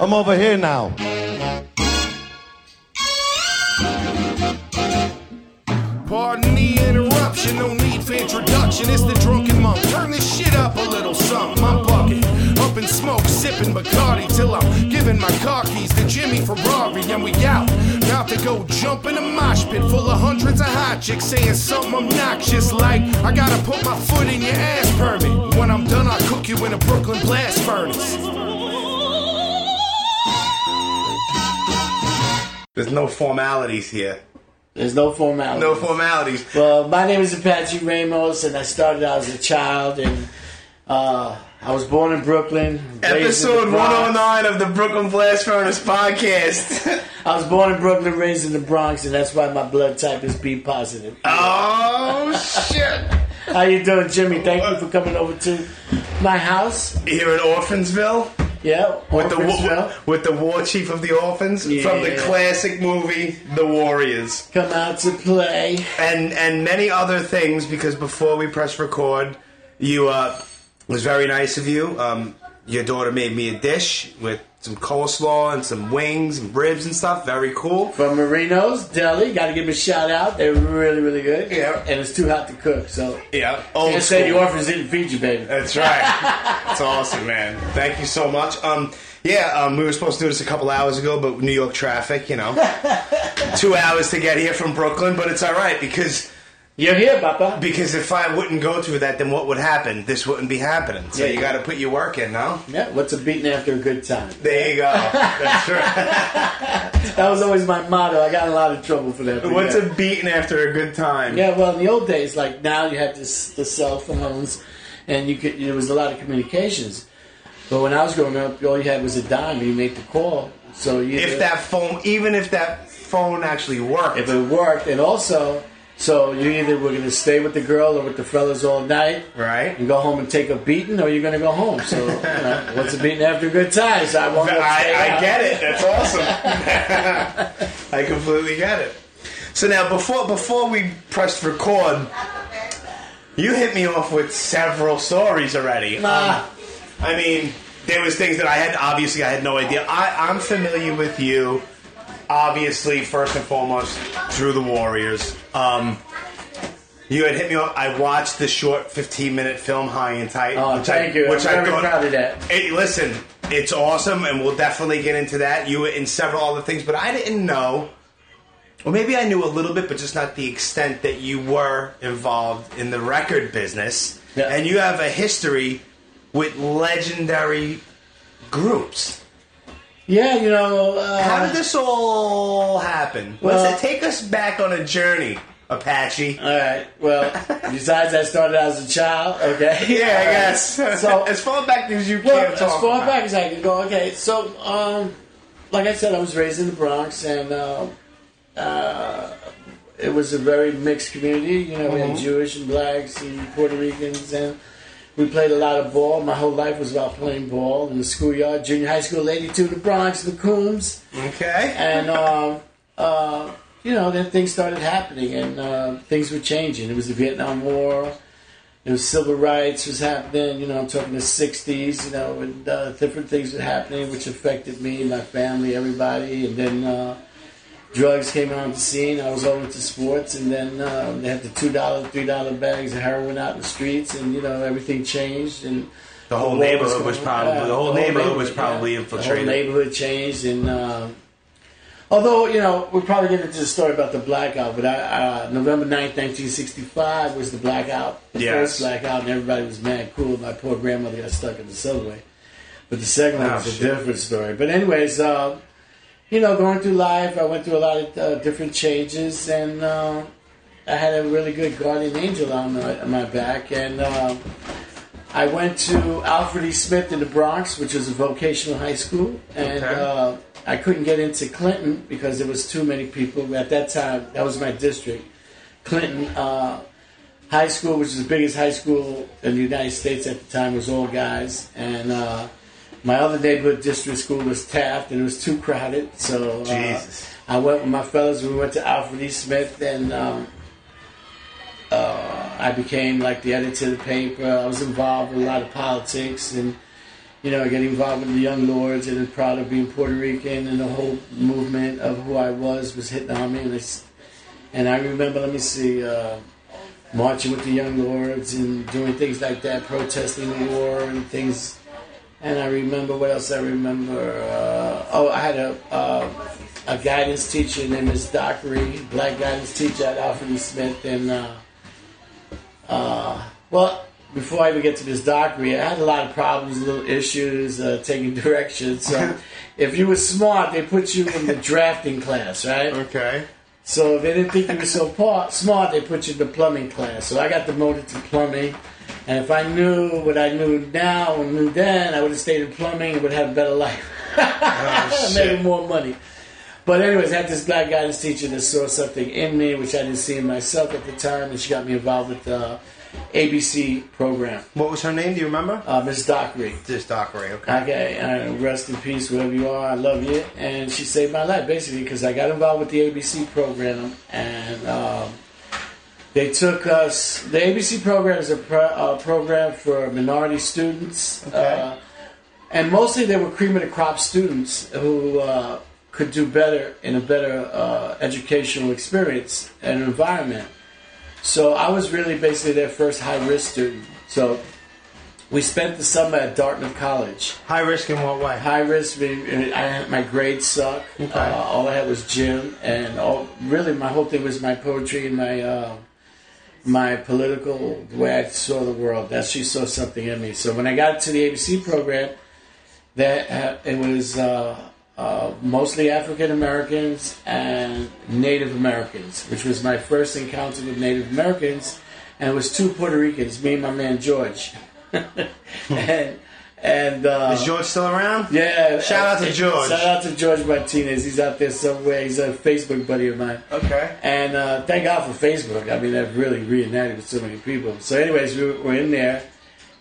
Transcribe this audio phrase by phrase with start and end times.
[0.00, 0.94] I'm over here now.
[6.06, 8.88] Pardon the interruption, no need for introduction.
[8.88, 9.78] It's the drunken monk.
[9.90, 11.62] Turn this shit up a little something.
[11.62, 12.24] I'm bucket,
[12.60, 17.22] up in smoke, sipping Bacardi till I'm giving my car keys to Jimmy Ferrari, and
[17.22, 17.70] we out.
[18.04, 21.52] About to go jump in a mosh pit full of hundreds of hot chicks saying
[21.52, 25.56] something obnoxious like, I gotta put my foot in your ass permit.
[25.56, 28.49] When I'm done, I'll cook you in a Brooklyn blast furnace.
[32.80, 34.18] There's no formalities here.
[34.72, 35.60] There's no formalities.
[35.60, 36.54] No formalities.
[36.54, 40.26] Well, my name is Apache Ramos, and I started out as a child, and
[40.86, 42.76] uh, I was born in Brooklyn.
[43.02, 47.04] raised in Episode 109 of the Brooklyn Blast Furnace podcast.
[47.26, 50.24] I was born in Brooklyn, raised in the Bronx, and that's why my blood type
[50.24, 51.18] is B positive.
[51.26, 52.32] oh,
[52.72, 52.98] shit.
[53.44, 54.40] How you doing, Jimmy?
[54.40, 55.68] Thank you for coming over to
[56.22, 56.94] my house.
[57.04, 58.32] Here in Orphansville.
[58.62, 59.76] Yeah, With the, Orphansville.
[59.86, 64.48] wa- with the war chief of the orphans from the classic movie The Warriors.
[64.52, 65.78] come out to play.
[65.98, 69.36] and and many other things because before we press record,
[69.78, 70.40] you uh,
[70.88, 71.98] was very nice of you.
[71.98, 72.34] Um,
[72.66, 76.94] your daughter made me a dish with some coleslaw and some wings and ribs and
[76.94, 77.24] stuff.
[77.24, 77.88] Very cool.
[77.92, 80.36] From Marino's Deli, got to give them a shout out.
[80.36, 81.50] They're really, really good.
[81.50, 81.80] Yeah.
[81.88, 84.40] and it's too hot to cook, so Yeah, old can't say the school.
[84.42, 85.44] orphans didn't feed you, baby.
[85.44, 86.02] That's right.
[86.66, 87.58] That's awesome, man.
[87.72, 88.62] Thank you so much.
[88.62, 88.92] Um,
[89.24, 91.72] yeah, um, we were supposed to do this a couple hours ago, but New York
[91.72, 92.52] traffic, you know,
[93.56, 96.30] two hours to get here from Brooklyn, but it's all right because.
[96.80, 97.58] You're here, Papa.
[97.60, 100.06] Because if I wouldn't go through that, then what would happen?
[100.06, 101.04] This wouldn't be happening.
[101.12, 101.32] So Yeah.
[101.32, 102.58] you got to put your work in, no?
[102.68, 104.30] Yeah, what's a beating after a good time?
[104.40, 104.90] There you go.
[104.90, 105.68] That's
[107.04, 107.14] right.
[107.16, 108.22] That was always my motto.
[108.22, 109.44] I got in a lot of trouble for that.
[109.44, 109.82] What's yeah.
[109.82, 111.36] a beating after a good time?
[111.36, 114.64] Yeah, well, in the old days, like now, you had this, the cell phones,
[115.06, 117.04] and you could there was a lot of communications.
[117.68, 119.96] But when I was growing up, all you had was a dime, and you make
[119.96, 120.50] the call.
[120.72, 124.98] So you, If that phone, even if that phone actually worked, if it worked, and
[124.98, 125.62] also,
[126.00, 128.80] so you either were going to stay with the girl or with the fellas all
[128.80, 129.78] night, right?
[129.78, 131.78] and go home and take a beating, or you're going to go home.
[131.80, 134.06] So, you know, what's a beating after a good time?
[134.16, 134.50] I won't.
[134.50, 135.60] I, I get it.
[135.60, 136.22] That's awesome.
[137.92, 138.94] I completely get it.
[139.52, 142.08] So now, before before we pressed record,
[143.36, 145.98] you hit me off with several stories already.
[145.98, 146.38] Nah.
[146.38, 146.44] Um,
[147.00, 147.52] I mean,
[147.84, 148.74] there was things that I had.
[148.74, 149.84] Obviously, I had no idea.
[149.86, 151.60] I, I'm familiar with you.
[152.30, 153.98] Obviously, first and foremost,
[154.30, 155.36] through the Warriors.
[155.52, 155.98] Um,
[157.08, 157.76] you had hit me up.
[157.76, 160.56] I watched the short 15 minute film High and Tight.
[160.56, 161.28] Oh, which thank I, you.
[161.28, 162.42] Which I'm I very thought, proud of that.
[162.44, 163.16] Hey, listen,
[163.50, 165.68] it's awesome, and we'll definitely get into that.
[165.68, 167.90] You were in several other things, but I didn't know,
[168.84, 171.94] or maybe I knew a little bit, but just not the extent that you were
[172.00, 174.20] involved in the record business.
[174.36, 174.44] Yeah.
[174.44, 175.80] And you have a history
[176.32, 177.80] with legendary
[178.52, 179.19] groups.
[180.06, 180.98] Yeah, you know.
[180.98, 183.38] Uh, How did this all happen?
[183.40, 185.38] Well- Let's take us back on a journey,
[185.68, 186.38] Apache.
[186.38, 186.86] All right.
[186.98, 187.30] Well,
[187.70, 189.40] besides I started out as a child.
[189.40, 189.84] Okay.
[189.88, 190.74] Yeah, I guess.
[191.00, 193.06] So- as far back as you Well, can as far about.
[193.06, 193.82] back as I can go.
[193.82, 194.10] Okay.
[194.12, 195.14] So, um,
[195.70, 197.86] like I said, I was raised in the Bronx, and uh,
[198.56, 199.32] uh,
[199.98, 201.58] it was a very mixed community.
[201.70, 204.58] You know, we had Jewish and blacks and Puerto Ricans, and
[205.16, 206.22] we played a lot of ball.
[206.22, 209.70] My whole life was about playing ball in the schoolyard, junior high school, 82 in
[209.70, 211.04] the Bronx, the Coombs.
[211.14, 211.74] Okay.
[211.76, 212.60] and um,
[212.96, 216.90] uh, you know, then things started happening, and uh, things were changing.
[216.90, 218.12] It was the Vietnam War.
[218.84, 220.60] It was civil rights was happening.
[220.60, 222.06] You know, I'm talking the '60s.
[222.06, 226.46] You know, and uh, different things were happening, which affected me, my family, everybody.
[226.46, 227.16] And then uh,
[227.92, 229.20] drugs came on the scene.
[229.20, 232.52] I was over to sports, and then uh, they had the two dollar, three dollar
[232.52, 235.64] bags of heroin out in the streets, and you know, everything changed.
[235.64, 235.88] And
[236.28, 238.54] The whole was neighborhood was going- probably yeah, the whole neighborhood was yeah.
[238.54, 239.36] probably The infiltrated.
[239.38, 241.08] whole neighborhood changed, and uh,
[242.10, 244.94] although you know we'll probably get into the story about the blackout, but I,
[245.46, 248.54] uh, November 9th, nineteen sixty five was the blackout, the Yes.
[248.54, 250.38] first blackout, and everybody was mad cool.
[250.38, 252.22] My poor grandmother got stuck in the subway,
[252.88, 253.80] but the second one Oh, was a shit.
[253.82, 254.54] different story.
[254.54, 255.56] But anyways, uh,
[256.30, 259.82] you know, going through life, I went through a lot of uh, different changes, and
[259.82, 260.24] uh,
[260.86, 264.00] I had a really good guardian angel on my, on my back, and.
[264.00, 264.36] Uh,
[265.32, 266.72] I went to Alfred E.
[266.72, 269.94] Smith in the Bronx, which was a vocational high school, and Okay.
[269.94, 270.34] uh,
[270.66, 274.26] I couldn't get into Clinton because there was too many people at that time.
[274.32, 275.24] That was my district,
[275.84, 276.80] Clinton uh,
[277.48, 280.74] High School, which is the biggest high school in the United States at the time,
[280.74, 282.48] was all guys, and uh,
[283.04, 286.18] my other neighborhood district school was Taft, and it was too crowded.
[286.18, 287.34] So uh, Jesus.
[287.48, 288.42] I went with my fellows.
[288.42, 289.28] We went to Alfred E.
[289.28, 290.46] Smith, and um,
[291.90, 294.44] uh, I became like the editor of the paper.
[294.44, 296.76] I was involved with a lot of politics, and
[297.42, 300.78] you know, getting involved with the Young Lords and proud of being Puerto Rican and
[300.78, 303.60] the whole movement of who I was was hitting on me.
[303.60, 304.04] And, it's,
[304.74, 306.36] and I remember, let me see, uh,
[307.14, 311.79] marching with the Young Lords and doing things like that, protesting the war and things.
[312.42, 314.18] And I remember what else I remember.
[314.18, 316.28] Uh, oh, I had a uh,
[316.86, 320.56] a guidance teacher named Miss Dockery, black guidance teacher at Alfred E.
[320.56, 321.54] Smith, and uh,
[322.88, 324.04] uh, well,
[324.34, 327.80] before I even get to Miss Dockery, I had a lot of problems, little issues,
[327.80, 329.06] uh, taking directions.
[329.06, 329.36] So,
[329.76, 332.92] if you were smart, they put you in the drafting class, right?
[332.92, 333.46] Okay.
[333.82, 336.90] So if they didn't think you were so smart, they put you in the plumbing
[336.90, 337.26] class.
[337.26, 338.74] So I got demoted to plumbing.
[339.26, 342.62] And if I knew what I knew now and knew then, I would have stayed
[342.62, 344.04] in plumbing and would have a better life.
[344.36, 346.16] Oh, Maybe more money.
[346.84, 350.02] But anyways, I had this black guidance teacher that saw something in me, which I
[350.02, 352.80] didn't see in myself at the time, and she got me involved with the
[353.32, 354.62] ABC program.
[354.74, 355.34] What was her name?
[355.34, 355.82] Do you remember?
[355.86, 356.74] Uh, Miss Dockery.
[356.86, 357.52] This Dockery.
[357.52, 357.82] Okay.
[357.82, 359.90] Okay, uh, rest in peace, wherever you are.
[359.90, 360.44] I love you.
[360.56, 364.86] And she saved my life, basically, because I got involved with the ABC program, and
[364.88, 365.30] um,
[366.34, 367.42] they took us.
[367.42, 371.80] The ABC program is a pro, uh, program for minority students, Okay.
[371.80, 371.96] uh,
[372.70, 375.80] and mostly they were cream of the crop students who uh,
[376.12, 380.68] could do better in a better uh, educational experience and environment.
[381.42, 384.04] So I was really basically their first high risk student.
[384.28, 384.60] So
[385.50, 387.56] we spent the summer at Dartmouth College.
[387.66, 388.58] High risk in what way?
[388.58, 389.18] High risk.
[389.20, 391.02] meaning, I my grades suck.
[391.18, 391.32] Okay.
[391.32, 395.26] Uh, all I had was gym, and all really my whole thing was my poetry
[395.26, 395.96] and my uh,
[396.84, 399.30] my political the way I saw the world.
[399.30, 400.52] That she saw something in me.
[400.52, 402.30] So when I got to the ABC program,
[403.16, 404.78] that uh, it was uh,
[405.18, 412.00] uh, mostly African Americans and Native Americans, which was my first encounter with Native Americans,
[412.38, 414.72] and it was two Puerto Ricans, me and my man George,
[415.90, 416.38] and
[416.82, 418.52] and uh, Is George still around?
[418.52, 419.00] yeah.
[419.00, 419.88] Shout out to uh, George.
[419.90, 421.24] Shout out to George Martinez.
[421.24, 422.22] He's out there somewhere.
[422.22, 423.62] He's a Facebook buddy of mine.
[423.70, 424.16] Okay.
[424.22, 425.90] And uh, thank God for Facebook.
[425.92, 427.98] I mean, that really reunited with so many people.
[428.00, 429.42] So, anyways, we were in there,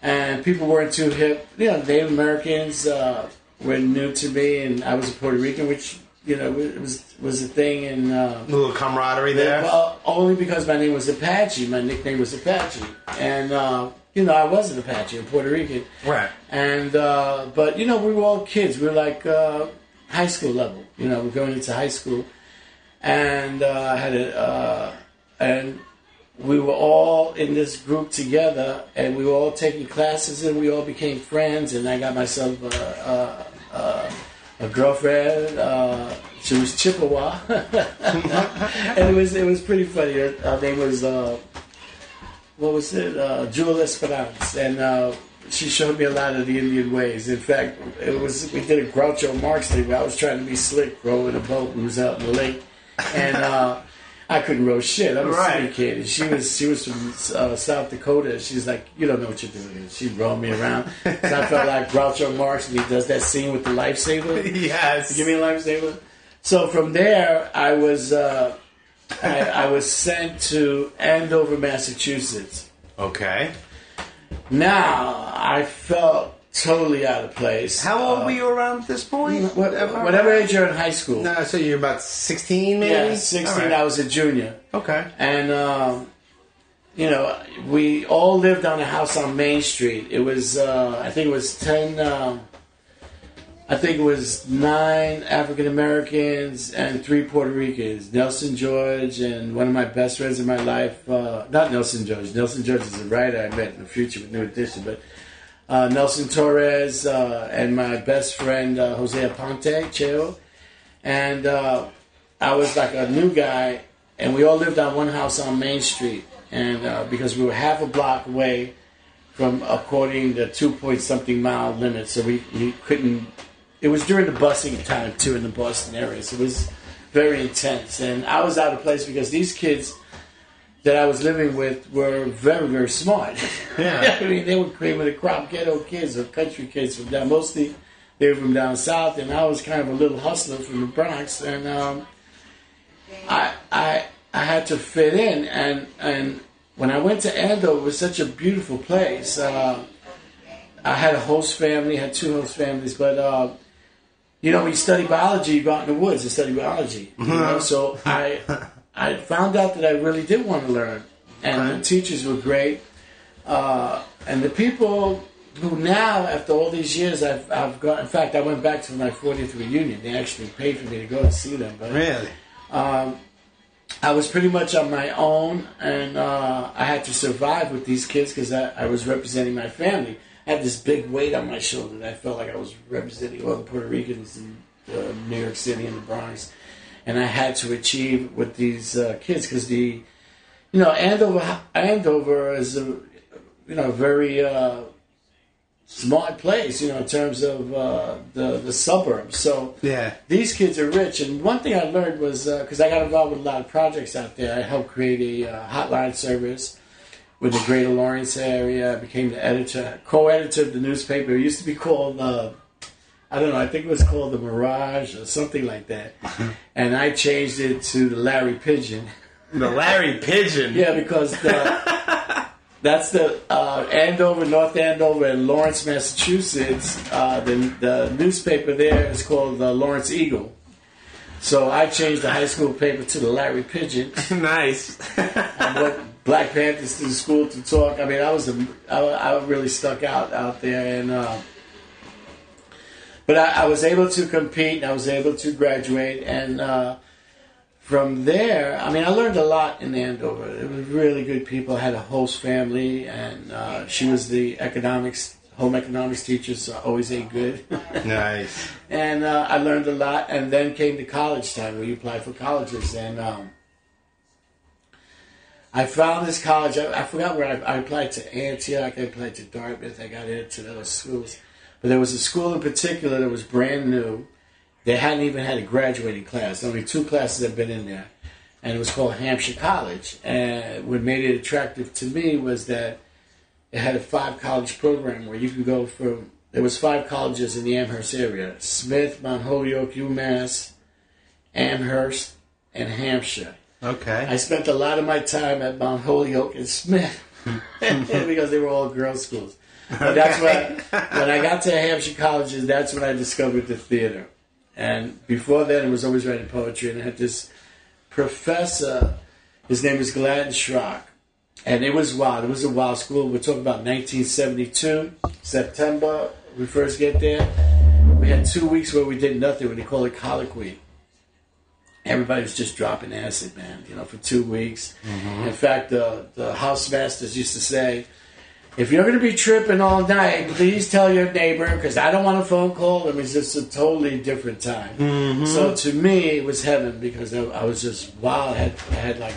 [0.02, 1.48] and people weren't too hip.
[1.58, 3.30] You know, Native Americans uh,
[3.62, 7.04] were new to me, and I was a Puerto Rican, which you know it was
[7.22, 7.86] was a thing.
[7.86, 9.64] And uh, A little camaraderie there.
[9.64, 11.68] well, only because my name was Apache.
[11.68, 12.86] My nickname was Apache,
[13.20, 15.86] and uh, you know I was an Apache, a Puerto Rican.
[16.06, 16.30] Right.
[16.50, 18.80] And uh, but you know we were all kids.
[18.80, 19.68] We were like uh,
[20.10, 20.84] high school level.
[20.98, 22.26] You know, we're going into high school,
[23.02, 24.96] and uh, I had a uh,
[25.40, 25.80] and
[26.38, 30.72] we were all in this group together, and we were all taking classes, and we
[30.72, 31.74] all became friends.
[31.74, 33.46] And I got myself a,
[34.60, 35.60] a, girlfriend.
[35.60, 40.14] Uh, she was Chippewa, and it was it was pretty funny.
[40.14, 41.04] Her, her name was.
[42.60, 43.16] What was it?
[43.18, 45.14] Uh, Jewel Esperance, and uh,
[45.50, 47.30] she showed me a lot of the Indian ways.
[47.30, 49.88] In fact, it was we did a Groucho Marx thing.
[49.88, 51.74] Where I was trying to be slick, rowing a boat.
[51.76, 52.62] We was out in the lake,
[53.16, 53.80] and uh,
[54.30, 55.16] I couldn't row shit.
[55.16, 55.60] I was a Right.
[55.64, 55.98] sweet kid.
[56.00, 58.38] And she was she was from uh, South Dakota.
[58.40, 59.78] She's like, you don't know what you're doing.
[59.78, 60.92] And she'd roll me around.
[61.06, 64.44] So I felt like Groucho Marx, and he does that scene with the lifesaver.
[64.62, 65.16] yes.
[65.16, 65.98] Give me a lifesaver.
[66.42, 68.56] So from there, I was uh,
[69.24, 72.70] I, I was sent to Andover, Massachusetts.
[72.98, 73.52] Okay.
[74.50, 77.82] Now I felt totally out of place.
[77.82, 79.56] How old Uh, were you around this point?
[79.56, 79.70] wha-
[80.04, 81.22] Whatever age you're in high school.
[81.24, 82.92] No, so you're about 16 maybe?
[82.94, 83.48] yeah, 16.
[83.48, 83.72] All right.
[83.72, 85.06] I was a junior, Okay.
[85.20, 86.08] and um,
[86.96, 87.36] you know
[87.68, 90.08] we all lived on a house on Main Street.
[90.12, 92.00] It was uh, I think it was ten.
[92.00, 92.42] Um,
[93.72, 98.12] I think it was nine African Americans and three Puerto Ricans.
[98.12, 102.34] Nelson George and one of my best friends in my life, uh, not Nelson George.
[102.34, 105.00] Nelson George is a writer I met in the future with New Edition, but
[105.70, 110.40] uh, Nelson Torres uh, and my best friend uh, Jose Aponte, Cheo.
[111.04, 111.90] And uh,
[112.42, 113.82] I was like a new guy,
[114.18, 116.26] and we all lived on one house on Main Street.
[116.52, 118.74] And uh, because we were half a block away
[119.34, 123.28] from according the two point something mile limit, so we, we couldn't.
[123.82, 126.72] It was during the busing time too in the Boston area, so it was
[127.12, 128.02] very intense.
[128.02, 129.94] And I was out of place because these kids
[130.84, 133.38] that I was living with were very very smart.
[133.78, 134.18] Yeah.
[134.20, 137.30] I mean they were cream of the crop ghetto kids or country kids from down.
[137.30, 137.76] Mostly
[138.18, 140.88] they were from down south, and I was kind of a little hustler from the
[140.88, 142.08] Bronx, and um,
[143.30, 146.42] I I I had to fit in, and and
[146.76, 149.40] when I went to Andover, it was such a beautiful place.
[149.40, 149.86] Uh,
[150.84, 153.50] I had a host family, had two host families, but uh,
[154.42, 157.14] you know, when you study biology, you go out in the woods and study biology.
[157.18, 157.60] You know?
[157.60, 158.40] So I
[158.96, 161.04] I found out that I really did want to learn,
[161.44, 162.82] and the teachers were great,
[163.46, 165.24] uh, and the people
[165.62, 168.00] who now, after all these years, I've, I've got.
[168.00, 170.02] In fact, I went back to my 40th reunion.
[170.02, 171.76] They actually paid for me to go and see them.
[171.80, 172.30] But Really?
[174.02, 178.06] I was pretty much on my own, and uh, I had to survive with these
[178.06, 180.18] kids because I, I was representing my family.
[180.50, 183.58] Had this big weight on my shoulder, and I felt like I was representing all
[183.58, 184.58] the Puerto Ricans in
[184.92, 186.52] uh, New York City and the Bronx,
[187.06, 190.02] and I had to achieve with these uh, kids because the,
[190.72, 192.82] you know, Andover, Andover is a,
[193.68, 194.86] you know, very uh,
[195.86, 199.38] smart place, you know, in terms of uh, the the suburbs.
[199.38, 200.16] So Yeah.
[200.30, 201.20] these kids are rich.
[201.20, 204.16] And one thing I learned was because I got involved with a lot of projects
[204.16, 206.79] out there, I helped create a uh, hotline service
[207.40, 208.94] with the Greater Lawrence area.
[208.94, 211.36] I became the editor, co-editor of the newspaper.
[211.36, 212.52] It used to be called, uh,
[213.32, 216.16] I don't know, I think it was called the Mirage or something like that.
[216.76, 219.08] and I changed it to the Larry Pigeon.
[219.54, 220.74] The Larry Pigeon.
[220.74, 222.48] Yeah, because the,
[222.82, 227.02] that's the uh, Andover, North Andover, and Lawrence, Massachusetts.
[227.12, 230.54] Uh, the, the newspaper there is called the Lawrence Eagle.
[231.42, 234.12] So I changed the high school paper to the Larry Pigeon.
[234.42, 235.00] nice.
[235.18, 238.00] Went Black Panthers to the school to talk.
[238.00, 241.42] I mean, I was a, I, I really stuck out out there, and uh,
[243.26, 244.84] but I, I was able to compete.
[244.84, 246.98] and I was able to graduate, and uh,
[247.80, 250.48] from there, I mean, I learned a lot in Andover.
[250.48, 251.76] It was really good people.
[251.76, 256.74] I had a host family, and uh, she was the economics home economics teacher, so
[256.74, 257.66] I always ate good.
[258.06, 258.72] nice.
[258.92, 260.28] and uh, I learned a lot.
[260.30, 263.50] And then came to college time, where you apply for colleges, and um,
[265.74, 266.78] I found this college.
[266.78, 268.94] I, I forgot where I, I applied to Antioch.
[268.98, 270.00] I applied to Dartmouth.
[270.00, 271.38] I got into those schools,
[271.82, 274.28] but there was a school in particular that was brand new.
[274.86, 276.64] They hadn't even had a graduating class.
[276.64, 278.08] Only two classes had been in there,
[278.64, 280.18] and it was called Hampshire College.
[280.24, 283.00] And what made it attractive to me was that
[283.72, 287.56] it had a five college program where you could go from there was five colleges
[287.56, 290.72] in the Amherst area smith mount holyoke umass
[291.54, 292.36] amherst
[292.74, 294.26] and hampshire Okay.
[294.30, 297.24] i spent a lot of my time at mount holyoke and smith
[297.80, 299.56] because they were all girls schools
[299.90, 304.28] but that's when, when i got to hampshire colleges that's when i discovered the theater
[304.76, 307.50] and before then I was always writing poetry and i had this
[308.10, 309.18] professor
[309.68, 311.04] his name is gladden schrock
[311.66, 312.46] and it was wild.
[312.46, 313.28] It was a wild school.
[313.28, 316.30] We're talking about 1972, September.
[316.58, 317.48] We first get there.
[318.20, 319.68] We had two weeks where we did nothing.
[319.68, 320.80] What they call it colloquy.
[322.10, 323.84] Everybody was just dropping acid, man.
[323.88, 324.96] You know, for two weeks.
[325.46, 328.06] In fact, the the house-masters used to say,
[328.78, 332.24] "If you're going to be tripping all night, please tell your neighbor because I don't
[332.26, 335.46] want a phone call." I mean, it's just a totally different time.
[335.46, 338.56] So to me, it was heaven because I, I was just wild.
[338.56, 339.36] I had, I had like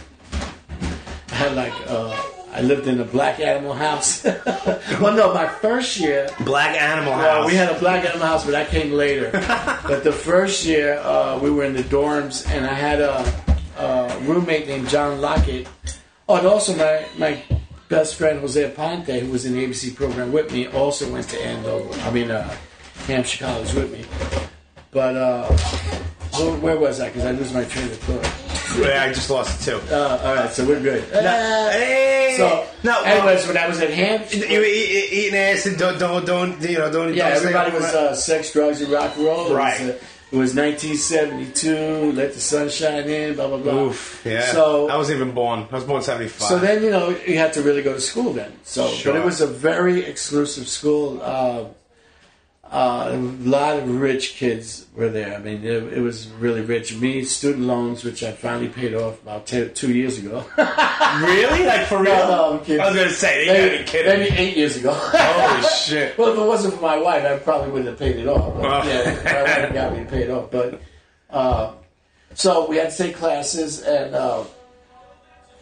[1.30, 2.16] I had like uh,
[2.52, 4.24] I lived in a black animal house.
[5.00, 7.22] well, no, my first year, Black Animal House.
[7.22, 9.30] well, we had a black animal house, but that came later.
[9.88, 13.24] but the first year, uh, we were in the dorms, and I had a,
[13.78, 15.66] a roommate named John Lockett.
[16.28, 17.42] Oh, and also my my
[17.88, 21.42] best friend Jose Ponte, who was in the ABC program with me, also went to
[21.42, 21.98] Andover.
[22.02, 22.54] I mean, uh,
[23.06, 24.04] Hampshire College with me.
[24.90, 25.46] But uh,
[26.60, 27.08] where, was I?
[27.08, 28.41] Because I lose my train of thought.
[28.78, 29.94] Yeah, I just lost it too.
[29.94, 31.02] Uh, all right, so we're good.
[31.12, 32.34] Uh, hey.
[32.36, 33.02] so, no.
[33.02, 35.78] anyways, when I was at Hampshire, you eat, eat, eating acid.
[35.78, 37.14] Don't don't don't you know don't.
[37.14, 39.40] yeah, don't everybody was uh, sex, drugs, and rock and roll.
[39.46, 39.80] It was, Right.
[39.80, 39.92] uh,
[40.32, 42.12] it was 1972.
[42.12, 43.34] Let the sun shine in.
[43.34, 43.74] Blah blah blah.
[43.84, 44.22] Oof.
[44.24, 44.50] Yeah.
[44.52, 45.66] So I wasn't even born.
[45.70, 46.48] I was born seventy five.
[46.48, 48.52] so then you know you had to really go to school then.
[48.62, 49.12] So Sure.
[49.12, 51.20] but it was a very exclusive school.
[52.72, 55.34] Uh, a lot of rich kids were there.
[55.34, 56.96] I mean, it, it was really rich.
[56.96, 60.42] Me, student loans, which I finally paid off about two years ago.
[60.56, 62.14] really like for real.
[62.16, 62.80] No, no, I'm kidding.
[62.80, 64.18] I was gonna say they maybe, be kidding.
[64.20, 64.92] maybe eight years ago.
[64.96, 66.16] Holy shit.
[66.16, 68.54] Well, if it wasn't for my wife, I probably wouldn't have paid it off.
[68.54, 68.88] But, Oh.
[68.88, 70.50] yeah, my wife got me to pay it off.
[70.50, 70.80] But
[71.28, 71.72] uh,
[72.32, 74.44] so we had to take classes, and uh,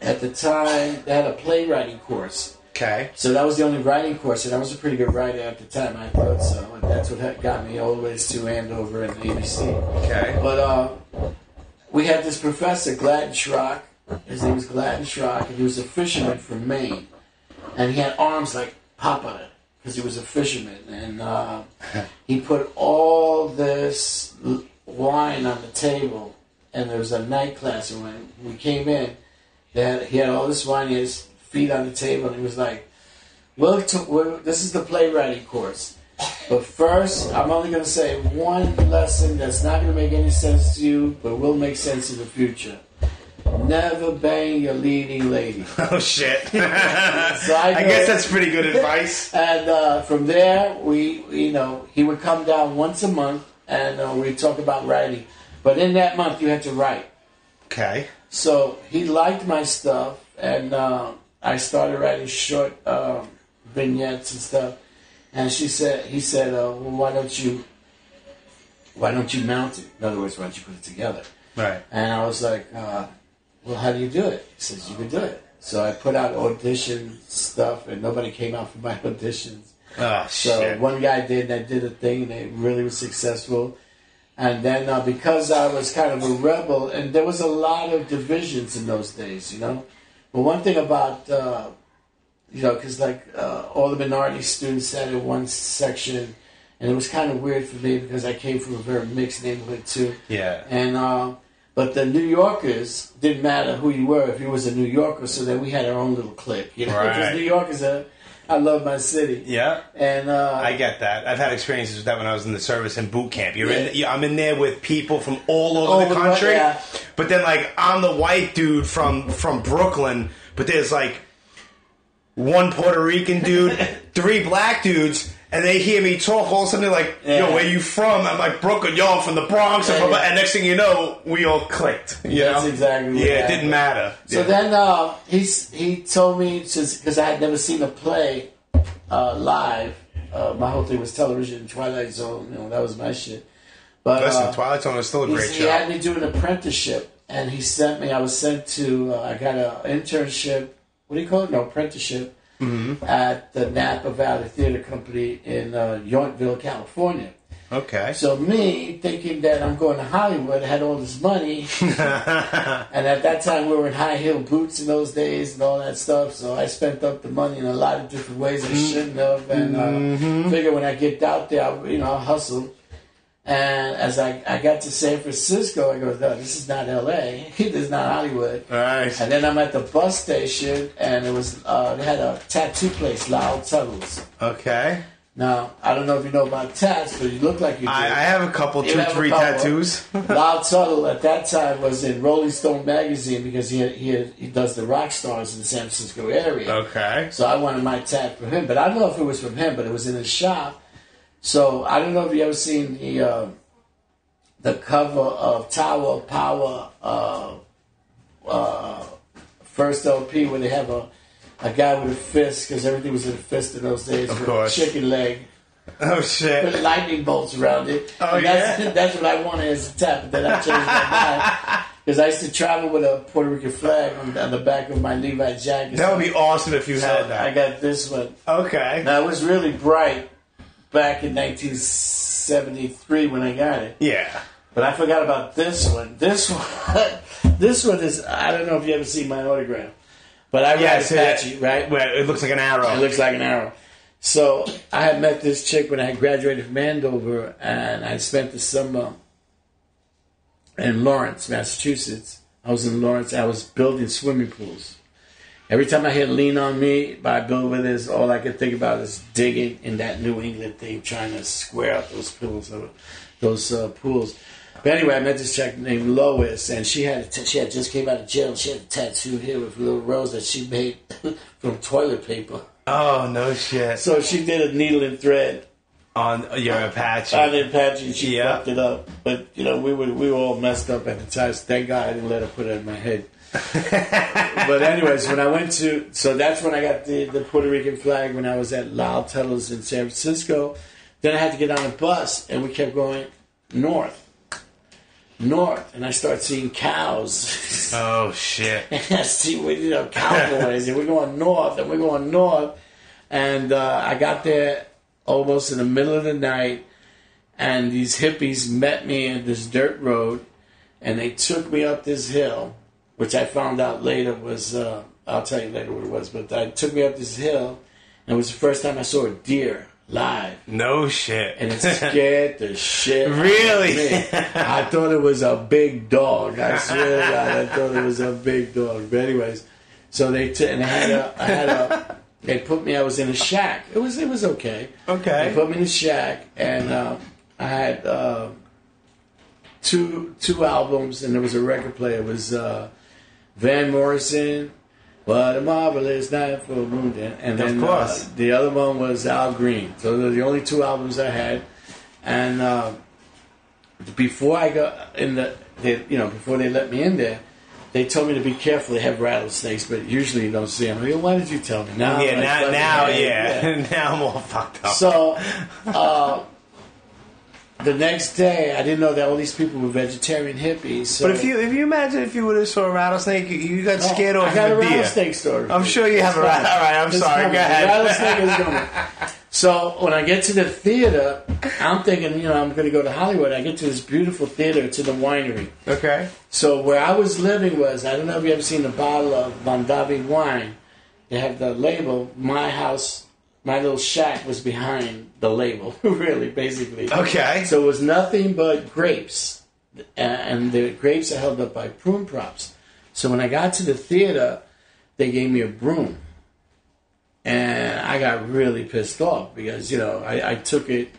[0.01, 2.57] at the time they had a playwriting course.
[2.71, 3.11] Okay.
[3.15, 5.59] So that was the only writing course, and I was a pretty good writer at
[5.59, 5.97] the time.
[5.97, 9.75] I thought so, and that's what got me all the way to Andover and ABC.
[10.05, 10.39] Okay.
[10.43, 10.89] But uh,
[11.91, 13.83] we had this professor, Gladden Schrock.
[14.27, 17.09] His name was Gladden Schrock, and he was a fisherman from Maine.
[17.77, 19.47] And he had arms like Popeye,
[19.79, 20.79] because he was a fisherman.
[20.89, 21.63] And uh,
[22.27, 24.35] he put all this
[24.87, 26.37] wine on the table,
[26.73, 27.91] and there was a night class.
[27.91, 29.17] And when we came in,
[29.73, 32.37] they had, he had all this wine, he had his feet on the table, and
[32.37, 32.89] he was like,
[33.57, 35.97] well, this is the playwriting course.
[36.49, 40.31] But first, I'm only going to say one lesson that's not going to make any
[40.31, 42.79] sense to you, but will make sense in the future.
[43.67, 45.65] never bang your leading lady.
[45.79, 46.45] Oh shit.
[46.53, 49.33] So I, I guess that's pretty good advice.
[49.35, 54.01] And uh, from there, we, you know, he would come down once a month, and
[54.01, 55.27] uh, we'd talk about writing.
[55.63, 57.07] But in that month, you had to write.
[57.67, 58.09] Okay.
[58.29, 63.29] So he liked my stuff, and uh, I started writing short um
[63.75, 64.75] vignettes and stuff.
[65.33, 67.65] And she said, he said, uh, well, why don't you,
[68.95, 69.87] why don't you mount it?
[69.99, 71.23] In other words, why don't you put it together?
[71.55, 71.83] Right.
[71.93, 73.07] And I was like, uh,
[73.65, 74.45] well, how do you do it?
[74.57, 75.41] He says, you can do it.
[75.61, 79.69] So I put out audition stuff, and nobody came out for my auditions.
[79.99, 80.81] Oh So shit.
[80.81, 83.79] one guy did, and I did a thing, and it really was successful.
[84.37, 87.93] And then uh, because I was kind of a rebel, and there was a lot
[87.93, 89.85] of divisions in those days, you know.
[90.33, 91.69] But one thing about, uh,
[92.53, 96.35] you know, because like uh, all the minority students sat in one section,
[96.79, 99.43] and it was kind of weird for me because I came from a very mixed
[99.45, 100.15] neighborhood too.
[100.29, 100.65] Yeah.
[100.71, 101.35] And uh,
[101.75, 105.27] but the New Yorkers didn't matter who you were if you was a New Yorker,
[105.27, 106.93] so that we had our own little clique, you know.
[106.93, 107.35] Because Right.
[107.35, 108.05] New Yorkers are,
[108.51, 109.45] I love my city.
[109.47, 109.83] Yeah.
[109.95, 111.27] And uh, I get that.
[111.27, 113.57] I've had experiences with that when I was in the service in boot camp.
[113.57, 113.79] You're Yeah.
[113.79, 113.95] in.
[113.95, 116.81] You, I'm in there with people from all over All the over the- country, yeah.
[117.17, 121.21] but then like I'm the white dude from from Brooklyn, but there's like
[122.35, 123.77] one Puerto Rican dude,
[124.15, 125.33] three black dudes.
[125.53, 127.55] And they hear me talk, all of a sudden they're like, "Yo, Yeah.
[127.55, 130.27] where you from?" I'm like, "Brooklyn, yo, I'm from the Bronx." and Yeah, yeah.
[130.27, 132.19] And next thing you know, we all clicked.
[132.25, 132.69] You That's know?
[132.69, 133.57] exactly what Yeah, it happened.
[133.57, 134.15] didn't matter.
[134.27, 138.51] So then uh, he's, he told me, because I had never seen a play
[139.11, 139.95] uh, live.
[140.33, 143.45] Uh, my whole thing was television, Twilight Zone, you know, that was my shit.
[144.05, 147.11] But listen, uh, Twilight Zone is still a great he had me do an apprenticeship,
[147.29, 150.69] and he sent me, I was sent to, uh, I got an internship,
[151.09, 151.51] what do you call it?
[151.51, 153.03] No, apprenticeship Mm-hmm.
[153.05, 157.33] at the Napa Valley Theater Company in uh, Yountville, California.
[157.73, 158.13] okay.
[158.13, 163.23] So me thinking that I'm going to Hollywood, I had all this money, and at
[163.23, 166.35] that time we were in high heel boots in those days and all that stuff.
[166.35, 169.49] So I spent up the money in a lot of different ways I shouldn't have,
[169.51, 172.75] and uh, figure when I get out there, I'll, you know, I'll hustle.
[173.51, 177.53] And as I, I got to San Francisco, I go, no, this is not L.A.
[177.59, 178.65] this is not Hollywood.
[178.71, 179.21] right.
[179.21, 182.91] And then I'm at the bus station, and it was uh, they had a tattoo
[182.91, 184.25] place, Lyle Tuttle's.
[184.41, 185.03] Okay.
[185.35, 187.93] Now I don't know if you know about tats, but you look like you do.
[187.93, 189.45] I, I have a couple, You two, three couple.
[189.59, 190.07] tattoos.
[190.29, 194.33] Lyle Tuttle at that time was in Rolling Stone magazine because he had, he had,
[194.35, 196.73] he does the rock stars in the San Francisco area.
[196.73, 197.29] Okay.
[197.33, 199.57] So I wanted my tat from him, but I don't know if it was from
[199.57, 200.81] him, but it was in his shop.
[201.41, 203.47] So I don't know if you ever seen the uh,
[204.61, 207.55] the cover of Tower of Power uh,
[208.47, 209.05] uh,
[209.63, 211.09] first LP where they have a
[211.63, 214.31] a guy with a fist because everything was in a fist in those days.
[214.31, 214.77] Of with course.
[214.79, 215.41] a chicken leg
[216.01, 216.65] Oh shit!
[216.65, 218.15] with lightning bolts around it.
[218.21, 218.91] Oh, And that's, yeah?
[218.95, 221.85] that's what I wanted as a tap, but then I changed my mind.
[222.05, 225.01] Because I used to travel with a Puerto Rican flag on, on the back of
[225.03, 225.97] my Levi jacket.
[225.97, 227.41] That would be awesome if you So had that.
[227.49, 228.35] I got this one.
[228.49, 229.03] okay.
[229.05, 230.30] Now, it was really bright
[230.91, 233.97] back in 1973 when I got it.
[234.01, 234.43] Yeah.
[234.75, 236.17] But I forgot about this one.
[236.19, 236.51] This
[237.43, 239.91] one, this one is, I don't know if you ever see my autograph.
[240.51, 241.91] But I Yeah, write Apache, right?
[241.91, 242.89] Where it looks like an arrow.
[242.89, 243.73] It looks like an arrow.
[244.21, 248.53] So I had met this chick when I had graduated from Andover, and I spent
[248.53, 249.15] the summer
[250.77, 252.41] in Lawrence, Massachusetts.
[252.65, 253.33] I was in Lawrence.
[253.33, 254.97] I was building swimming pools.
[255.71, 258.99] Every time I hear "Lean on Me" by Bill Withers, all I could think about
[258.99, 262.73] is digging in that New England thing, trying to square out those pools,
[263.39, 264.37] those uh, pools.
[264.83, 267.71] But anyway, I met this chick named Lois, and she had a t- she had
[267.71, 268.49] just came out of jail.
[268.49, 270.97] and She had a tattoo here with a little rose that she made
[271.61, 272.63] from toilet paper.
[272.89, 273.99] oh no shit.
[274.01, 275.67] So she did a needle and thread
[276.17, 277.37] On your Apache.
[277.37, 278.13] on the Apache.
[278.15, 278.57] She Yeah.
[278.57, 281.31] fucked it up, but you know we were we were all messed up at the
[281.31, 281.53] time.
[281.53, 283.27] So thank God I didn't let her put it in my head.
[283.73, 287.97] but anyways, when I went to so that's when I got the, the Puerto Rican
[287.97, 290.77] flag when I was at Lyle Tuttle's in San Francisco.
[291.21, 293.27] Then I had to get on a bus, and we kept going
[293.75, 294.27] north,
[295.39, 297.93] north, and I start seeing cows.
[297.95, 298.85] oh shit.
[298.91, 302.79] I see, we, you know, cowboys, and we're going north, and we're going north.
[303.29, 304.87] And uh, I got there
[305.27, 306.87] almost in the middle of the night,
[307.59, 310.45] and these hippies met me in this dirt road,
[311.01, 312.75] and they took me up this hill,
[313.21, 316.49] which I found out later was, uh, I'll tell you later what it was, but
[316.49, 317.79] they took me up this hill,
[318.27, 320.57] and it was the first time I saw a deer live.
[320.67, 321.57] No shit.
[321.59, 323.27] And it scared the shit.
[323.27, 323.95] out of Really?
[323.95, 324.17] me.
[324.55, 326.59] I thought it was a big dog.
[326.59, 329.11] I swear to God, I thought it was a big dog.
[329.11, 329.67] But anyways,
[330.09, 332.97] so they t- and I had a, I had a, they put me.
[332.97, 333.85] I was in a shack.
[333.95, 334.89] It was it was okay.
[335.07, 335.49] Okay.
[335.51, 337.17] They put me in a shack, and uh,
[337.59, 338.49] I had uh,
[339.83, 342.19] two two albums, and there was a record player.
[342.21, 342.89] It was uh,
[343.61, 344.73] Van Morrison.
[345.27, 347.13] What a marvelous night for moon.
[347.19, 348.25] And then course.
[348.25, 349.95] Uh, the other one was Al Green.
[349.99, 351.63] So those are the only two albums I had.
[352.25, 352.93] And uh,
[354.17, 357.41] before I got in the, they, you know, before they let me in there,
[357.93, 358.95] they told me to be careful.
[358.95, 361.07] They have rattlesnakes, but usually you don't see them.
[361.07, 361.91] Go, why did you tell me?
[361.99, 364.95] Now, yeah, like, now, now, hey, yeah, now I'm all fucked up.
[364.95, 365.37] So,
[365.87, 366.45] uh,
[367.85, 371.07] the next day, I didn't know that all these people were vegetarian hippies.
[371.07, 373.57] So but if you if you imagine if you would have saw a rattlesnake, you,
[373.59, 374.91] you got Oh, scared off I got a of a deer.
[374.91, 375.71] rattlesnake story.
[375.71, 376.65] I'm sure you have a rat.
[376.73, 377.43] All right, I'm It's sorry.
[377.43, 377.53] coming.
[377.55, 377.85] Go ahead.
[377.89, 379.31] Rattlesnake is coming.
[379.53, 381.43] So when I get to the theater,
[381.81, 383.53] I'm thinking, you know, I'm going to go to Hollywood.
[383.53, 384.81] I get to this beautiful theater.
[384.81, 385.71] It's in the winery.
[385.89, 386.29] Okay.
[386.51, 389.35] So where I was living was, I don't know if you ever seen the bottle
[389.35, 390.77] of Mondavi wine.
[391.31, 392.31] They have the label.
[392.37, 393.27] My house,
[393.65, 395.95] my little shack was behind the label.
[396.03, 397.13] really, basically.
[397.13, 397.65] Okay.
[397.65, 399.63] So it was nothing but grapes,
[400.17, 402.75] and the grapes are held up by prune props.
[403.13, 404.63] So when I got to the theater,
[405.17, 406.19] they gave me a broom,
[407.45, 411.11] and I got really pissed off because you know I, I took it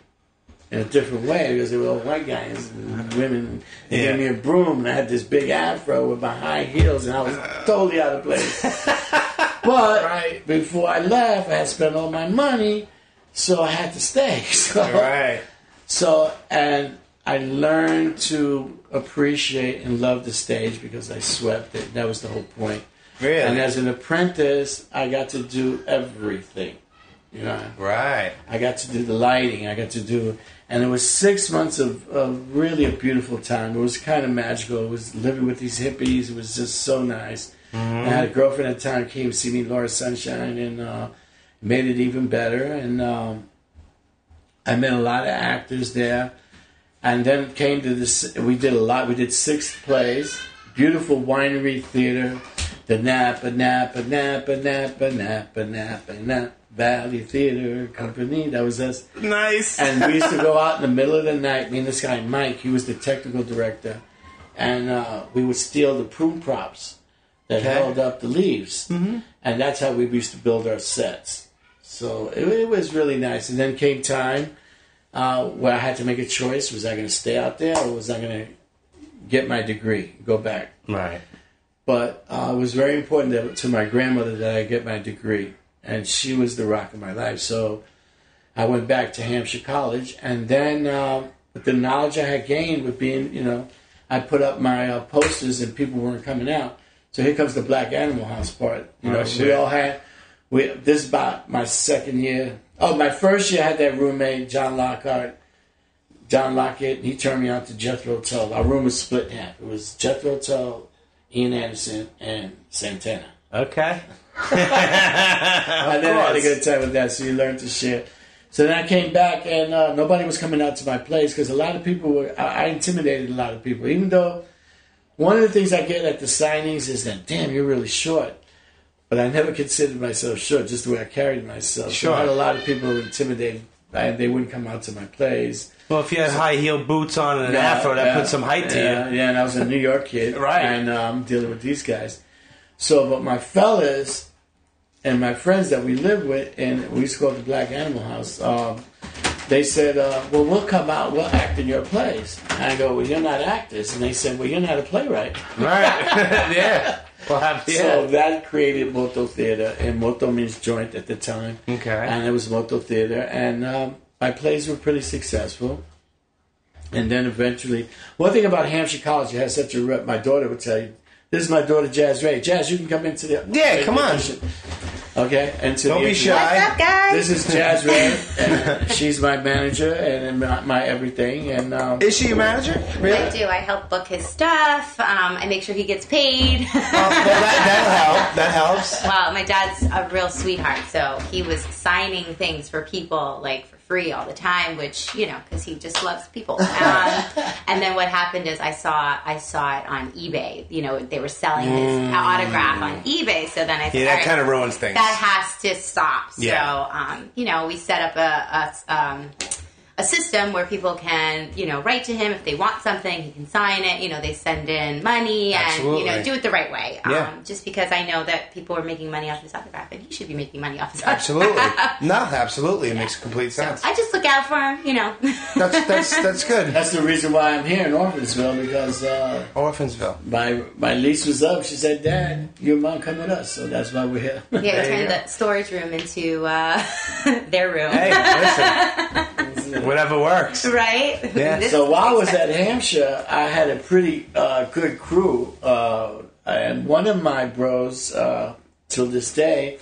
[0.72, 3.62] in a different way because they were all white guys and women.
[3.90, 4.12] They Yeah.
[4.12, 7.16] gave me a broom, and I had this big afro with my high heels, and
[7.16, 7.64] I was uh.
[7.68, 8.66] totally out of place.
[9.64, 10.46] but Right.
[10.48, 12.88] before I left, I had spent all my money,
[13.34, 14.44] so I had to stay.
[14.52, 15.42] So, right.
[15.88, 21.94] so, and I learned to appreciate and love the stage because I swept it.
[21.94, 22.84] That was the whole point.
[23.20, 23.42] Really?
[23.42, 26.78] And as an apprentice, I got to do everything.
[27.32, 28.34] You know, right.
[28.50, 29.66] I got to do the lighting.
[29.68, 33.74] I got to do, and it was six months of, of really a beautiful time.
[33.76, 34.84] It was kind of magical.
[34.84, 36.30] It was living with these hippies.
[36.30, 37.56] It was just so nice.
[37.74, 41.10] I had a girlfriend at the time came to see me, Laura Sunshine, and uh,
[41.62, 42.64] made it even better.
[42.64, 43.50] And um,
[44.66, 46.34] I met a lot of actors there.
[47.04, 48.36] And then came to this.
[48.38, 49.08] We did a lot.
[49.08, 50.40] We did six plays.
[50.76, 52.40] Beautiful winery theater.
[52.86, 58.50] The Napa, Napa, Napa, Napa, Napa, Napa, Napa Valley Theater Company.
[58.50, 59.08] That was us.
[59.20, 59.80] Nice.
[59.80, 61.72] And we used to go out in the middle of the night.
[61.72, 64.02] Me and this guy Mike, he was the technical director,
[64.56, 67.00] and uh, we would steal the prune props
[67.52, 67.74] that Okay.
[67.74, 69.18] held up the leaves, mm-hmm.
[69.44, 71.50] and that's how we used to build our sets.
[71.82, 73.50] So it, it was really nice.
[73.50, 74.56] And then came time
[75.14, 77.78] uh, where I had to make a choice: was I going to stay out there,
[77.78, 78.54] or was I going to
[79.28, 80.72] get my degree, go back?
[80.88, 81.20] right.
[81.86, 85.56] But uh, it was very important that, to my grandmother that I get my degree,
[85.84, 87.40] and she was the rock of my life.
[87.40, 87.84] So
[88.56, 92.86] I went back to Hampshire College, and then uh, with the knowledge I had gained
[92.86, 93.68] with being, you know,
[94.10, 96.78] I put up my uh, posters, and people weren't coming out.
[97.12, 98.92] So here comes the Black Animal House part.
[99.02, 100.02] You Oh, know, we all had.
[100.50, 102.60] We this is about my second year.
[102.80, 105.38] Oh, my first year I had that roommate, John Lockhart.
[106.30, 108.54] John Lockett, and he turned me on to Jethro Tull.
[108.54, 109.60] Our room was split in half.
[109.60, 110.90] It was Jethro Tull,
[111.36, 113.26] Ian Anderson, and Santana.
[113.54, 114.00] Okay.
[114.38, 118.06] I then had a good time with that, so you learn to share.
[118.50, 121.50] So then I came back, and uh, nobody was coming out to my place because
[121.50, 122.34] a lot of people were.
[122.40, 124.46] I, I intimidated a lot of people, even though
[125.22, 128.34] one of the things I get at the signings is that, damn, you're really short.
[129.08, 131.94] But I never considered myself short, just the way I carried myself.
[131.94, 133.62] So I had a lot of people intimidated,
[133.94, 135.72] and they wouldn't come out to my plays.
[135.90, 138.28] Well, if you had high heel boots on and an Yeah, afro, that yeah, put
[138.28, 139.18] some height to yeah, you.
[139.18, 140.64] Yeah, and I was a New York kid, Right.
[140.66, 142.24] And I'm dealing with these guys.
[142.78, 144.32] So, but my fellas
[145.04, 147.70] and my friends that we lived with, and we used to go to the Black
[147.70, 148.42] Animal House.
[148.42, 148.84] Um,
[149.50, 151.12] they said, uh, "Well, we'll come out.
[151.12, 154.40] We'll act in your plays." And I go, "Well, you're not actors," and they said,
[154.40, 156.06] "Well, you're not a playwright." Right.
[156.56, 157.00] yeah.
[157.30, 157.82] Well, yeah.
[157.82, 161.60] So that created Moto Theater, and Moto means joint at the time.
[161.68, 161.92] Okay.
[161.92, 165.84] And it was Moto Theater, and um, my plays were pretty successful.
[166.94, 170.06] And then eventually, one thing about Hampshire College, it has such a rep.
[170.06, 170.94] My daughter would tell you,
[171.30, 172.42] "This is my daughter, Jaz Ray.
[172.42, 174.20] Jaz, you can come into the Yeah, come on.
[175.16, 176.32] Okay, and to Don't the be shy.
[176.32, 177.28] What's up, guys?
[177.28, 178.18] This is Jaz Ray.
[178.46, 181.52] and she's my manager and my, my everything.
[181.52, 182.82] And um, Is she your manager?
[183.02, 183.18] Really?
[183.18, 183.46] I do.
[183.46, 184.98] I help book his stuff.
[185.02, 186.62] Um, I make sure he gets paid.
[186.62, 188.36] Oh, well, that, that'll help.
[188.36, 189.04] That helps.
[189.04, 193.78] well, my dad's a real sweetheart, so he was signing things for people like for
[193.92, 196.58] free all the time, which you know, because he just loves people.
[196.82, 197.24] Um,
[197.68, 200.66] and then what happened is I saw I saw it on eBay.
[200.70, 203.48] You know, they were selling his autograph on eBay.
[203.50, 204.96] So then I Yeah, "All that right, kind of ruins things.
[204.96, 206.32] that has to stop.
[206.32, 206.88] So, Yeah.
[206.92, 208.32] um, you know, we set up a
[208.90, 209.30] a, um,
[210.02, 213.22] a system where people can, you know, write to him if they want something.
[213.22, 214.02] He can sign it.
[214.02, 217.00] You know, they send in money and you know do it the right way.
[217.08, 217.30] Yeah.
[217.30, 220.14] Um, just because I know that people are making money off his autograph, and he
[220.14, 221.20] should be making money off his autograph.
[221.20, 221.62] Absolutely.
[222.08, 222.90] no, absolutely.
[222.90, 223.84] It makes complete sense.
[223.84, 224.86] I just look out for him.
[224.86, 225.16] You know.
[225.56, 226.74] That's that's that's good.
[226.74, 230.18] That's the reason why I'm here in Orphansville because uh, Orphansville.
[230.26, 231.64] my my lease was up.
[231.64, 234.44] She said, "Dad, your mom come with us," so that's why we're here.
[234.52, 236.84] Yeah, we turned the storage room into uh,
[237.50, 237.92] their room.
[237.92, 238.10] Hey,
[239.38, 239.86] listen.
[239.92, 240.66] Whatever works.
[240.66, 241.20] Right?
[241.36, 241.60] Yeah.
[241.68, 242.50] So while I was at.
[242.50, 248.56] Hampshire, I had a pretty uh, good crew, uh, and one of my bros uh,
[248.88, 249.80] till this day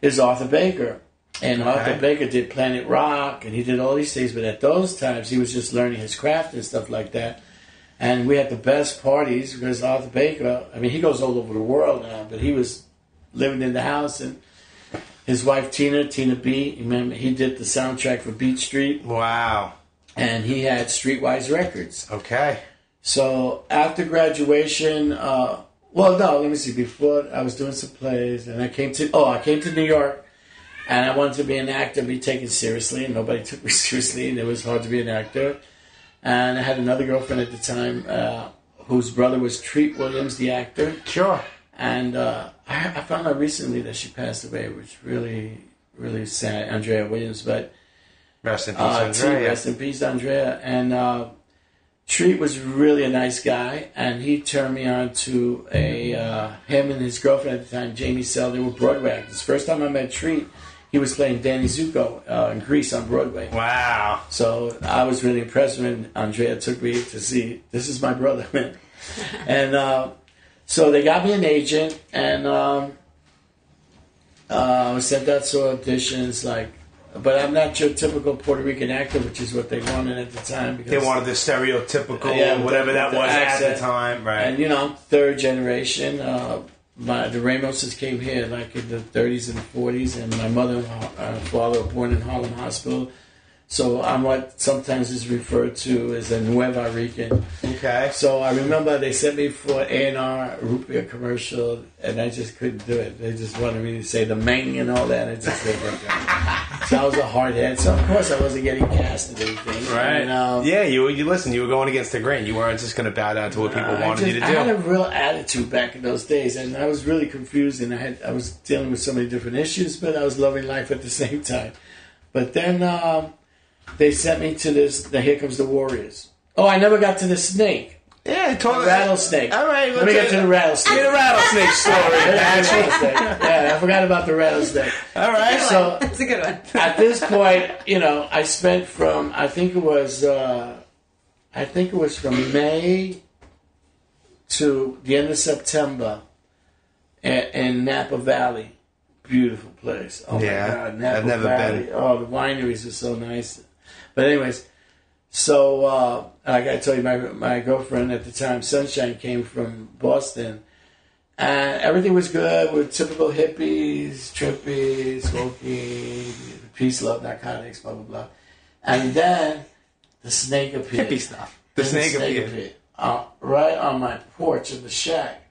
[0.00, 1.00] is Arthur Baker.
[1.42, 2.00] And Arthur Okay.
[2.00, 4.32] Baker did Planet Rock, and he did all these things.
[4.32, 7.42] But at those times, he was just learning his craft and stuff like that.
[8.00, 10.64] And we had the best parties because Arthur Baker.
[10.74, 12.84] I mean, he goes all over the world now, but he was
[13.34, 14.40] living in the house and.
[15.26, 19.74] His wife Tina, Tina B, remember he did the soundtrack for Beat Street, Wow.
[20.16, 22.08] and he had Streetwise Records.
[22.10, 22.58] Okay.
[23.02, 25.60] So after graduation, uh,
[25.92, 26.72] well, no, let me see.
[26.72, 29.84] Before I was doing some plays, and I came to oh, I came to New
[29.84, 30.24] York,
[30.88, 34.28] and I wanted to be an actor, be taken seriously, and nobody took me seriously,
[34.30, 35.58] and it was hard to be an actor.
[36.22, 38.48] And I had another girlfriend at the time, uh,
[38.86, 41.40] whose brother was Treat Williams, the actor, Sure.
[41.76, 45.58] And uh, I, I found out recently that she passed away, which really,
[45.96, 47.72] really sad, Andrea Williams, but.
[48.42, 49.48] Rest in peace, Uh, T, Andrea.
[49.48, 50.58] rest in peace, Andrea.
[50.62, 51.28] And uh,
[52.08, 56.90] Treat was really a nice guy, and he turned me on to a uh, him
[56.90, 58.50] and his girlfriend at the time, Jamie Sell.
[58.50, 59.40] They were Broadway actors.
[59.40, 60.48] First time I met Treat,
[60.90, 63.48] he was playing Danny Zuko uh, in Grease on Broadway.
[63.52, 64.22] Wow.
[64.28, 67.62] So I was really impressed when Andrea took me to see.
[67.70, 68.76] This is my brother, man.
[69.46, 70.10] and uh,
[70.72, 72.92] so they got me an agent, and um,
[74.48, 76.46] uh, I sent out to auditions.
[76.46, 76.72] Like,
[77.14, 80.40] but I'm not your typical Puerto Rican actor, which is what they wanted at the
[80.50, 80.78] time.
[80.78, 84.44] Because They wanted the stereotypical, Yeah, whatever the- that was at the time, right?
[84.46, 86.20] and you know, third generation.
[86.20, 86.62] Uh,
[86.96, 90.86] my the Ramoses came here like in the 30s and 40s, and my mother and
[91.18, 93.10] uh, father were born in Harlem Hospital.
[93.72, 97.42] So I'm what sometimes is referred to as a Nuyorican.
[97.64, 98.10] okay.
[98.12, 102.28] So I remember they sent me for A and W root beer commercial, and I
[102.28, 103.18] just couldn't do it.
[103.18, 105.26] They just wanted me to say the mang and all that.
[105.30, 106.00] I just didn't.
[106.88, 107.78] So I was a hard head.
[107.78, 109.94] So of course I wasn't getting cast and everything.
[109.96, 110.20] Right.
[110.20, 111.54] And, um, yeah, you you listen.
[111.54, 112.44] You were going against the grain.
[112.44, 114.58] You weren't just going to bow down to what people I wanted you just- to
[114.60, 117.94] I had a real attitude back in those days, and I was really confused, and
[117.94, 120.90] I had I was dealing with so many different issues, but I was loving life
[120.90, 121.72] at the same time.
[122.34, 123.32] But then um,
[123.98, 125.02] they sent me to this.
[125.04, 126.30] The Here Comes the Warriors.
[126.56, 129.52] Oh, I never got to the snake, Yeah, talk, rattlesnake.
[129.54, 130.96] All right, let me get to the rattlesnake.
[130.96, 133.14] Get a rattlesnake story, rattlesnake.
[133.42, 134.92] Yeah, I forgot about the rattlesnake.
[135.16, 135.60] All right.
[135.60, 136.60] So That's a good one.
[136.74, 140.76] at this point, you know, I spent from I think it was uh,
[141.54, 143.22] I think it was from May
[144.50, 146.20] to the end of September
[147.22, 148.72] in, in Napa Valley.
[149.22, 150.22] Beautiful place.
[150.28, 151.78] Oh Yeah, my God, Napa I've never Valley.
[151.84, 151.90] been.
[151.94, 153.62] Oh, the wineries are so nice.
[154.14, 154.66] But anyways,
[155.30, 160.62] so uh, gotta tell you, my my girlfriend at the time, Sunshine, came from Boston.
[161.38, 166.32] And everything was good with typical hippies, trippy, smoking,
[166.74, 168.26] peace, love, narcotics, blah, blah, blah.
[168.84, 169.64] And then
[170.22, 171.08] the snake appeared.
[171.08, 171.58] Hippie stuff.
[171.74, 172.74] The Then snake appeared.
[172.96, 175.42] Uh, right on my porch in the shack.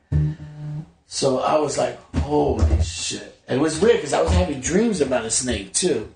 [1.07, 3.37] So I was like, holy shit.
[3.47, 6.09] And it was weird because I was having dreams about a snake too.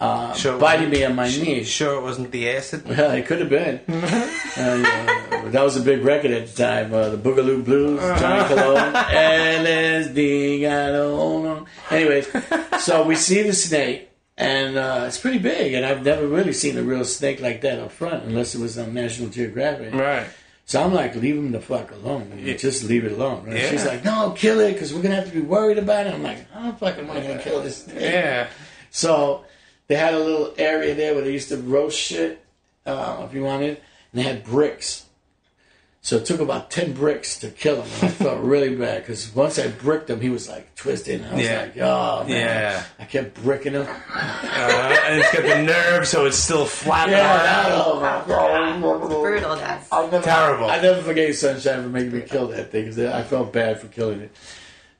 [0.00, 0.58] Uh, Sure.
[0.58, 1.62] biting me on my knee.
[1.62, 2.84] sure it wasn't the acid?
[2.88, 3.80] Well, it could have been.
[3.86, 6.94] And, uh, that was a big record at the time.
[6.94, 11.66] Uh, the Boogaloo Blues, Johnny Colón, LSD, got on.
[11.90, 12.28] Anyways,
[12.84, 15.74] so we see the snake, and uh, it's pretty big.
[15.74, 18.78] And I've never really seen a real snake like that up front, unless it was
[18.78, 19.92] on National Geographic.
[19.94, 20.26] Right.
[20.66, 22.32] So I'm like, leave him the fuck alone.
[22.42, 22.56] Yeah.
[22.56, 23.44] Just leave it alone.
[23.46, 23.56] Right?
[23.56, 23.70] Yeah.
[23.70, 26.14] She's like, no, kill it, because we're gonna have to be worried about it.
[26.14, 28.00] I'm like, how the fuck am I gonna kill this snake?
[28.00, 28.48] Yeah.
[28.90, 29.44] So
[29.90, 32.44] they had a little area there where they used to roast shit,
[32.86, 33.76] uh, if you wanted, and
[34.12, 35.06] they had bricks.
[36.00, 37.90] So it took about 10 bricks to kill him.
[38.00, 41.22] And I felt really bad because once I bricked him, he was like twisted.
[41.22, 41.60] And I was Yeah.
[41.62, 42.28] like, oh, man.
[42.30, 42.84] Yeah.
[43.00, 43.82] I kept bricking him.
[43.82, 47.10] Uh, and it's got the nerve, so it's still flat.
[47.10, 48.80] Yeah, oh my God.
[49.10, 49.78] Brutal, Des.
[49.90, 50.70] I'll never, Terrible.
[50.70, 53.88] I never forgave Sunshine for making me kill that thing because I felt bad for
[53.88, 54.30] killing it.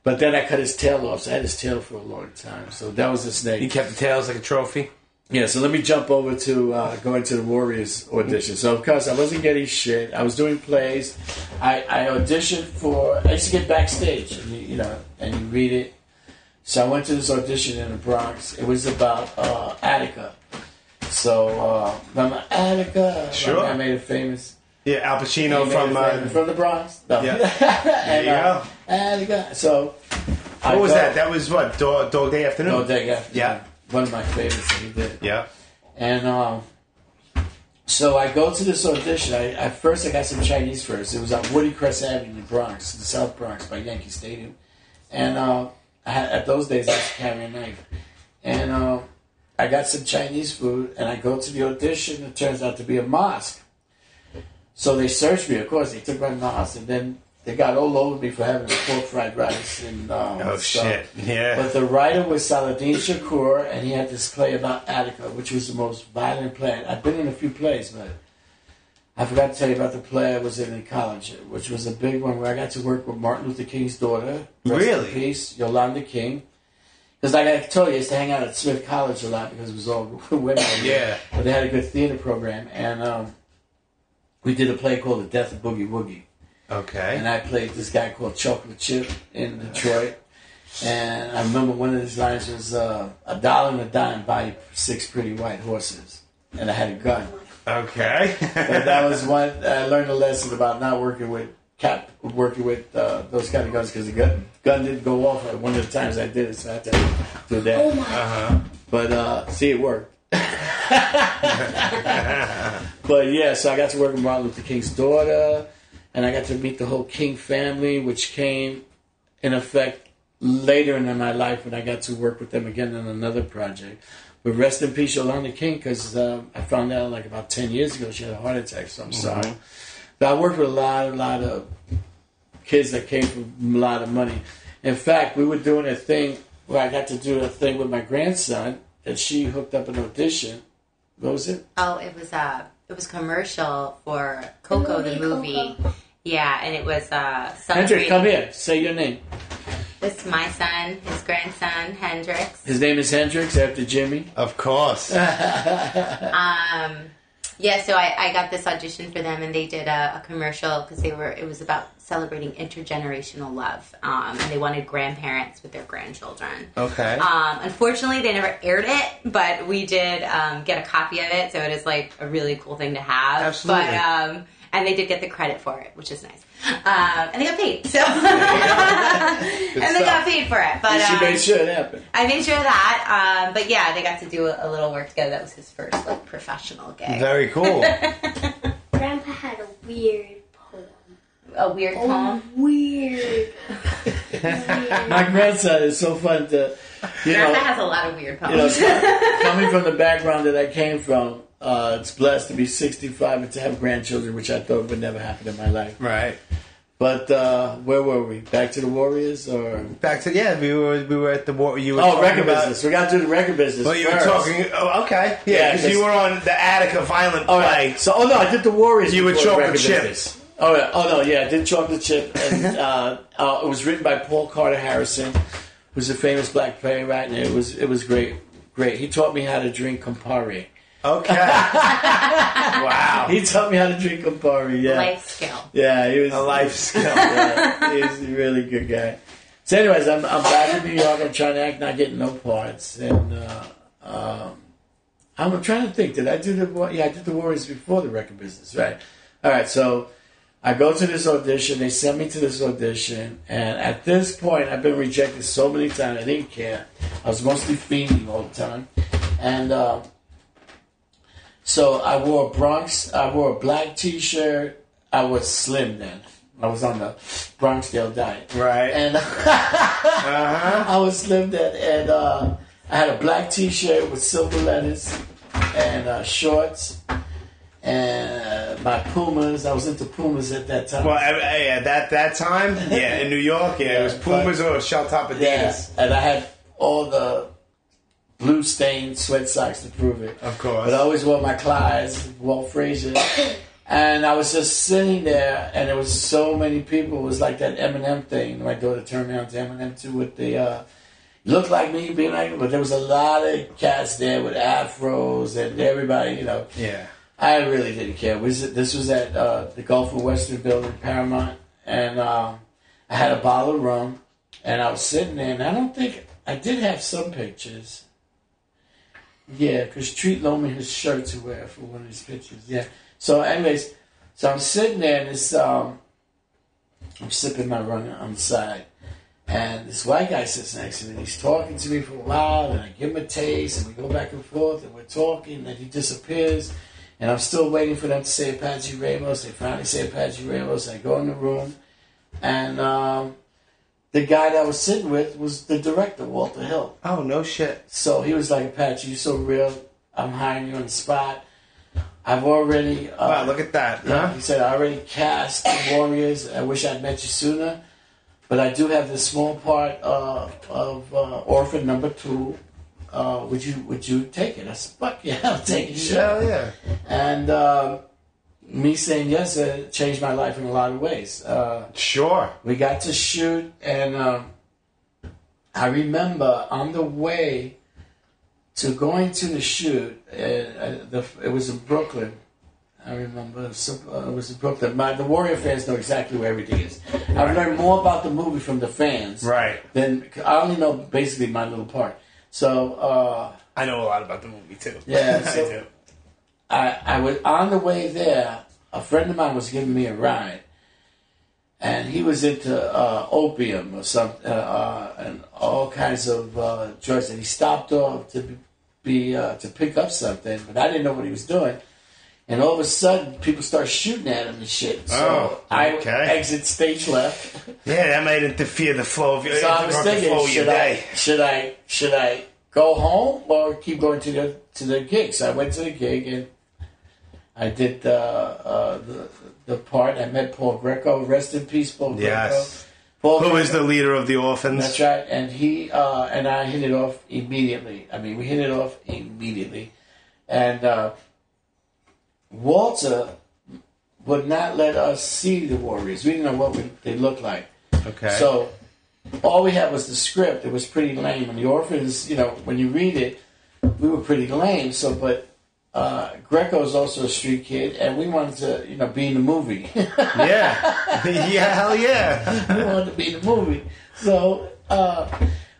[0.03, 2.31] But then I cut his tail off, so I had his tail for a long
[2.35, 2.71] time.
[2.71, 3.61] So that was the snake.
[3.61, 4.89] You kept the tails like a trophy.
[5.29, 8.57] Yeah, so let me jump over to uh, going to the Warriors audition.
[8.57, 10.13] So of course I wasn't getting shit.
[10.13, 11.17] I was doing plays.
[11.61, 13.17] I, I auditioned for.
[13.25, 15.93] I used to get backstage, and you, you know, and you read it.
[16.63, 18.57] So I went to this audition in the Bronx.
[18.57, 20.35] It was about uh, Attica.
[21.03, 23.29] So, uh, remember Attica?
[23.33, 23.65] Sure.
[23.65, 24.55] I made it famous.
[24.85, 25.95] Yeah, Al Pacino from.
[25.95, 27.01] Uh, from the Bronx.
[27.07, 27.21] No.
[27.21, 27.35] Yeah.
[28.07, 28.69] and, you uh, go.
[28.87, 29.55] Attica.
[29.55, 29.95] So,
[30.63, 31.15] what was that?
[31.15, 31.77] That was what?
[31.77, 32.73] Dog, Dog Day Afternoon?
[32.73, 33.37] Dog Day After.
[33.37, 33.63] Yeah.
[33.91, 35.19] One of my favorites that he did.
[35.21, 35.47] Yeah.
[35.97, 36.63] And um,
[37.85, 39.35] so I go to this audition.
[39.35, 41.13] I, at first, I got some Chinese first.
[41.13, 44.55] It was on Woodycrest Avenue in the Bronx, the South Bronx, by Yankee Stadium.
[45.11, 45.67] And uh,
[46.05, 47.85] I had, at those days, I was carrying a knife.
[48.43, 48.99] And uh,
[49.59, 52.23] I got some Chinese food, and I go to the audition.
[52.23, 53.60] It turns out to be a mosque.
[54.75, 55.93] So they searched me, of course.
[55.93, 59.35] They took my mask, and then they got all over me for having pork fried
[59.37, 60.83] rice and um, Oh, stuff.
[60.85, 61.07] shit.
[61.27, 61.55] Yeah.
[61.55, 65.67] But the writer was Saladin Shakur, and he had this play about Attica, which was
[65.67, 66.83] the most violent play.
[66.85, 68.09] I've been in a few plays, but
[69.17, 71.85] I forgot to tell you about the play I was in in college, which was
[71.85, 74.47] a big one where I got to work with Martin Luther King's daughter.
[74.65, 75.11] Really?
[75.11, 76.43] Peace, Yolanda King.
[77.19, 79.51] Because like I told you, I used to hang out at Smith College a lot
[79.51, 80.63] because it was all women.
[80.81, 81.17] Yeah.
[81.31, 83.35] But they had a good theater program, and um,
[84.43, 86.23] we did a play called The Death of Boogie Woogie
[86.69, 87.15] Okay.
[87.17, 90.15] and I played this guy called Chocolate Chip in Detroit.
[90.85, 94.55] And I remember one of his lines was uh, a dollar and a dime buy
[94.73, 96.21] six pretty white horses,
[96.57, 97.27] and I had a gun.
[97.67, 98.37] okay.
[98.39, 102.95] But that was one I learned a lesson about not working with cap, working with
[102.95, 105.85] uh, those kind of guns because the gun gun didn't go off at one of
[105.85, 106.91] the times I did it, so I had to
[107.49, 107.77] do that.
[107.85, 108.01] Oh my.
[108.03, 108.59] uh-huh.
[108.89, 110.13] But uh, see, it worked.
[113.03, 115.67] but yeah, so I got to work with Martin Luther King's daughter,
[116.13, 118.83] and I got to meet the whole King family, which came
[119.41, 123.07] in effect later in my life when I got to work with them again on
[123.07, 124.03] another project.
[124.43, 127.95] But rest in peace, Yolanda King, because uh, I found out like about 10 years
[127.95, 129.53] ago she had a heart attack, so I'm sorry.
[130.17, 131.67] But I worked with a lot, a lot of
[132.65, 134.41] kids that came from a lot of money.
[134.83, 137.89] In fact, we were doing a thing where I got to do a thing with
[137.89, 140.61] my grandson that she hooked up an audition.
[141.17, 141.65] What was it?
[141.77, 145.89] Oh, it was uh it was commercial for Coco the movie movie.
[146.23, 148.09] Yeah, and it was uh Hendrik, celebrating.
[148.09, 148.51] come here.
[148.53, 149.19] Say your name.
[149.99, 152.65] This is my son, his grandson Hendrix.
[152.65, 154.25] His name is Hendrix after Jimmy.
[154.35, 155.15] of course.
[155.15, 156.97] Um,
[157.59, 160.81] yeah, so I, I got this audition for them, and they did a, a commercial
[160.81, 161.31] because they were.
[161.31, 166.67] It was about celebrating intergenerational love, um, and they wanted grandparents with their grandchildren.
[166.75, 167.17] Okay.
[167.17, 171.53] Um, unfortunately, they never aired it, but we did um, get a copy of it,
[171.53, 173.43] so it is like a really cool thing to have.
[173.43, 173.85] Absolutely.
[173.85, 174.43] But um,
[174.73, 176.43] and they did get the credit for it, which is nice.
[176.65, 180.81] Um, and they got paid, so and they got paid for it.
[180.81, 182.03] But she um, made sure it happened.
[182.13, 183.45] I made sure of that.
[183.47, 185.29] Um, but yeah, they got to do a, a little work together.
[185.29, 187.19] That was his first like professional gig.
[187.21, 187.79] Very cool.
[188.91, 190.40] Grandpa had a weird poem.
[191.55, 192.43] A weird Oh, poem.
[192.55, 193.53] weird.
[195.09, 196.75] My grandson is so fun to,
[197.25, 200.55] you Grandpa know, has a lot of weird you know, coming from the background that
[200.55, 201.41] I came from.
[201.59, 205.19] Uh, it's blessed to be 65 and to have grandchildren, which I thought would never
[205.19, 205.95] happen in my life.
[205.99, 206.37] right.
[206.97, 208.41] But uh, where were we?
[208.41, 211.79] Back to the Warriors, or Back to yeah, we were we were at the war.
[211.79, 212.83] You were oh, talking record about, business?
[212.83, 213.87] We got to do the record business.
[213.87, 214.65] Well, you were talking.
[214.71, 215.39] Oh, okay.
[215.47, 217.65] Yeah, Yeah, because you were on the Attica violent All play.
[217.89, 217.99] right.
[217.99, 219.15] So, oh no, I did the Warriors.
[219.15, 220.01] You were before the chocolate record chip.
[220.03, 220.40] business.
[220.63, 220.91] Oh yeah.
[220.93, 224.47] Oh no, yeah, I did chocolate chip, and uh, uh, it was written by Paul
[224.47, 225.33] Carter Harrison,
[225.95, 228.35] who's a famous black playwright, and it was it was great.
[228.75, 228.97] Great.
[228.99, 230.67] He taught me how to drink Campari.
[231.03, 231.33] Okay.
[231.35, 233.25] wow.
[233.29, 234.81] He taught me how to drink Campari.
[234.81, 234.95] Yeah.
[234.97, 235.69] Life skill.
[235.73, 237.01] Yeah, he was A life skill.
[237.15, 239.17] yeah, he's a really good guy.
[239.63, 241.19] So, anyways, I'm, I'm back in New York.
[241.21, 243.63] I'm trying to act, not getting no parts, and uh,
[244.03, 244.57] um,
[245.37, 246.15] I'm trying to think.
[246.15, 246.65] Did I do the?
[246.67, 248.97] Wa- Yeah, I did the Warriors before the record business, right?
[249.43, 250.07] All right, so
[250.63, 251.79] I go to this audition.
[251.79, 255.89] They send me to this audition, and at this point, I've been rejected so many
[255.89, 256.19] times.
[256.19, 256.85] I didn't care.
[257.25, 258.87] I was mostly fiending all the time,
[259.39, 259.71] and.
[259.71, 260.01] Uh,
[261.63, 264.83] so I wore a Bronx, I wore a black T-shirt.
[265.13, 266.19] I was slim then.
[266.61, 267.13] I was on the
[267.59, 268.89] Bronxdale diet, Right.
[268.89, 269.15] and
[270.23, 270.83] Uh-huh.
[270.87, 272.55] I was slim then, and uh,
[272.89, 275.17] I had a black T-shirt with silver letters
[275.75, 276.97] and uh, shorts,
[277.83, 279.65] and uh, my Pumas.
[279.65, 281.05] I was into Pumas at that time.
[281.05, 284.79] Well, at that that time, yeah, in New York, yeah, it was Yeah, Pumas or
[284.81, 285.41] shell top Adidas.
[285.41, 287.47] Yes, and I had all the
[288.37, 290.37] blue stained sweat socks to prove it.
[290.41, 290.85] Of course.
[290.85, 293.13] But I always wore my Clydes, Walt Frazier.
[293.87, 297.19] and I was just sitting there, and there was so many people.
[297.19, 298.63] It was like that Eminem thing.
[298.63, 300.83] My daughter turned me on to Eminem too with the uh,
[301.45, 305.57] look like me, being like, but there was a lot of cats there with afros
[305.57, 306.67] and everybody, you know.
[306.77, 307.07] Yeah.
[307.41, 308.37] I really didn't care.
[308.37, 312.59] Was it, this was at uh, the Gulf of Western Building, Paramount, and um,
[313.09, 314.21] I had a bottle of rum,
[314.63, 318.05] and I was sitting there, and I don't think I did have some pictures.
[319.57, 322.63] Yeah, because Treat loaned me his shirt to wear for one of his pictures.
[322.67, 322.85] Yeah.
[323.17, 323.93] So, anyways,
[324.35, 325.99] so I'm sitting there and this um,
[327.19, 328.85] I'm sipping my rum on the side,
[329.47, 331.11] and this white guy sits next to me.
[331.11, 333.95] and He's talking to me for a while, and I give him a taste, and
[333.95, 336.73] we go back and forth, and we're talking, and he disappears,
[337.21, 339.43] and I'm still waiting for them to say Apache Ramos.
[339.45, 340.89] They finally say Apache Ramos.
[340.89, 341.75] I go in the room,
[342.41, 343.35] and um,
[344.11, 346.97] the guy that I was sitting with was the director, Walter Hill.
[347.05, 347.83] Oh no shit.
[347.87, 349.73] So he was like, Apache, you're so real.
[350.13, 351.45] I'm hiring you on the spot.
[352.25, 353.09] I've already.
[353.09, 354.03] Uh, Wow, look at that.
[354.05, 354.33] yeah, Huh?
[354.33, 356.51] he said, I already cast the Warriors.
[356.51, 357.81] I wish I'd met you sooner.
[358.49, 362.57] But I do have this small part uh, of uh, Orphan number two.
[363.11, 364.67] Uh, would you would you take it?
[364.67, 365.97] I said, fuck yeah, I'll take it.
[365.97, 366.17] Sure.
[366.21, 366.71] Hell yeah.
[367.07, 367.99] And uh,
[368.63, 371.43] me saying yes uh, changed my life in a lot of ways.
[371.43, 372.49] Uh, Sure.
[372.63, 374.45] we got to shoot, and um,
[375.75, 377.77] I remember on the way
[378.75, 382.33] to going to the shoot, uh, the, it was in Brooklyn.
[383.05, 384.95] I remember it was, some- it was in Brooklyn.
[384.95, 387.01] My, the Warrior fans know exactly where everything is.
[387.29, 389.81] I've learned more about the movie from the fans Right.
[389.93, 392.15] than I only know basically my little part.
[392.51, 394.99] So uh, I know a lot about the movie too.
[395.07, 395.83] Yeah, I do.
[396.69, 398.65] I, I was on the way there.
[398.93, 400.61] A friend of mine was giving me a ride,
[401.79, 406.91] and he was into uh, opium or something, uh, uh, and all kinds of uh,
[407.01, 407.29] drugs.
[407.29, 408.57] And he stopped off to be,
[409.03, 411.77] be uh, to pick up something, but I didn't know what he was doing.
[412.51, 415.07] And all of a sudden, people start shooting at him and shit.
[415.09, 417.69] So Oh, I exit stage left.
[417.85, 421.03] Yeah, that might interfere the flow of your, So I was thinking, should I, day.
[421.15, 425.33] should I, should I go home or keep going to the to the gig?
[425.33, 426.47] So I went to the gig and
[427.55, 429.29] I did the uh, the,
[429.65, 430.17] the part.
[430.17, 431.23] I met Paul Greco.
[431.25, 432.51] Rest in peace, Paul Yes.
[432.51, 432.87] Greco.
[433.21, 434.79] Paul Who Greco- is the leader of the orphans?
[434.83, 435.25] That's right.
[435.29, 438.07] And he uh, and I hit it off immediately.
[438.11, 439.91] I mean, we hit it off immediately.
[440.49, 441.11] And uh,
[442.51, 443.29] Walter
[444.25, 446.23] would not let us see the Warriors.
[446.23, 447.67] We didn't know what we, they looked like.
[448.05, 448.35] Okay.
[448.37, 448.69] So
[449.43, 450.65] all we had was the script.
[450.65, 451.49] It was pretty lame.
[451.49, 453.39] And the orphans, you know, when you read it,
[453.99, 454.91] we were pretty lame.
[454.91, 455.47] So, but
[455.93, 459.33] uh, Greco is also a street kid, and we wanted to, you know, be in
[459.33, 459.89] the movie.
[459.95, 461.25] yeah.
[461.25, 462.75] yeah, hell yeah.
[462.75, 463.83] we wanted to be in the movie.
[464.15, 465.27] So, uh,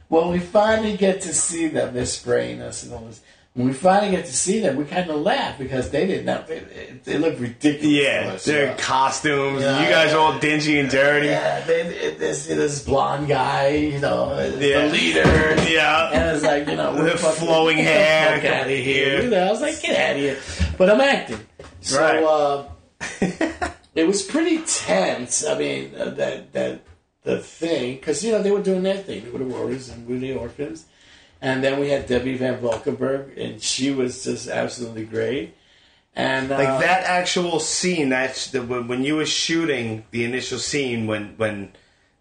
[0.08, 3.22] when we finally get to see them, they're spraying us and all this.
[3.54, 6.42] When we finally get to see them, we kind of laugh because they didn't know.
[6.48, 7.86] They, they look ridiculous.
[7.86, 8.78] Yeah, their you know.
[8.78, 9.62] costumes.
[9.62, 10.16] Yeah, you guys yeah.
[10.16, 11.28] are all dingy and dirty.
[11.28, 14.88] Yeah, they, this, this blonde guy, you know, Yeah.
[14.88, 15.70] the leader.
[15.70, 16.12] Yeah.
[16.14, 18.38] And it's like, you know, The fucking- flowing hair.
[18.40, 19.24] Fuck out of here.
[19.24, 20.38] You know, I was like, get out of here.
[20.78, 21.40] But I'm acting.
[21.82, 22.24] So Right.
[22.24, 22.66] uh,
[23.96, 25.46] it was pretty tense.
[25.46, 26.82] I mean, uh, that that
[27.24, 29.26] the thing, because, you know, they were doing their thing.
[29.26, 30.86] They were the Warriors and we were the Orphans.
[31.42, 35.56] And then we had Debbie Van Valkenburgh, and she was just absolutely great.
[36.16, 40.60] And uh, Like that actual scene, that's the, when when you were shooting the initial
[40.60, 41.74] scene when when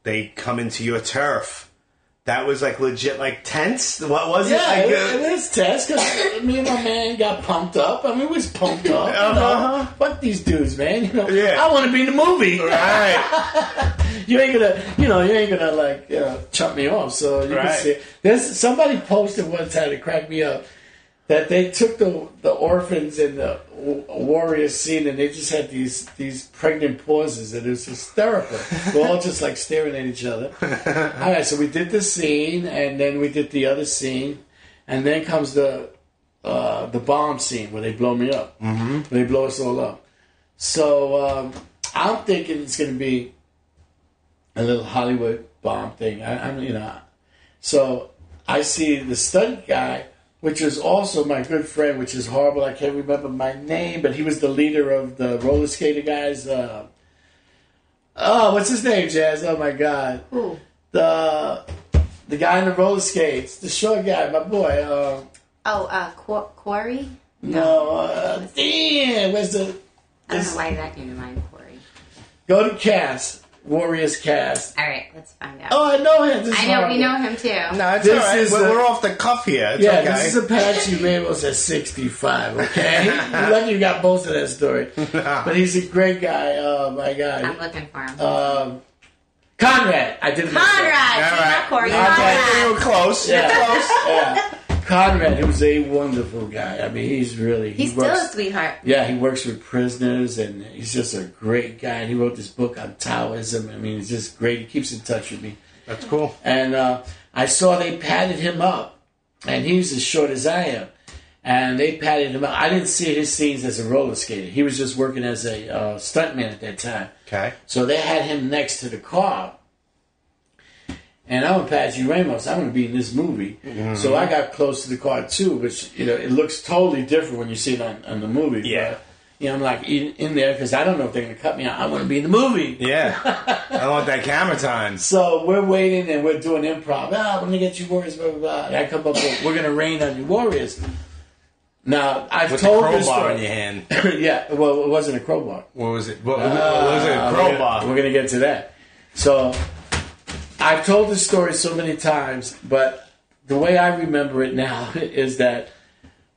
[0.04, 1.66] they come into your turf.
[2.26, 4.00] That was like legit, like tense.
[4.00, 4.54] What was it?
[4.54, 8.04] Yeah, Like, it, uh, it was tense because me and my man got pumped up.
[8.04, 9.08] I mean, we was pumped up.
[9.08, 9.46] You know?
[9.46, 9.86] Uh-huh.
[9.98, 11.06] Fuck these dudes, man.
[11.06, 11.56] You know, Yeah.
[11.60, 12.60] I want to be in the movie.
[12.60, 13.96] right.
[14.30, 17.12] You ain't gonna, you know, you ain't gonna like, you know, chop me off.
[17.12, 17.66] So you Right.
[17.68, 17.96] can see.
[18.22, 20.64] There's somebody posted one time to crack me up
[21.26, 23.58] that they took the the orphans in the
[24.08, 28.58] warrior scene and they just had these these pregnant pauses and it was hysterical.
[28.94, 30.52] We're all just like staring at each other.
[31.20, 34.38] all right, so we did the scene and then we did the other scene,
[34.86, 35.88] and then comes the
[36.44, 38.58] uh, the bomb scene where they blow me up.
[38.60, 39.14] Mm-hmm.
[39.14, 40.04] They blow us all up.
[40.56, 41.52] So um,
[41.94, 43.32] I'm thinking it's going to be
[44.60, 46.22] a little Hollywood bomb thing.
[46.22, 46.92] I, I'm, you know,
[47.60, 48.10] so
[48.46, 50.06] I see the stunt guy,
[50.40, 52.64] which is also my good friend, which is horrible.
[52.64, 56.46] I can't remember my name, but he was the leader of the roller skater guys.
[56.46, 56.86] Uh,
[58.16, 59.42] oh, what's his name, Jaz?
[59.44, 60.58] Oh my God, Who?
[60.92, 61.64] the
[62.28, 64.82] the guy in the roller skates, the short guy, my boy.
[64.82, 65.20] Uh,
[65.66, 67.06] Oh, uh, Qu- Quarry?
[67.42, 69.74] no, uh, damn, where's the?
[70.28, 71.78] I don't know why that came to mind, Quarry.
[72.48, 74.78] Go to cast Warriors cast.
[74.78, 75.68] All right, let's find out.
[75.72, 76.44] Oh, I know him.
[76.44, 76.94] This I know, horrible.
[76.96, 77.76] we know him too.
[77.76, 78.38] No, it's This all right.
[78.38, 79.70] is We're, a- we're off the cuff here.
[79.74, 80.04] It's Yeah, okay.
[80.04, 83.04] this is Apache Ramos at 65, okay?
[83.30, 84.88] You're lucky you got most of that story.
[85.12, 86.56] But he's a great guy.
[86.56, 88.20] Oh, my god, I'm looking for him.
[88.20, 88.82] Um,
[89.58, 90.18] Conrad.
[90.22, 90.70] I did it myself.
[90.70, 91.22] Conrad!
[91.22, 91.50] All see, right.
[91.60, 93.02] not Corey, Yeah, Okay, you were Conrad.
[93.02, 93.28] close.
[93.28, 93.66] You're Yeah.
[93.66, 93.90] close.
[94.06, 94.54] Yeah.
[94.90, 96.78] Conrad, who's a wonderful guy.
[96.80, 97.72] I mean, he's really.
[97.72, 98.74] He He's still a sweetheart.
[98.84, 102.00] Yeah, he works with prisoners, and he's just a great guy.
[102.00, 103.70] And he wrote this book on Taoism.
[103.70, 104.58] I mean, he's just great.
[104.58, 105.56] He keeps in touch with me.
[105.86, 106.34] That's cool.
[106.42, 108.98] And uh, I saw they padded him up,
[109.46, 110.88] and he's as short as I am.
[111.44, 112.50] and they patted him up.
[112.50, 114.50] I didn't see his scenes as a roller skater.
[114.50, 117.08] He was just working as a uh, stuntman at that time.
[117.28, 117.54] Okay.
[117.66, 119.54] So they had him next to the car.
[121.30, 122.48] And I'm Apache Ramos.
[122.48, 123.60] I'm going to be in this movie.
[123.94, 127.38] So I got close to the car too, which, you know, it looks totally different
[127.38, 128.68] when you see it on, on the movie.
[128.68, 128.90] Yeah.
[128.90, 129.02] But,
[129.38, 131.40] you know, I'm like in, in there because I don't know if they're going to
[131.40, 131.78] cut me out.
[131.78, 132.76] I want to be in the movie.
[132.80, 133.16] Yeah.
[133.70, 134.98] I want that camera time.
[134.98, 137.10] So we're waiting and we're doing improv.
[137.14, 138.66] Ah, we're going to get you warriors, blah, blah, blah.
[138.66, 140.84] And I come up with, we're going to rain on you warriors.
[141.84, 143.86] Now, I've With the told this crowbar in your hand.
[144.20, 145.64] yeah, well, it wasn't a crowbar.
[145.74, 146.24] What was it?
[146.24, 147.12] What, what was it?
[147.12, 147.86] Uh, A crowbar.
[147.86, 148.74] we're gonna get to that.
[149.14, 149.54] So
[150.60, 153.08] I've told this story so many times, but
[153.46, 155.70] the way I remember it now is that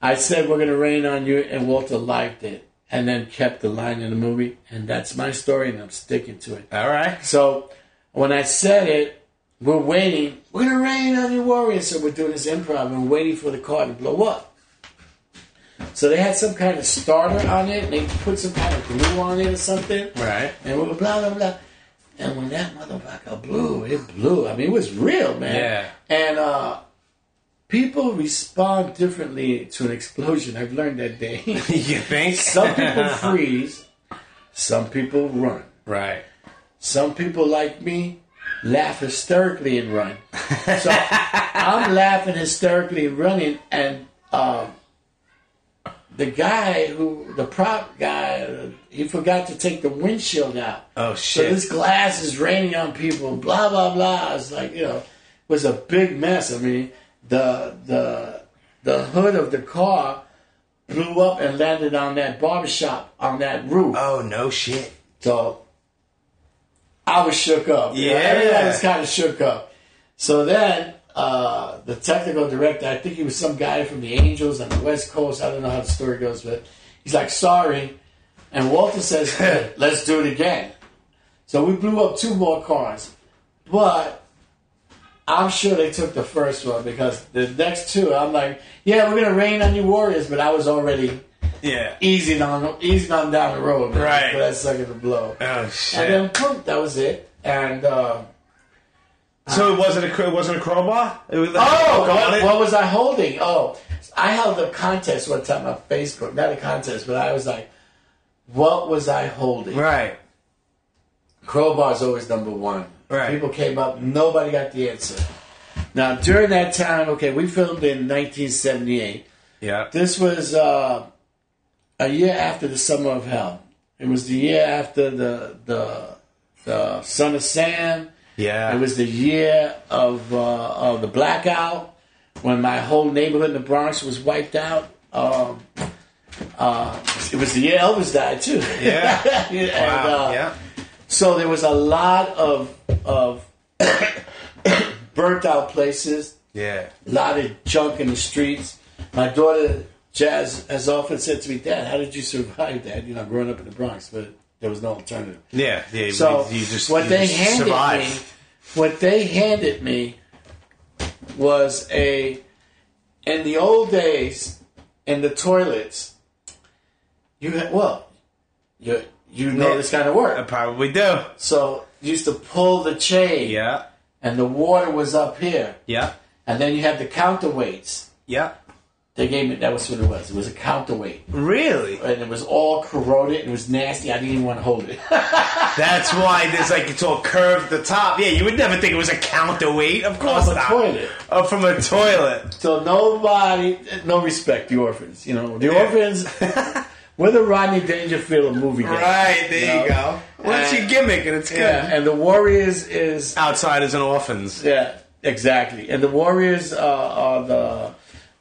[0.01, 3.69] I said we're gonna rain on you, and Walter liked it, and then kept the
[3.69, 6.67] line in the movie, and that's my story, and I'm sticking to it.
[6.71, 7.23] All right.
[7.23, 7.69] So
[8.13, 9.27] when I said it,
[9.61, 10.41] we're waiting.
[10.53, 11.87] We're gonna rain on you, warriors.
[11.87, 14.55] So we're doing this improv, and we're waiting for the car to blow up.
[15.93, 18.87] So they had some kind of starter on it, and they put some kind of
[18.87, 20.09] glue on it or something.
[20.15, 20.53] Right.
[20.63, 21.57] And we were blah blah blah.
[22.19, 24.47] And when that motherfucker blew, it blew.
[24.47, 25.55] I mean, it was real, man.
[25.55, 25.89] Yeah.
[26.09, 26.81] And uh,
[27.67, 30.55] people respond differently to an explosion.
[30.55, 31.41] I've learned that day.
[31.45, 32.35] You think?
[32.55, 33.85] some people freeze.
[34.51, 35.63] Some people run.
[35.85, 36.23] Right.
[36.79, 38.19] Some people like me
[38.63, 40.17] laugh hysterically and run.
[40.79, 44.71] So I'm laughing hysterically and running, and um,
[46.17, 50.85] the guy who the prop guy he forgot to take the windshield out.
[50.95, 51.45] Oh shit!
[51.45, 53.35] So this glass is raining on people.
[53.37, 54.35] Blah blah blah.
[54.35, 55.05] It's like you know, it
[55.47, 56.53] was a big mess.
[56.53, 56.91] I mean,
[57.27, 58.43] the the
[58.83, 60.23] the hood of the car
[60.87, 63.95] blew up and landed on that barbershop on that roof.
[63.97, 64.93] oh no shit.
[65.21, 65.63] So
[67.07, 67.95] I was shook up.
[67.95, 68.21] You know, Yeah.
[68.21, 69.73] everybody was kind of shook up.
[70.15, 74.59] So then uh, the technical director, I think he was some guy from the Angels
[74.61, 75.41] on the West Coast.
[75.41, 76.63] I don't know how the story goes, but
[77.03, 77.99] he's like, sorry.
[78.51, 80.71] And Walter says, "Hey, let's do it again.
[81.45, 83.11] So we blew up two more cars.
[83.71, 84.23] But
[85.27, 89.21] I'm sure they took the first one because the next two, I'm like, yeah, we're
[89.21, 91.19] going to rain on you Warriors, but I was already
[91.61, 91.95] Yeah.
[92.01, 94.31] easing on easing on down the road, man, Right.
[94.33, 95.35] For that second to blow.
[95.39, 95.99] Oh shit!
[95.99, 97.29] And then poof, that was it.
[97.43, 98.23] And uh,
[99.47, 101.19] So it wasn't a cr- it wasn't a crowbar.
[101.29, 102.43] It was oh, Got what, it?
[102.43, 103.39] what was I holding?
[103.41, 103.77] Oh,
[104.15, 106.33] I held a contest one time on Facebook.
[106.33, 107.69] Not a contest, but I was like,
[108.47, 109.75] what was I holding?
[109.75, 110.17] Right.
[111.45, 112.85] Crowbar's always number one.
[113.09, 113.31] Right.
[113.31, 115.21] People came up, nobody got the answer.
[115.93, 119.27] Now during that time, okay, we filmed in 1978.
[119.61, 119.89] Yeah.
[119.91, 121.05] This was uh,
[121.99, 123.61] a year after the Summer of Hell.
[123.99, 126.15] It was the year after the the
[126.65, 128.09] the Son of Sam.
[128.35, 128.75] Yeah.
[128.75, 131.95] It was the year of uh, of the blackout
[132.41, 134.89] when my whole neighborhood in the Bronx was wiped out.
[135.11, 135.61] Um,
[136.57, 136.99] uh,
[137.31, 138.57] it was the year Elvis died too.
[138.81, 139.21] Yeah.
[139.51, 140.27] and, Wow.
[140.27, 140.55] uh, yeah.
[141.07, 142.75] So there was a lot of
[143.05, 143.45] of
[145.13, 146.87] burnt out places Yeah.
[147.07, 148.79] a lot of junk in the streets.
[149.13, 153.05] My daughter Jaz has often said to me, "Dad, how did you survive that?
[153.05, 154.29] You know, growing up in the Bronx, but
[154.63, 155.83] there was no alternative." Yeah.
[155.91, 156.11] Yeah.
[156.13, 157.99] So you just what they just handed survive.
[157.99, 160.15] me, what they handed me,
[161.37, 162.39] was a.
[163.25, 164.59] In the old days,
[165.05, 166.13] in the toilets,
[167.39, 168.07] you had well,
[168.79, 169.77] you you know Yeah.
[169.77, 170.47] this kind of I work.
[170.47, 171.19] probably do.
[171.37, 173.83] So you used to pull the chain, Yeah.
[174.21, 176.13] and the water was up here, Yeah.
[176.45, 178.07] and then you had the counterweights.
[178.25, 178.51] Yeah.
[179.15, 180.31] They gave me that was what it was.
[180.31, 181.99] It was a counterweight, Really?
[181.99, 183.41] and it was all corroded.
[183.41, 184.11] and It was nasty.
[184.11, 184.99] I didn't even want to hold it.
[185.09, 188.17] That's why there's like it's all curved at the top.
[188.19, 190.03] Yeah, you would never think it was a counterweight.
[190.03, 190.67] Of course From a not.
[190.67, 191.09] toilet.
[191.29, 192.55] Oh, from a toilet.
[192.55, 194.69] so nobody, no respect.
[194.69, 196.25] The orphans, you know, the orphans.
[197.17, 198.93] we're the Rodney Dangerfield of movie game.
[198.93, 199.95] Right there you No.
[199.95, 200.19] go.
[200.39, 201.59] Well, that's Uh, your gimmick, and it's good.
[201.59, 204.63] Yeah, and the Warriors is Outsiders and orphans.
[204.63, 205.91] yeah, exactly.
[205.91, 207.91] And the Warriors uh, are the.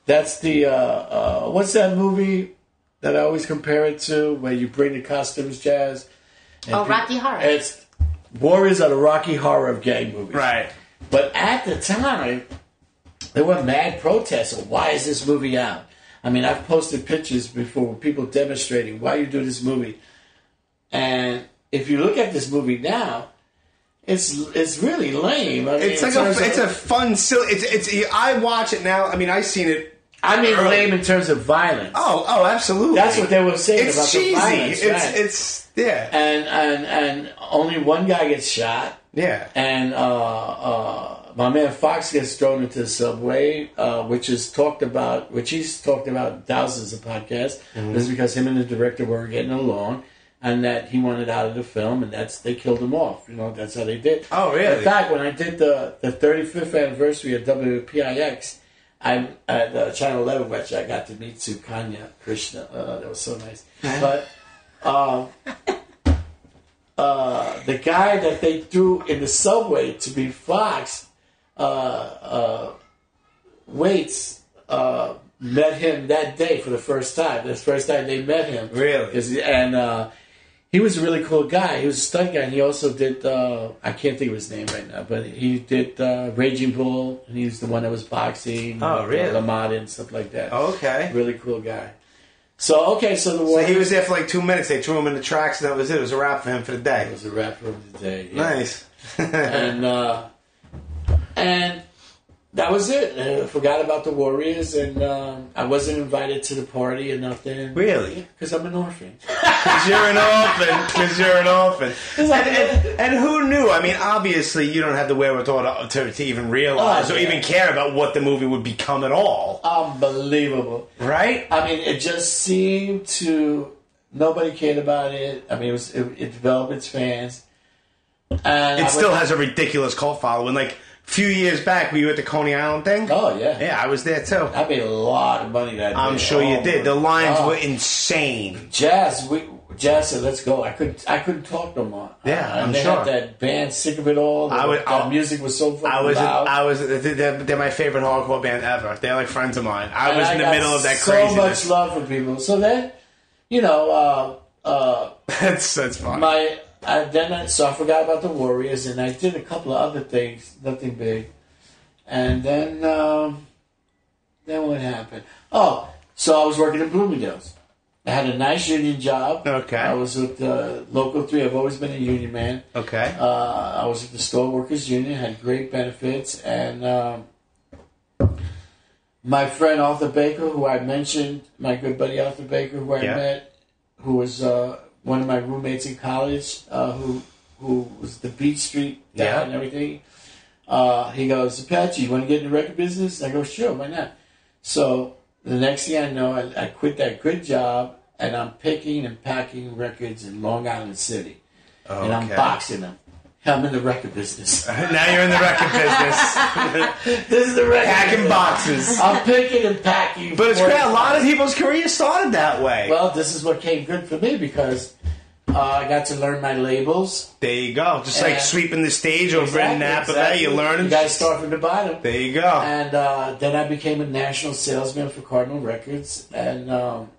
[0.06, 2.52] That's the uh, uh, what's that movie
[3.00, 6.06] that I always compare it to, where you bring the costumes, Jaz.
[6.66, 7.40] and Oh, people- Rocky Horror.
[7.40, 7.84] It's
[8.40, 10.34] Warriors are the Rocky Horror of gang movies.
[10.34, 10.70] Right.
[11.10, 12.46] But at the time,
[13.34, 15.84] there were mad protests of why is this movie out?
[16.24, 19.98] I mean, I've posted pictures before with people demonstrating why you do this movie.
[20.92, 23.28] And if you look at this movie now,
[24.06, 25.68] it's it's really lame.
[25.68, 27.48] I mean, It's like a terms of- it's a fun silly.
[27.48, 28.06] It's it's.
[28.12, 29.06] I watch it now.
[29.06, 29.91] I mean, I've seen it.
[30.22, 30.68] I mean early.
[30.70, 31.92] lame in terms of violence.
[31.94, 32.94] Oh, oh, absolutely.
[32.94, 34.34] That's what they were saying It's about cheesy.
[34.34, 34.82] the violence.
[34.82, 35.14] it's right.
[35.16, 39.00] it's yeah and and and only one guy gets shot.
[39.14, 39.48] yeah.
[39.54, 39.96] and uh,
[40.48, 45.50] uh, my man Fox gets thrown into the subway, uh, which is talked about, which
[45.50, 47.58] he's talked about thousands of podcasts.
[47.74, 47.92] Mm-hmm.
[47.94, 50.04] This is because him and the director weren't getting along,
[50.42, 53.28] and that he wanted out of the film, and that's they killed him off.
[53.30, 54.26] You know, that's how they did.
[54.30, 54.76] Oh, really?
[54.78, 58.56] In fact, when I did the the 35th anniversary of WPIX,
[59.02, 62.62] I at uh, Channel 11, which I got to meet Sukanya Krishna.
[62.62, 63.64] Uh, that was so nice.
[63.82, 64.28] But
[64.82, 65.26] uh,
[66.96, 71.06] uh, the guy that they threw in the subway to be Fox,
[71.56, 72.72] uh, uh,
[73.66, 77.46] Waites, uh, met him that day for the first time.
[77.46, 78.70] That's the first time they met him.
[78.72, 79.42] Really?
[79.42, 80.10] And uh,
[80.72, 81.80] he was a really cool guy.
[81.80, 84.50] He was a stunt guy, and he also did, uh, I can't think of his
[84.50, 87.90] name right now, but he did uh, Raging Bull, and he was the one that
[87.90, 88.82] was boxing.
[88.82, 89.36] Oh, with, really?
[89.36, 90.50] Uh, LaMotta and stuff like that.
[90.50, 91.10] Okay.
[91.12, 91.92] Really cool guy.
[92.56, 94.68] So, okay, so the So he was there for like two minutes.
[94.68, 95.98] They threw him in the tracks, and that was it.
[95.98, 97.06] It was a wrap for him for the day.
[97.06, 98.30] It was a rapper for the day.
[98.32, 98.42] yeah.
[98.42, 98.86] Nice.
[99.18, 100.28] and uh,
[101.36, 101.82] and
[102.54, 103.18] that was it.
[103.18, 107.72] I forgot about the Warriors, and um, I wasn't invited to the party or nothing.
[107.74, 108.26] Really?
[108.38, 109.16] Because I'm an orphan.
[109.20, 110.86] Because you're an orphan.
[110.86, 111.92] Because you're an orphan.
[112.18, 113.70] And, and, and who knew?
[113.70, 117.18] I mean, obviously, you don't have the wherewithal to, to, to even realize Oh, or
[117.18, 119.60] even care about what the movie would become at all.
[119.64, 120.90] Unbelievable.
[120.98, 121.46] Right?
[121.50, 123.72] I mean, it just seemed to
[124.12, 125.44] nobody cared about it.
[125.50, 127.44] I mean, it was it, it developed its fans.
[128.30, 130.54] And I It still went- has a ridiculous cult following.
[130.54, 130.76] Like,
[131.12, 133.08] few years back, were you at the Coney Island thing?
[133.10, 133.58] Oh yeah.
[133.60, 134.36] Yeah, I was there too.
[134.54, 135.94] I made a lot of money that day.
[135.94, 136.84] I'm sure you Oh, did.
[136.84, 137.48] The lines God.
[137.48, 138.68] were insane.
[138.70, 139.40] Jaz, we
[139.76, 142.10] Jaz said, "Let's go." I couldn't, I couldn't talk no more.
[142.24, 142.96] Yeah, Uh, I'm they sure.
[142.96, 144.48] had that band, sick of it all.
[144.50, 146.46] The, I that I'll- music was so fucking I was, loud.
[146.46, 146.80] I was.
[146.86, 148.98] They're, they're my favorite hardcore band ever.
[149.00, 149.90] They're like friends of mine.
[149.94, 151.64] I And was in the middle of that so craziness.
[151.64, 152.38] much love for people.
[152.38, 152.92] So then,
[153.48, 155.10] you know, uh, uh,
[155.40, 156.20] that's that's fun.
[156.20, 159.72] my I, then I, so I forgot about the Warriors, and I did a couple
[159.72, 161.26] of other things, nothing big.
[162.06, 163.46] And then, um,
[164.46, 165.22] then what happened?
[165.52, 167.54] Oh, so I was working at Bloomingdale's.
[168.04, 169.46] I had a nice union job.
[169.46, 169.76] Okay.
[169.76, 171.42] I was with the local three.
[171.44, 172.64] I've always been a union man.
[172.74, 173.14] okay.
[173.18, 175.14] Uh, I was with the store workers union.
[175.14, 177.24] Had great benefits, and um,
[179.22, 183.14] my friend Arthur Baker, who I mentioned, my good buddy Arthur Baker, who I Yeah.
[183.14, 183.54] met,
[184.00, 187.22] who was uh, one of my roommates in college, uh, who
[187.60, 189.42] who was the Beat Street guy Yeah.
[189.42, 190.02] and everything.
[190.66, 193.22] Uh, he goes, Apache, you want to get in the record business?
[193.22, 194.12] I go, sure, why not?
[194.62, 199.06] So the next thing I know, I, I quit that good job, and I'm picking
[199.06, 201.42] and packing records in Long Island City
[201.88, 202.98] and I'm boxing them.
[203.44, 204.68] I'm in the record business.
[204.68, 207.86] now you're in the record business, this is the record.
[207.86, 208.28] packing business.
[208.28, 209.00] boxes.
[209.00, 210.36] I'm picking and packing.
[210.36, 210.80] But it's great.
[210.80, 212.88] A lot of people's career started that way.
[212.88, 214.94] Well, this is what came good for me because
[215.48, 217.34] uh, I got to learn my labels.
[217.40, 218.02] there you go.
[218.04, 220.12] Just like sweeping the stage over in Napa.
[220.12, 220.84] There, you're learning.
[220.86, 222.00] You to start from the bottom.
[222.00, 222.42] there you go.
[222.42, 227.10] And uh, then I became a national salesman for Cardinal Records, and um,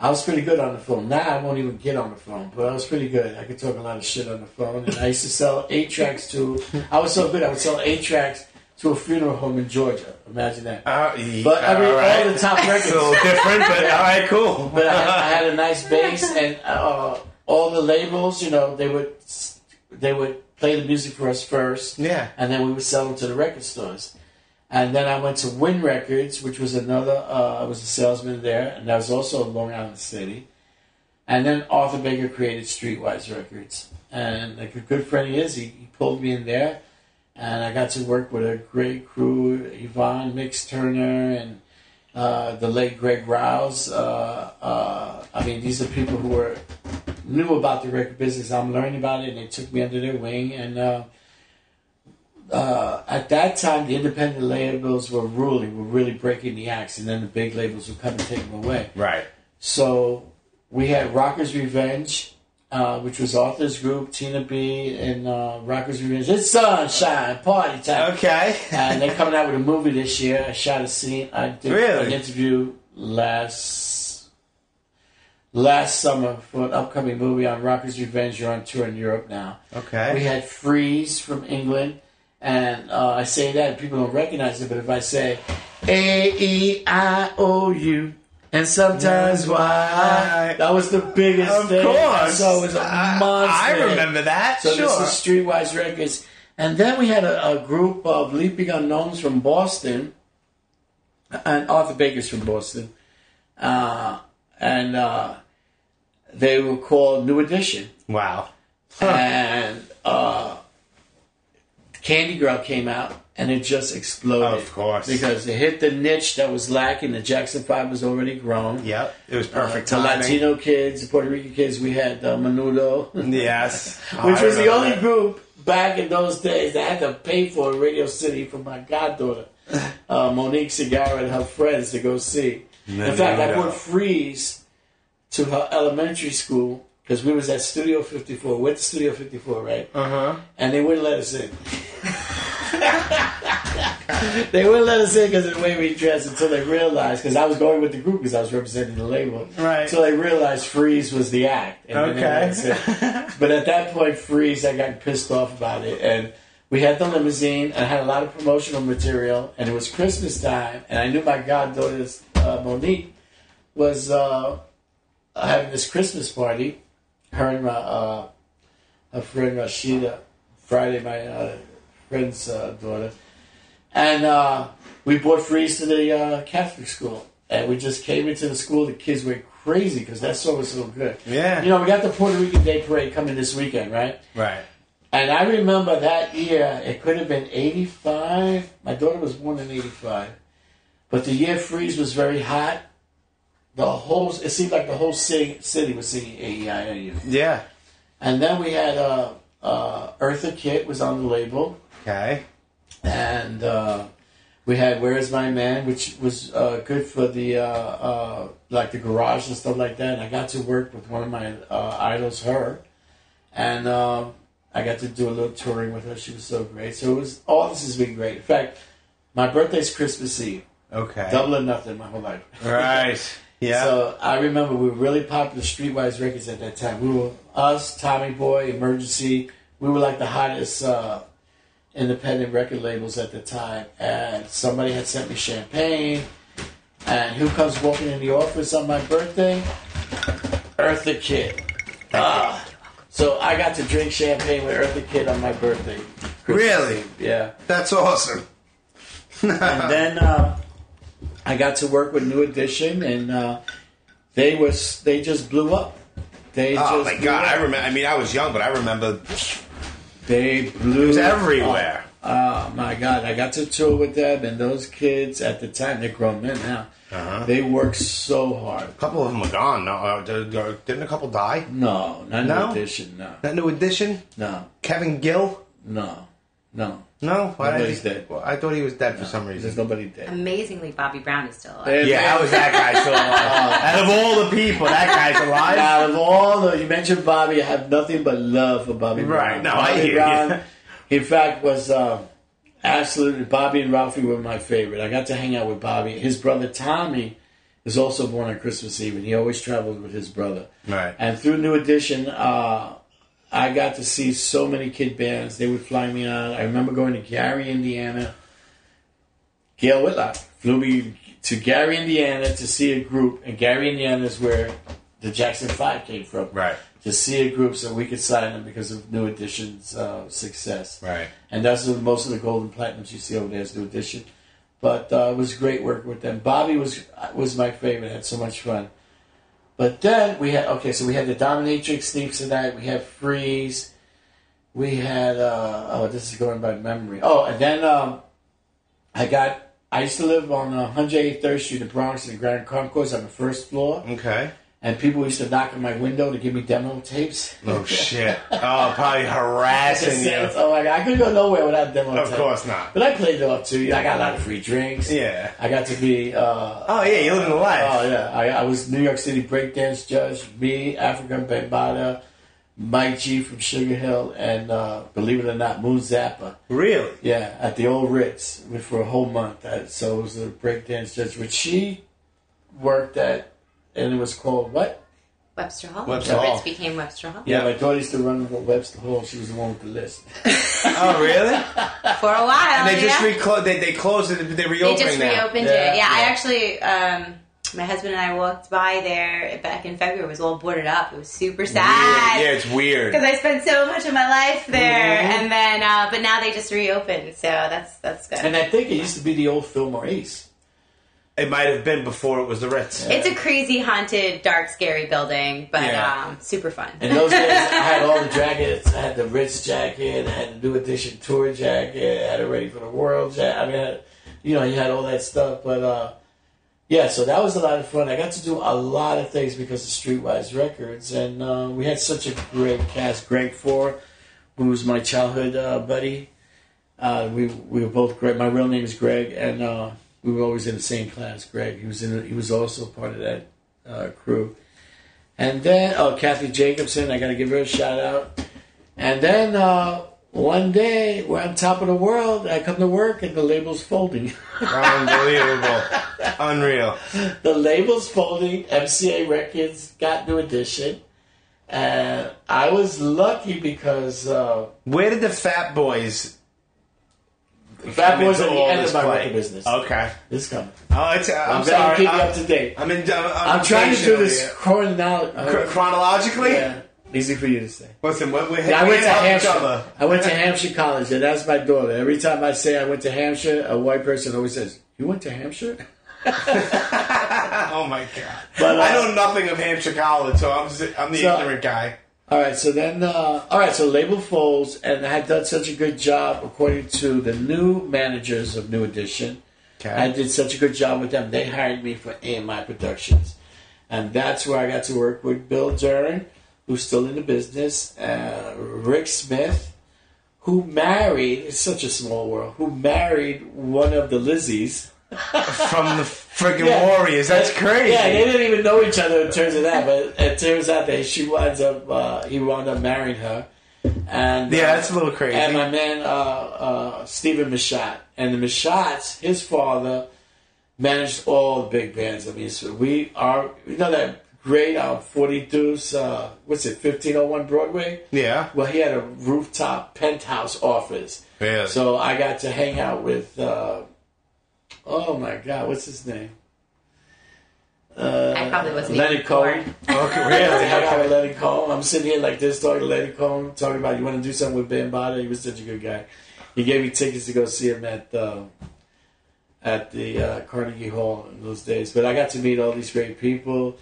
[0.00, 1.08] I was pretty good on the phone.
[1.08, 3.38] Now I won't even get on the phone, but I was pretty good.
[3.38, 5.66] I could talk a lot of shit on the phone, and I used to sell
[5.70, 6.60] eight tracks to.
[6.90, 7.42] I was so good.
[7.42, 8.44] I would sell eight tracks
[8.78, 10.12] to a funeral home in Georgia.
[10.28, 10.82] Imagine that.
[10.86, 11.12] Uh,
[11.44, 12.26] But I mean, all right.
[12.26, 12.92] all the top records.
[12.92, 14.70] little different, but all right, cool.
[14.74, 18.74] but I had, I had a nice bass, and uh, all the labels, you know,
[18.76, 19.14] they would
[19.92, 22.28] they would play the music for us first, Yeah.
[22.36, 24.16] and then we would sell them to the record stores.
[24.70, 27.24] And then I went to Win Records, which was another.
[27.28, 30.48] Uh, I was a salesman there, and that was also in Long Island City.
[31.26, 35.66] And then Arthur Baker created Streetwise Records, and like a good friend he is, he,
[35.66, 36.80] he pulled me in there,
[37.34, 41.60] and I got to work with a great crew: Yvonne Mix Turner and
[42.14, 43.90] uh, the late Greg Rouse.
[43.90, 46.56] Uh, uh, I mean, these are people who were
[47.24, 48.50] knew about the record business.
[48.50, 50.52] I'm learning about it, and they took me under their wing.
[50.52, 50.78] And
[52.54, 57.08] uh, at that time, the independent labels were ruling, were really breaking the axe, and
[57.08, 58.90] then the big labels would come and take them away.
[58.94, 59.24] Right.
[59.58, 60.30] So
[60.70, 62.34] we had Rockers Revenge,
[62.70, 66.28] uh, which was Arthur's group, Tina B, and uh, Rockers Revenge.
[66.28, 68.12] It's sunshine, party time.
[68.14, 68.56] Okay.
[68.70, 70.44] and they're coming out with a movie this year.
[70.48, 71.30] I shot a scene.
[71.32, 72.06] I did Really?
[72.06, 74.28] an interview last
[75.52, 78.40] last summer for an upcoming movie on Rockers Revenge.
[78.40, 79.60] You're on tour in Europe now.
[79.74, 80.14] Okay.
[80.14, 82.00] We had Freeez from England,
[82.44, 84.68] and uh, I say that and people don't recognize it.
[84.68, 85.38] But if I say
[85.88, 88.14] A E I O U.
[88.52, 90.54] And sometimes why?
[90.58, 91.84] That was the biggest Of thing.
[91.84, 92.38] course.
[92.38, 93.82] So it was a I- monster.
[93.82, 94.60] I remember that.
[94.62, 94.86] So sure.
[94.86, 96.24] this was Streetwise Records.
[96.56, 100.14] And then we had a, a group of Leaping Unknowns from Boston,
[101.44, 102.92] and Arthur Baker's from Boston.
[103.58, 104.20] Uh,
[104.60, 105.34] and uh,
[106.32, 107.88] they were called New Edition.
[108.06, 108.50] wow.
[109.00, 110.58] And uh,
[112.04, 114.60] Candy Girl came out, and it just exploded.
[114.62, 115.08] Of course.
[115.08, 117.10] because it hit the niche that was lacking.
[117.12, 118.84] The Jackson Five was already grown.
[118.84, 120.18] Yep, it was perfect to timing.
[120.20, 124.90] Latino kids, Puerto Rican kids, we had uh, Menudo, Yes, which I was the only
[124.90, 125.00] that.
[125.00, 129.46] group back in those days that had to pay for Radio City for my goddaughter,
[130.08, 132.66] uh, Monique Segarra and her friends to go see.
[132.86, 133.54] In fact, I Menudo.
[133.54, 134.60] brought Freeez
[135.30, 138.58] to her elementary school because we was at Studio 54.
[138.58, 139.90] Went to Studio 54, right?
[139.94, 140.36] Uh huh.
[140.56, 141.50] And they wouldn't let us in.
[144.52, 147.36] they wouldn't let us in because of the way we dressed until they realized, because
[147.36, 149.46] I was going with the group because I was representing the label.
[149.58, 149.82] Right.
[149.82, 151.90] Until they realized Freeez was the act.
[151.90, 152.54] And Okay.
[153.38, 156.00] but at that point, Freeez, I got pissed off about it.
[156.00, 156.32] And
[156.70, 159.52] we had the limousine I had a lot of promotional material.
[159.58, 160.84] And it was Christmas time.
[160.88, 163.14] And I knew my goddaughter, uh, Monique
[163.74, 164.58] was uh,
[165.36, 166.80] having this Christmas party.
[167.34, 168.28] Her and my, uh,
[169.12, 170.18] her friend Rashida,
[170.58, 171.56] Friday, my uh,
[172.08, 173.10] friend's uh, daughter.
[173.92, 174.68] And uh,
[175.04, 177.26] we brought Freeez to the uh, Catholic school.
[177.50, 178.86] And we just came into the school.
[178.86, 181.16] The kids went crazy because that song was so good.
[181.26, 181.62] Yeah.
[181.62, 184.20] You know, we got the Puerto Rican Day Parade coming this weekend, right?
[184.34, 184.64] Right.
[185.12, 188.72] And I remember that year, it could have been 85.
[188.84, 190.30] My daughter was born in 85.
[191.10, 192.82] But the year Freeez was very hot.
[193.76, 197.14] The whole, it seemed like the whole city, city was singing AEIOU.
[197.24, 197.62] Yeah.
[198.20, 201.80] And then we had uh, uh, Eartha Kitt was on the label.
[202.02, 202.44] Okay.
[203.02, 204.06] And uh,
[204.64, 208.92] we had Where Is My Man, which was uh, good for the, uh, uh, like
[208.92, 210.14] the garage and stuff like that.
[210.14, 212.80] And I got to work with one of my uh, idols, her.
[213.52, 214.30] And uh,
[214.72, 216.16] I got to do a little touring with her.
[216.16, 216.94] She was so great.
[216.94, 218.36] So it was, all this has been great.
[218.36, 218.78] In fact,
[219.34, 220.64] my birthday's Christmas Eve.
[220.92, 221.28] Okay.
[221.30, 222.42] Double or nothing my whole life.
[222.64, 223.38] Right.
[223.64, 223.84] Yeah.
[223.84, 227.00] So I remember we were really popular Streetwise Records at that time.
[227.00, 229.50] We were us, Tommy Boy, Emergency.
[229.80, 231.22] We were like the hottest uh,
[231.94, 233.86] independent record labels at the time.
[233.98, 236.24] And somebody had sent me champagne.
[237.06, 239.62] And who comes walking in the office on my birthday?
[240.78, 241.62] Eartha Kitt.
[242.12, 242.64] Ah.
[243.08, 246.00] so I got to drink champagne with Eartha Kitt on my birthday.
[246.44, 247.04] Christmas Really?
[247.18, 247.52] Yeah.
[247.66, 248.46] That's awesome.
[249.42, 250.58] And then uh,
[251.46, 253.60] I got to work with New Edition, and uh,
[254.34, 255.96] they was they just blew up.
[256.54, 257.44] They Oh just my god!
[257.44, 257.50] up.
[257.50, 257.86] I remember.
[257.86, 259.20] I mean, I was young, but I remember
[260.26, 262.04] They blew it was everywhere.
[262.22, 263.24] Oh my god!
[263.24, 266.58] I got to tour with them, and those kids at the time they're grown men
[266.62, 266.86] now.
[267.12, 267.44] Uh-huh.
[267.46, 268.88] They worked so hard.
[268.88, 269.84] A couple of them are gone.
[269.84, 271.64] No, uh, uh, didn't a couple die?
[271.70, 272.66] No, not No?
[272.66, 273.16] New Edition.
[273.18, 275.64] No, That new edition, no, Kevin Gill.
[275.84, 276.26] no,
[276.72, 277.04] no.
[277.24, 278.26] No, Why did Nobody's he- dead.
[278.28, 279.76] Well, I thought he was dead for some There's reason.
[279.82, 280.28] nobody dead.
[280.28, 281.86] Amazingly, Bobby Brown is still alive.
[281.86, 283.82] There- Yeah, how was that guy still alive?
[283.82, 285.78] Out of all the people, that guy's alive.
[285.78, 289.38] Out of all the, you mentioned Bobby, I have nothing but love for Bobby Brown.
[289.38, 290.62] Right, no, I Bobby hear
[291.10, 291.18] you.
[291.18, 292.26] In fact, was um,
[292.82, 295.00] absolutely Bobby and Ralphie were my favorite.
[295.00, 296.12] I got to hang out with Bobby.
[296.18, 297.38] His brother Tommy
[297.84, 300.66] was also born on Christmas Eve, and he always traveled with his brother.
[300.88, 301.14] Right.
[301.18, 302.94] And through New Edition, uh,
[303.54, 305.58] I got to see so many kid bands.
[305.58, 306.54] They would fly me out.
[306.54, 308.34] I remember going to Gary, Indiana.
[309.76, 314.40] Gail Whitlock flew me to Gary, Indiana to see a group, and Gary, Indiana is
[314.40, 314.72] where
[315.20, 316.48] the Jackson Five came from.
[316.52, 316.76] Right.
[317.04, 321.02] To see a group so we could sign them because of New Edition's uh, success.
[321.02, 321.28] Right.
[321.50, 324.24] And that's what most of the golden platinums you see over there is New Edition.
[324.80, 326.40] But uh, it was great working with them.
[326.40, 328.10] Bobby was was my favorite.
[328.10, 328.90] Had so much fun.
[329.76, 332.76] But then we had okay, so we had the Dominatrix Sleeps tonight.
[332.76, 333.92] We had Freeze.
[334.72, 337.20] We had uh, oh, this is going by memory.
[337.22, 338.22] Oh, and then um,
[339.14, 339.60] I got.
[339.90, 343.14] I used to live on uh, 183rd Street in the Bronx in the Grand Concourse
[343.14, 344.50] on the first floor, Okay.
[344.84, 347.56] And people used to knock on my window to give me demo tapes.
[347.66, 348.38] Oh shit.
[348.52, 350.50] Oh, probably harassing you.
[350.54, 352.24] oh my god, I couldn't go nowhere without demo tapes.
[352.24, 352.40] Of tapes.
[352.42, 352.92] course not.
[352.92, 353.84] But I played it off too.
[353.94, 355.10] I got a lot of free drinks.
[355.10, 355.52] Yeah.
[355.58, 356.34] I got to be.
[356.34, 357.82] Uh, Oh yeah, you're living the life.
[357.82, 360.44] Oh yeah, I, I was New York City breakdance judge.
[360.60, 362.20] Me, Afrika Bambaataa,
[362.76, 366.56] Mike G from Sugar Hill, and uh, believe it or not, Moon Zappa.
[366.68, 367.10] Really?
[367.22, 369.64] Yeah, at the old Ritz for a whole month.
[369.64, 372.04] Uh, So it was a breakdance judge, which she
[372.78, 373.52] worked at,
[373.94, 375.00] and it was called what?
[375.56, 376.04] Webster Hall.
[376.06, 376.52] Webster The Hall.
[376.54, 379.22] Ritz became Webster Hall Yeah, my daughter used to run the Webster Hall.
[379.24, 380.22] She was the one with the list.
[380.86, 381.56] Oh really?
[382.20, 382.86] for a while.
[382.86, 383.32] And they just yeah.
[383.34, 384.36] reclo- they they closed it.
[384.36, 385.30] They're They reopening just now.
[385.44, 385.96] reopened Yeah, it.
[385.96, 387.34] Yeah, I actually, um,
[387.74, 390.24] my husband and I walked by there back in February.
[390.24, 391.12] It was all boarded up.
[391.12, 391.68] It was super Weird.
[391.70, 392.40] sad.
[392.40, 393.12] Yeah, it's weird.
[393.12, 395.30] Because I spent so much of my life there, Mhm.
[395.38, 398.40] and then, uh, but now they just reopened, so that's that's good.
[398.40, 400.48] And I think it used to be the old Fillmore East.
[401.36, 403.06] It might have been before it was the Ritz.
[403.06, 406.26] It's a crazy, haunted, dark, scary building, but Yeah.
[406.28, 406.90] um, super fun.
[407.00, 408.94] In those days, I had all the jackets.
[408.94, 410.26] I had the Ritz jacket.
[410.28, 412.22] I had the New Edition tour jacket.
[412.22, 413.58] I had it ready for the World jacket.
[413.60, 414.00] I mean, I had,
[414.44, 415.60] you know, you had all that stuff.
[415.64, 416.12] But uh,
[416.88, 418.08] yeah, so that was a lot of fun.
[418.08, 421.84] I got to do a lot of things because of Streetwise Records, and uh, we
[421.84, 423.28] had such a great cast.
[423.28, 423.98] Greg Four,
[424.56, 426.30] who was my childhood uh, buddy.
[426.96, 428.36] Uh, we we were both great.
[428.36, 429.90] My real name is Greg, and uh,
[430.24, 431.44] we were always in the same class.
[431.44, 432.26] Greg, he was in.
[432.26, 433.46] He was also part of that
[433.86, 434.56] uh, crew.
[435.36, 438.40] And then, oh, Kathy Jacobson, I got to give her a shout out.
[438.96, 442.46] And then uh, one day, we're on top of the world.
[442.46, 444.32] I come to work and the label's folding.
[444.60, 445.82] Unbelievable.
[446.38, 446.96] Unreal.
[447.42, 448.64] the label's folding.
[448.64, 451.02] MCA Records got new edition.
[451.68, 456.38] And I was lucky because uh, Where did the Fat Boys?
[457.92, 459.16] Fat come Boys into at the all end of my play?
[459.18, 459.66] record business.
[459.66, 460.12] Okay.
[460.30, 460.70] This coming.
[460.90, 461.96] Oh, it's, I'm, I'm, sorry.
[461.96, 462.74] keep I'm, up to date.
[462.78, 463.10] I'm in.
[463.12, 465.36] I'm, I'm trying to do this impatient chronology.
[465.36, 465.60] over here.
[465.60, 466.52] Chro- chronologically.
[466.52, 466.80] yeah,
[467.12, 467.88] easy for you to say.
[468.02, 469.84] Listen, we're, we're Yeah, I went to Hampshire.
[469.98, 471.92] I went to Hampshire College, and that's my daughter.
[471.92, 475.22] Every time I say I went to Hampshire, a white person always says, "You went
[475.22, 475.76] to Hampshire?"
[476.26, 478.36] Oh my god!
[478.58, 481.62] But, uh, I know nothing of Hampshire College, so I'm just, I'm the So- ignorant
[481.62, 481.96] guy.
[482.30, 485.68] All right, so then, uh, all right, so label folds, and I had done such
[485.68, 489.42] a good job according to the new managers of New Edition.
[489.84, 491.30] I did such a good job with them.
[491.30, 493.34] They hired me for AMI Productions,
[493.90, 496.24] and that's where I got to work with Bill Dern,
[496.66, 499.76] who's still in the business, uh, Rick Smith,
[500.40, 501.40] who married.
[501.40, 502.54] It's such a small world.
[502.56, 504.90] Who married one of the Lizzies.
[505.70, 506.04] From the
[506.34, 506.86] friggin' Yeah.
[506.86, 507.28] Warriors.
[507.28, 507.92] That's crazy.
[507.92, 510.86] Yeah, they didn't even know each other in terms of that, but it turns out
[510.86, 513.46] that she winds up, uh, he wound up marrying her.
[514.08, 515.36] And Yeah, uh, that's a little crazy.
[515.38, 517.96] And my man, uh, uh, Stephen Machat.
[518.16, 520.06] And the Machats, his father,
[520.78, 522.28] managed all the big bands.
[522.28, 526.82] I mean, so we are, you know that great uh, 40 Deuce, uh, what's it,
[526.82, 528.00] 1501 Broadway?
[528.10, 528.50] yeah.
[528.54, 531.24] Well, he had a rooftop penthouse office.
[531.40, 531.66] Really?
[531.66, 533.82] So I got to hang out with, uh,
[534.86, 536.30] oh my God, what's his name?
[537.96, 539.62] Uh, I probably wasn't Lenny even born.
[539.62, 539.74] Cohen.
[539.88, 540.40] Okay, I really?
[540.46, 541.70] got to hang out with Lenny Cohen.
[541.70, 544.32] I'm sitting here like this talking to Lenny Cohen, talking about you want to do
[544.32, 545.20] something with Ben Bada.
[545.20, 546.06] He was such a good guy.
[546.56, 548.42] He gave me tickets to go see him at uh,
[549.62, 551.92] at the uh, Carnegie Hall in those days.
[551.92, 553.78] But I got to meet all these great people.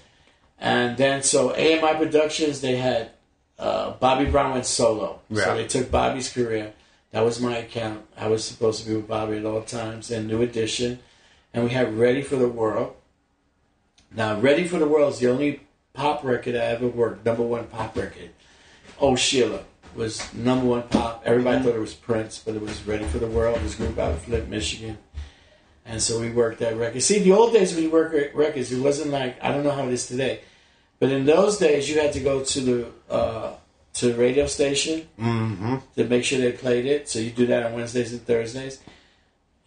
[0.59, 3.11] And then, so AMI Productions, they had
[3.59, 5.21] uh, Bobby Brown went solo.
[5.29, 5.45] Yeah.
[5.45, 6.73] So they took Bobby's career.
[7.13, 8.05] That was my account.
[8.17, 10.11] I was supposed to be with Bobby at all times.
[10.11, 10.99] And New Edition.
[11.55, 12.97] And we had Ready for the World.
[14.15, 15.61] Now, Ready for the World is the only
[15.93, 18.31] pop record I ever worked, number one pop record.
[18.99, 21.23] Oh, Sheila was number one pop.
[21.27, 23.59] Everybody thought it was Prince, but it was Ready for the World.
[23.59, 24.99] It was group out of Flint, Michigan.
[25.85, 27.03] And so we worked that record.
[27.03, 29.87] See, the old days when you work records, it wasn't like, I don't know how
[29.87, 30.41] it is today,
[30.99, 33.55] but in those days you had to go to the uh,
[33.95, 37.09] to the radio station to make sure they played it.
[37.09, 38.81] So you do that on Wednesdays and Thursdays.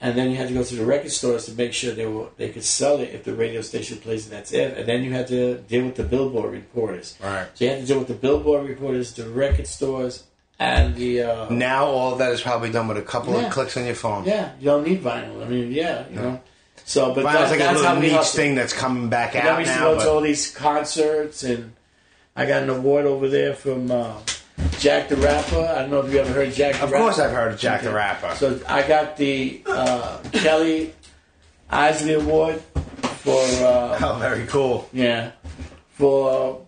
[0.02, 2.28] And then you had to go to the record stores to make sure they were
[2.38, 4.30] they could sell it if the radio station plays it.
[4.30, 4.78] That's it.
[4.78, 7.18] And then you had to deal with the billboard reporters.
[7.24, 7.48] Right.
[7.54, 10.24] So you had to deal with the billboard reporters, the record stores,
[10.60, 13.48] and the uh, Now all of that is probably done with a couple Yeah.
[13.48, 14.26] of clicks on your phone.
[14.26, 14.52] yeah.
[14.60, 15.44] You don't need vinyl.
[15.46, 16.42] I mean, yeah, you know.
[16.84, 19.48] So, but Vinyl's that, like a that's how little niche thing that's coming back And
[19.48, 19.94] out we used to now.
[19.96, 21.72] go to all these concerts, and
[22.36, 24.14] I got an award over there from uh,
[24.80, 25.58] Jack the Rapper.
[25.60, 26.86] I don't know if you ever heard Jack the Rapper.
[26.86, 27.04] Of Rapper.
[27.04, 27.96] course, I've heard of Jack the Okay.
[27.96, 28.36] Rapper.
[28.36, 30.94] So I got the uh, Kelly
[31.70, 34.90] Isley Award for uh, oh, very cool.
[34.92, 35.32] yeah
[35.92, 36.62] for.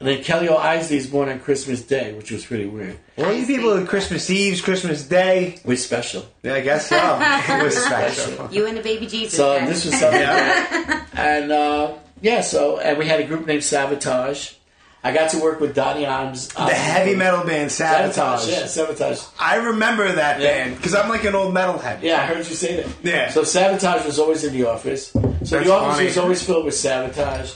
[0.00, 0.56] And then Kelly O.
[0.56, 2.98] Isley is born on Christmas Day, which was pretty weird.
[3.18, 5.58] Well, you people at Christmas Eve's, Christmas Day.
[5.62, 6.24] We're special.
[6.42, 6.96] Yeah, I guess so.
[7.20, 8.48] it was special.
[8.50, 9.36] You and the baby Jesus.
[9.36, 9.68] So guys.
[9.68, 10.20] this was something.
[10.22, 11.04] Yeah.
[11.12, 14.54] And uh, yeah, so and we had a group named Sabotage.
[15.02, 16.48] I got to work with Donnie Arms.
[16.48, 18.46] The heavy metal band Sabotage.
[18.48, 19.22] Yeah, Sabotage.
[19.38, 20.64] I remember that Yeah.
[20.64, 22.02] band because I'm like an old metalhead.
[22.02, 22.86] Yeah, I heard you say that.
[23.02, 23.30] Yeah.
[23.30, 25.08] So Sabotage was always in the office.
[25.10, 26.06] So That's the office funny.
[26.06, 27.52] was always filled with Sabotage.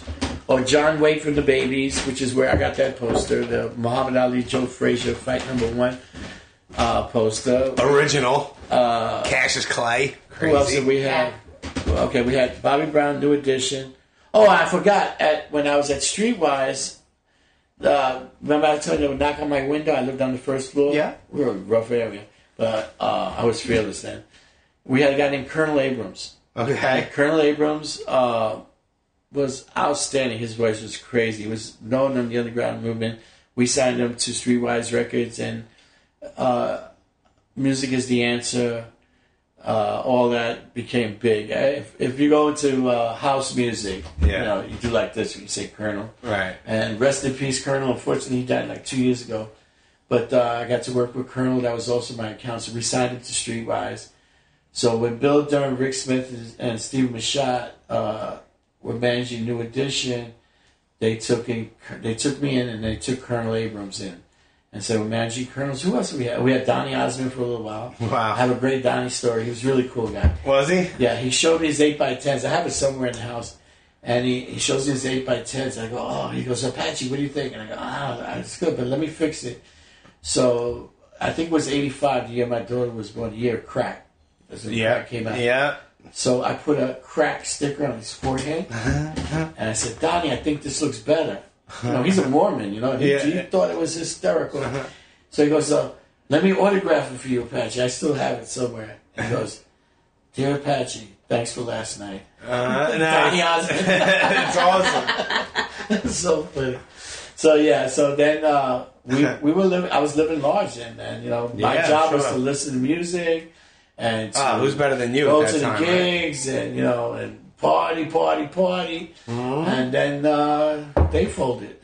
[0.46, 3.44] Or John Waite from the Babys, which is where I got that poster.
[3.44, 5.98] The Muhammad Ali, Joe Frazier, fight number one
[6.76, 7.74] uh, poster.
[7.78, 8.56] Original.
[8.70, 10.14] Uh, Cassius Clay.
[10.30, 10.50] Crazy.
[10.50, 11.32] Who else did we have?
[11.88, 13.94] Okay, we had Bobby Brown, New Edition.
[14.34, 15.20] Oh, I forgot.
[15.20, 16.96] At when I was at Streetwise,
[17.80, 19.92] uh, remember I told you they would knock on my window?
[19.92, 20.94] I lived on the first floor.
[20.94, 21.14] Yeah.
[21.30, 22.22] we were a rough area,
[22.56, 24.24] but uh, I was fearless then.
[24.84, 26.36] We had a guy named Colonel Abrams.
[26.56, 27.08] Okay.
[27.12, 28.60] Colonel Abrams uh,
[29.32, 30.38] was outstanding.
[30.38, 31.44] His voice was crazy.
[31.44, 33.20] He was known in the underground movement.
[33.56, 35.64] We signed him to Streetwise Records and
[36.36, 36.88] uh,
[37.56, 38.86] Music is the Answer.
[39.66, 41.50] Uh, all that became big.
[41.50, 45.36] Uh, If, if you go into uh, house music, you know, you do like this,
[45.38, 46.10] you say Colonel.
[46.22, 46.56] Right.
[46.66, 47.92] And rest in peace, Colonel.
[47.92, 49.48] Unfortunately, he died like two years ago.
[50.08, 51.60] But uh, I got to work with Colonel.
[51.62, 52.60] That was also my account.
[52.62, 54.10] So we signed him to Streetwise.
[54.72, 58.38] So when Bill Durham, Rick Smith, and- and Steve Machat uh,
[58.82, 60.34] were managing New Edition,
[60.98, 61.70] they took in,
[62.02, 64.23] they took me in, and they took Colonel Abrams in.
[64.74, 65.82] And so we're managing Colonels.
[65.82, 66.42] Who else we had?
[66.42, 67.94] We had Donny Osmond for a little while.
[68.00, 68.32] Wow.
[68.32, 69.44] I have a great Donny story.
[69.44, 70.34] He was a really cool guy.
[70.44, 70.90] Was he?
[70.98, 73.56] Yeah, he showed me his 8 by 10s I have it somewhere in the house.
[74.02, 77.08] And he, he shows me his 8 by 10s I go, oh, he goes, Apache,
[77.08, 77.52] what do you think?
[77.52, 79.62] And I go, ah, it's good, but let me fix it.
[80.22, 84.08] So I think it was 85, the year my daughter was born, the year crack.
[84.64, 84.94] Yeah.
[84.94, 85.38] crack came out.
[85.38, 85.76] Yeah.
[86.10, 88.66] So I put a crack sticker on his forehead.
[88.70, 91.40] and I said, Donny, I think this looks better.
[91.82, 92.96] You know, he's a Mormon, you know.
[92.96, 93.18] He, Yeah.
[93.24, 94.62] he thought it was hysterical.
[95.30, 95.90] So he goes, uh,
[96.28, 97.80] let me autograph it for you, Apache.
[97.82, 98.98] I still have it somewhere.
[99.16, 99.62] He goes,
[100.34, 102.22] Dear Apache, thanks for last night.
[102.46, 103.68] Uh, nice.
[104.48, 106.08] It's awesome.
[106.10, 106.78] so funny.
[107.36, 109.90] So yeah, so then uh, we we were living.
[109.90, 112.78] I was living large then, and you know my Yeah, job was to listen to
[112.80, 113.52] music
[113.98, 115.82] and to Ah, who's better than you go at to that time?
[115.82, 116.20] the right?
[116.22, 119.68] gigs and you know and party, party, party, Mm-hmm.
[119.68, 121.76] and then uh, they folded.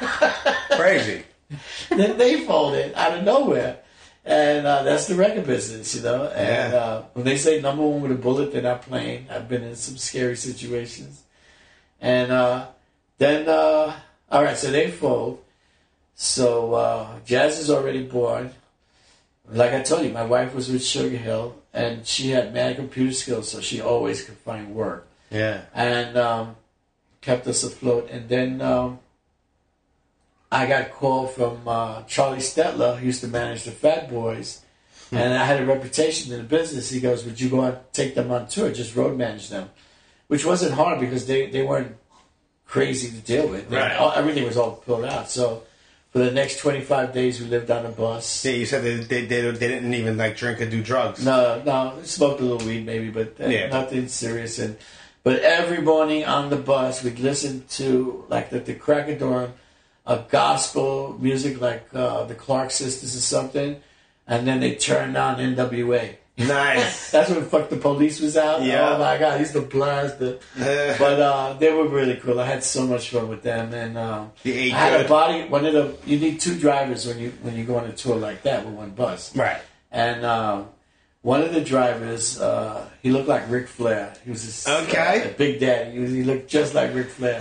[0.72, 1.24] Crazy.
[1.90, 3.78] then they folded out of nowhere.
[4.24, 6.24] And uh, that's the record business, you know.
[6.26, 6.78] And Yeah.
[6.78, 9.26] uh, when they say number one with a bullet, they're not playing.
[9.30, 11.22] I've been in some scary situations.
[12.00, 12.66] And uh,
[13.18, 13.94] then, uh,
[14.30, 15.42] all right, so they fold.
[16.14, 18.50] So uh, Jaz is already born.
[19.50, 23.12] Like I told you, my wife was with Sugar Hill, and she had mad computer
[23.12, 25.62] skills, so she always could find work Yeah.
[25.74, 26.56] and um,
[27.20, 28.08] kept us afloat.
[28.10, 28.98] And then um,
[30.52, 34.62] I got called from uh, Charlie Stettler, who used to manage the Fat Boys,
[35.12, 36.90] and I had a reputation in the business.
[36.90, 38.72] He goes, "Would you go and take them on tour?
[38.72, 39.70] Just road manage them,"
[40.28, 41.96] which wasn't hard because they, they weren't
[42.66, 43.68] crazy to deal with.
[43.68, 43.96] They- Right.
[43.96, 45.28] all- everything was all pulled out.
[45.30, 45.62] So
[46.12, 48.44] for the next twenty five days, we lived on a bus.
[48.44, 51.24] Yeah, you said they, they, they, they didn't even like drink or do drugs.
[51.24, 53.68] No, no, smoked a little weed maybe, but uh, Yeah.
[53.68, 54.58] nothing serious.
[54.60, 54.76] And
[55.22, 59.52] but every morning on the bus, we'd listen to like the, the crack of dawn,
[60.06, 63.80] a gospel music like uh, the Clark Sisters or something,
[64.26, 66.18] and then they turned on N.W.A.
[66.38, 67.10] Nice.
[67.12, 68.62] That's when Fuck the Police was out.
[68.62, 68.94] Yeah.
[68.94, 70.18] Oh my God, he's the blast.
[70.18, 70.40] The,
[70.98, 72.40] but uh, they were really cool.
[72.40, 73.96] I had so much fun with them, and
[74.44, 75.06] ate I had good?
[75.06, 75.48] a body.
[75.48, 78.16] One of the you need two drivers when you when you go on a tour
[78.16, 79.36] like that with one bus.
[79.36, 79.60] right.
[79.92, 80.68] And um,
[81.22, 84.14] one of the drivers, uh, he looked like Ric Flair.
[84.24, 85.22] He was this, Okay.
[85.24, 85.92] uh, a big daddy.
[85.92, 87.38] He, was, he looked just like Ric Flair.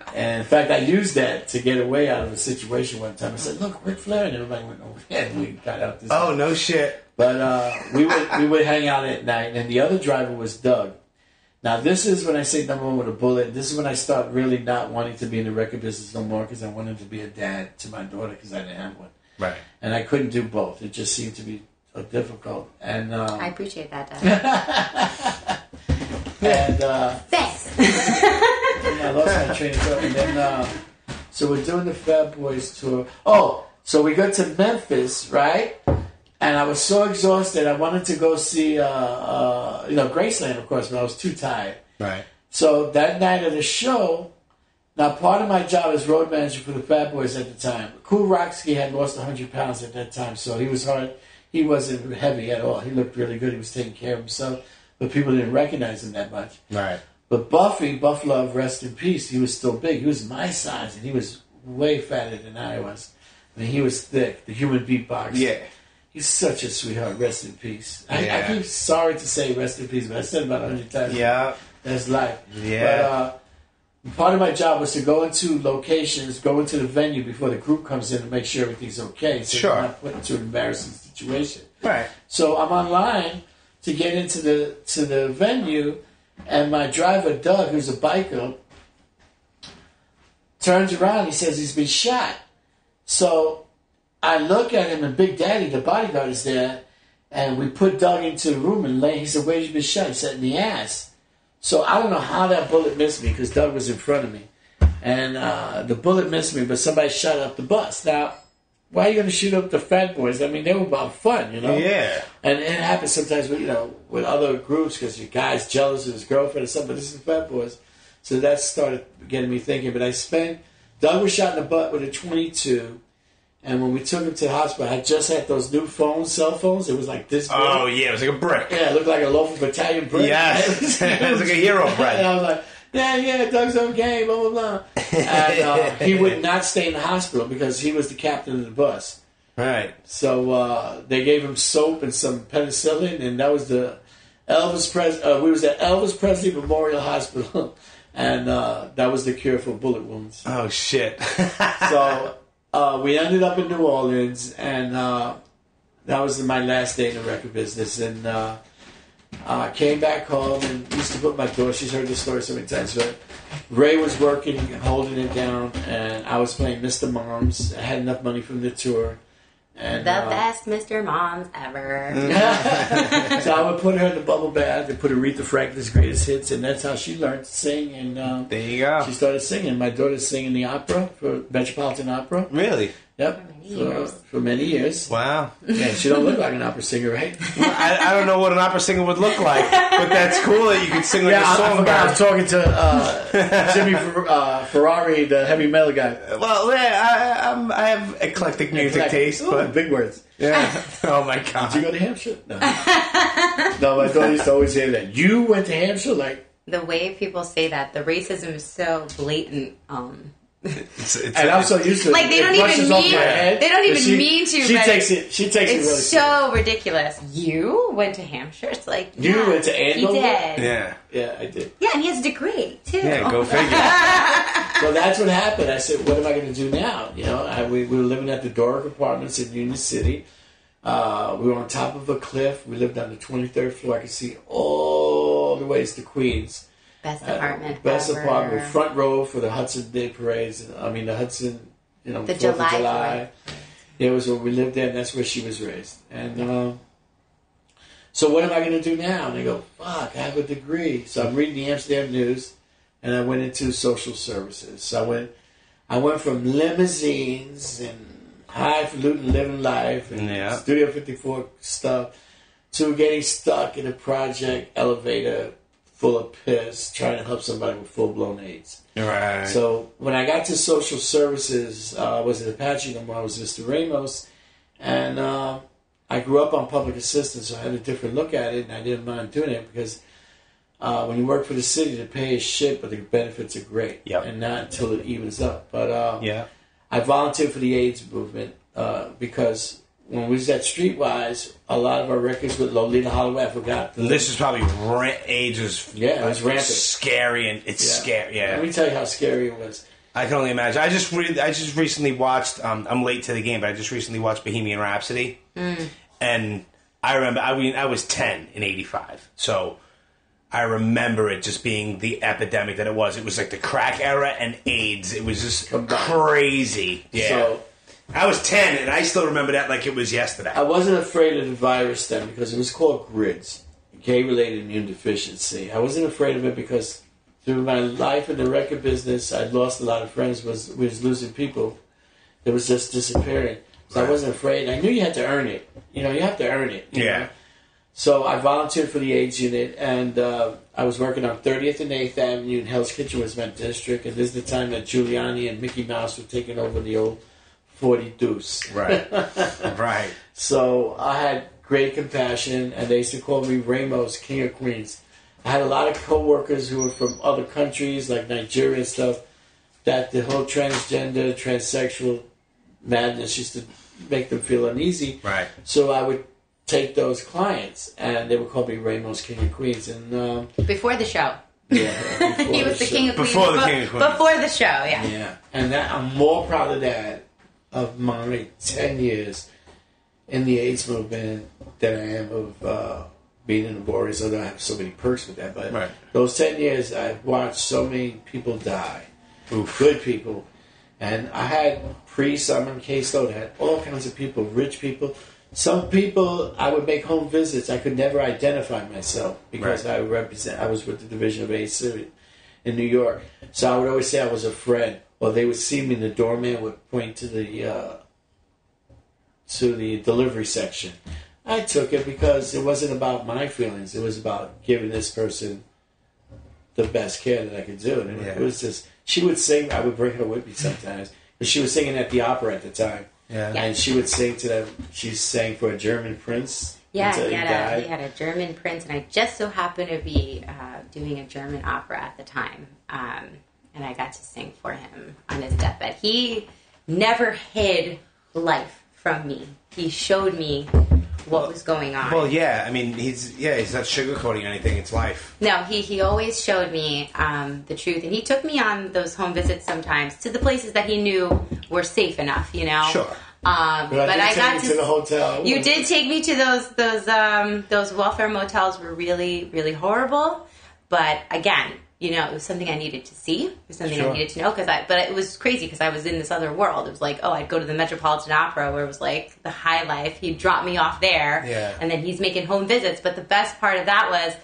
[0.14, 3.34] and in fact, I used that to get away out of a situation one time.
[3.34, 6.10] I said, "Look, Ric Flair," and everybody went over, and we got out this.
[6.10, 7.04] Oh, no shit.
[7.16, 10.56] But uh, we would we would hang out at night, and the other driver was
[10.56, 10.94] Doug.
[11.62, 13.52] Now this is when I say number one with a bullet.
[13.52, 16.24] This is when I start really not wanting to be in the record business no
[16.24, 18.96] more because I wanted to be a dad to my daughter because I didn't have
[18.98, 19.56] one, Right.
[19.82, 20.80] and I couldn't do both.
[20.80, 21.60] It just seemed to be
[21.94, 22.70] uh, difficult.
[22.80, 25.60] And um, I appreciate that, Dad.
[26.42, 27.74] and uh, Thanks.
[27.78, 30.04] I lost my train of thought.
[30.04, 30.68] And then, uh,
[31.30, 33.06] so we're doing the Fat Boys tour.
[33.24, 35.76] Oh, so we got to Memphis, right?
[36.40, 37.66] And I was so exhausted.
[37.66, 41.16] I wanted to go see, uh, uh, you know, Graceland, of course, but I was
[41.16, 41.76] too tired.
[41.98, 42.24] Right.
[42.50, 44.32] So that night of the show,
[44.96, 47.92] now part of my job as road manager for the Fat Boys at the time,
[48.02, 51.12] Kool Rock-Ski had lost 100 pounds at that time, so he was hard.
[51.52, 52.80] He wasn't heavy at all.
[52.80, 53.52] He looked really good.
[53.52, 54.64] He was taking care of himself,
[54.98, 56.58] but people didn't recognize him that much.
[56.70, 57.00] Right.
[57.28, 60.00] But Buffy, Buff Love, rest in peace, he was still big.
[60.00, 63.12] He was my size, and he was way fatter than I was.
[63.56, 65.30] I mean, he was thick, the human beatbox.
[65.34, 65.58] Yeah.
[66.12, 67.18] He's such a sweetheart.
[67.18, 68.04] Rest in peace.
[68.08, 68.46] I, I Yeah.
[68.48, 71.14] keep sorry to say rest in peace, but I said about a hundred times.
[71.14, 71.54] Yeah.
[71.84, 72.40] That's life.
[72.54, 73.02] Yeah.
[73.02, 77.22] But uh, part of my job was to go into locations, go into the venue
[77.22, 79.44] before the group comes in to make sure everything's okay.
[79.44, 79.72] So Sure.
[79.74, 81.62] you're not put into embarrassing situation.
[81.82, 82.08] Right.
[82.28, 83.42] So I'm online
[83.82, 85.98] to get into the to the venue,
[86.46, 88.56] and my driver Doug, who's a biker,
[90.60, 91.26] turns around.
[91.26, 92.36] He says he's been shot.
[93.04, 93.66] So
[94.22, 96.82] I look at him, and Big Daddy, the bodyguard, is there,
[97.30, 99.18] and we put Doug into the room and lay.
[99.18, 101.10] He said, "Where you been shot?" He said, "In the ass."
[101.60, 104.32] So I don't know how that bullet missed me because Doug was in front of
[104.32, 104.48] me,
[105.02, 108.04] and uh, the bullet missed me, but somebody shot up the bus.
[108.04, 108.34] Now,
[108.90, 110.42] why are you going to shoot up the Fat Boys?
[110.42, 111.76] I mean, they were about fun, you know.
[111.76, 112.24] Yeah.
[112.42, 116.14] And it happens sometimes with you know with other groups because your guy's jealous of
[116.14, 116.88] his girlfriend or something.
[116.88, 117.78] But this is the Fat Boys,
[118.22, 119.92] so that started getting me thinking.
[119.92, 120.60] But I spent
[121.00, 123.00] Doug was shot in the butt with a 22,
[123.62, 126.52] And when we took him to the hospital, I just had those new phones, cell
[126.58, 126.88] phones.
[126.88, 127.48] It was like this.
[127.50, 127.66] Oh, big.
[127.68, 128.68] Oh yeah, it was like a brick.
[128.70, 130.28] Yeah, it looked like a loaf of Italian bread.
[130.28, 131.00] Yes.
[131.02, 132.18] It was like a hero bread.
[132.18, 134.82] And I was like, yeah, yeah, Doug's okay, blah, blah, blah.
[135.12, 138.64] And uh, he would not stay in the hospital because he was the captain of
[138.64, 139.20] the bus.
[139.56, 139.94] Right.
[140.04, 143.98] So uh, they gave him soap and some penicillin, and that was the
[144.48, 145.20] Elvis Pres.
[145.22, 147.76] Uh, we was at Elvis Presley Memorial Hospital,
[148.14, 150.42] and uh, that was the cure for bullet wounds.
[150.46, 151.20] Oh shit.
[151.90, 152.36] So
[152.72, 155.34] uh, we ended up in New Orleans, and uh,
[156.06, 157.98] that was my last day in the record business.
[157.98, 158.24] And
[159.46, 161.72] uh, I came back home and used to put my door.
[161.72, 163.16] She's heard this story so many times, but
[163.70, 167.10] Ray was working, holding it down, and I was playing Mr.
[167.10, 167.74] Moms.
[167.74, 169.18] I had enough money from the tour.
[169.76, 171.02] And, The uh, best Mr.
[171.02, 172.12] Moms ever.
[173.40, 176.50] so I would put her in the bubble bath and put Aretha Franklin's greatest hits,
[176.50, 177.94] and that's how she learned to sing.
[177.94, 179.02] And um, there you go.
[179.06, 179.78] she started singing.
[179.78, 182.46] My daughter's singing the opera for Metropolitan Opera.
[182.50, 182.92] Really?
[183.20, 184.12] Yep, many for, years.
[184.30, 185.10] for many years.
[185.10, 185.52] Wow.
[185.66, 187.36] Yeah, she don't look like an opera singer, right?
[187.58, 190.82] I, I don't know what an opera singer would look like, but that's cool that
[190.82, 192.00] you could sing like yeah, a I, I song forgot.
[192.00, 193.94] I was talking to uh, Jimmy
[194.26, 196.16] uh, Ferrari, the heavy metal guy.
[196.40, 200.24] Well, yeah, I, I'm, I have eclectic music Like, taste, ooh, but big words.
[200.38, 200.82] yeah.
[201.04, 201.72] Oh my god.
[201.72, 202.38] Did you go to Hampshire?
[202.48, 202.58] No.
[202.58, 205.14] no, my daughter used to always say that.
[205.14, 209.76] You went to Hampshire, like, The way people say that, the racism is so blatant.
[209.90, 212.12] Um, It's, it's, and I'm so used to it.
[212.12, 215.32] Like, they it don't even mean- they don't even she, mean to, She takes it.
[215.32, 215.88] She takes it really.
[215.88, 217.18] it's so ridiculous.
[217.32, 218.68] You went to Hampshire.
[218.68, 220.14] It's like You yeah, went to He did.
[220.62, 220.94] yeah.
[221.10, 221.72] Yeah, I did.
[221.80, 222.98] Yeah, and he has a degree too.
[222.98, 223.66] Yeah, go figure.
[224.80, 225.70] So that's what happened.
[225.70, 228.02] I said, "What am I going to do now?" You know, I, we, we were
[228.02, 230.24] living at the Doric Apartments in Union City.
[230.82, 232.66] Uh, we were on top of a cliff.
[232.66, 233.98] We lived on the 23rd floor.
[233.98, 236.66] I could see all the ways to Queens.
[237.02, 237.82] Best Uh, apartment.
[237.82, 238.20] best ever.
[238.20, 240.66] apartment, front row for the Hudson Day parades.
[240.78, 241.66] I mean, the Hudson,
[242.04, 243.28] you know, The Fourth July of July.
[243.98, 245.96] It was where we lived there, and that's where she was raised.
[246.10, 246.80] And um,
[248.12, 249.28] so, what am I going to do now?
[249.28, 251.04] And I go, fuck, I have a degree.
[251.06, 252.54] So I'm reading the Amsterdam News,
[253.02, 254.82] and I went into social services.
[254.82, 255.30] So I went,
[255.88, 258.06] I went from limousines and
[258.48, 260.56] highfalutin living life and Yeah.
[260.56, 262.16] Studio 54 stuff
[262.72, 265.52] to getting stuck in a project elevator
[266.00, 268.80] full of piss trying to help somebody with full blown AIDS.
[268.96, 269.46] Right.
[269.46, 273.16] So when I got to social services, uh, I was at Apache no more.
[273.16, 273.68] I was Mr.
[273.68, 274.26] Ramos,
[274.78, 275.60] and uh,
[276.08, 278.72] I grew up on public assistance, so I had a different look at it, and
[278.72, 280.00] I didn't mind doing it because
[280.80, 283.60] uh, when you work for the city, the pay is shit, but the benefits are
[283.60, 284.24] great, Yep.
[284.24, 285.70] and not until it evens up.
[285.70, 286.46] But uh, yeah.
[286.90, 292.02] I volunteered for the AIDS movement uh, because when we was at Streetwise, a lot
[292.02, 293.94] of our records with Loleatta Holloway, I forgot.
[293.94, 295.88] the- This is probably ra- ages.
[295.94, 296.66] Yeah, it was rampant.
[296.66, 298.02] Scary and it's Yeah.
[298.02, 298.36] scary.
[298.36, 298.50] Yeah.
[298.56, 299.84] Let me tell you how scary it was.
[300.14, 300.82] I can only imagine.
[300.82, 302.62] I just re- I just recently watched.
[302.64, 305.38] Um, I'm late to the game, but I just recently watched Bohemian Rhapsody,
[306.20, 306.64] and
[307.02, 307.38] I remember.
[307.40, 309.76] I mean, I was ten in '85, so
[310.52, 313.16] I remember it just being the epidemic that it was.
[313.16, 315.12] It was like the crack era and AIDS.
[315.14, 317.06] It was just crazy.
[317.12, 317.60] Yeah, So
[318.14, 320.50] I was ten, and I still remember that like it was yesterday.
[320.50, 323.64] I wasn't afraid of the virus then because it was called GRIDS,
[324.02, 325.70] gay-related immune deficiency.
[325.70, 327.02] I wasn't afraid of it because
[327.44, 330.44] through my life in the record business, I'd lost a lot of friends.
[330.44, 331.78] Was was losing people
[332.44, 333.58] that was just disappearing.
[333.88, 334.68] So I wasn't afraid.
[334.68, 335.68] I knew you had to earn it.
[335.92, 336.88] You know, you have to earn it.
[336.92, 337.18] Yeah.
[337.18, 337.28] know?
[337.92, 341.90] So I volunteered for the AIDS unit, and uh, I was working on 30th and
[341.90, 344.06] 8th Avenue, and Hell's Kitchen was my district.
[344.06, 347.20] And this is the time that Giuliani and Mickey Mouse were taking over the old
[347.80, 348.70] 40 Deuce.
[348.72, 349.10] right,
[349.78, 350.10] right.
[350.34, 355.00] So I had great compassion, and they used to call me Ramos, King of Queens.
[355.46, 359.20] I had a lot of coworkers who were from other countries, like Nigeria and stuff,
[359.84, 362.22] that the whole transgender, transsexual
[362.82, 363.62] madness used to
[364.10, 365.18] make them feel uneasy.
[365.22, 365.48] Right.
[365.64, 366.24] So I would
[366.66, 369.88] take those clients, and they would call me Ramos, King of Queens.
[369.88, 371.34] And um, Before the show.
[371.70, 371.92] yeah,
[372.50, 372.96] he was the show.
[372.96, 373.28] king of queens.
[373.32, 374.04] Before the king of queens.
[374.04, 375.04] Before the show, yeah.
[375.06, 377.24] Yeah, and that I'm more proud of that
[377.72, 379.48] of my ten years
[380.28, 381.48] in the AIDS movement
[381.78, 383.02] than I am of uh,
[383.46, 384.22] being in the Warriors.
[384.22, 385.90] Although I have so many perks with that, but Right.
[386.12, 389.04] those ten years I've watched so many people die,
[389.78, 390.44] good people,
[391.00, 393.30] and I had priests on my caseload.
[393.30, 395.16] I had all kinds of people, rich people.
[395.52, 397.70] Some people I would make home visits.
[397.70, 399.96] I could never identify myself because Right.
[399.96, 400.60] I represent.
[400.60, 403.22] I was with the Division of AIDS in New York.
[403.52, 404.98] So I would always say I was a friend.
[405.20, 407.96] Or they would see me, and the doorman would point to the uh,
[409.50, 410.92] to the delivery section.
[411.44, 413.94] I took it because it wasn't about my feelings.
[413.94, 415.64] It was about giving this person
[416.74, 418.00] the best care that I could do.
[418.00, 418.32] And it, Yeah.
[418.32, 419.70] it was just she would sing.
[419.72, 422.62] I would bring her with me sometimes, but she was singing at the opera at
[422.62, 423.06] the time.
[423.28, 423.52] Yeah.
[423.52, 423.62] Yeah.
[423.64, 424.68] And she would sing to them.
[424.92, 426.78] She sang for a German prince.
[426.92, 427.78] Yeah, until he he had, died.
[427.78, 431.20] a, he had a German prince, and I just so happened to be uh, doing
[431.20, 432.66] a German opera at the time.
[432.88, 433.28] Um,
[433.74, 435.96] and I got to sing for him on his deathbed.
[435.96, 436.48] He
[436.86, 437.98] never hid
[438.34, 440.66] life from me, he showed me
[441.26, 442.10] what was going on.
[442.12, 442.64] Well, yeah.
[442.66, 443.56] I mean, he's yeah.
[443.56, 444.76] He's not sugarcoating anything.
[444.76, 445.36] It's life.
[445.40, 449.14] No, he, he always showed me um, the truth, and he took me on those
[449.14, 452.88] home visits sometimes to the places that he knew were safe enough, you know.
[452.92, 453.16] Sure.
[453.42, 455.46] Um, But I but did I take got you to, to the hotel.
[455.46, 460.46] You did take me to those those um, those welfare motels were really really horrible,
[460.90, 463.44] but again, you know, it was something I needed to see.
[463.46, 464.08] It was something Sure.
[464.10, 464.84] I needed to know because I.
[464.88, 466.88] But it was crazy because I was in this other world.
[466.88, 469.50] It was like, oh, I'd go to the Metropolitan Opera where it was like the
[469.50, 470.18] high life.
[470.18, 471.76] He'd drop me off there, Yeah.
[471.80, 473.00] and then he's making home visits.
[473.02, 474.34] But the best part of that was.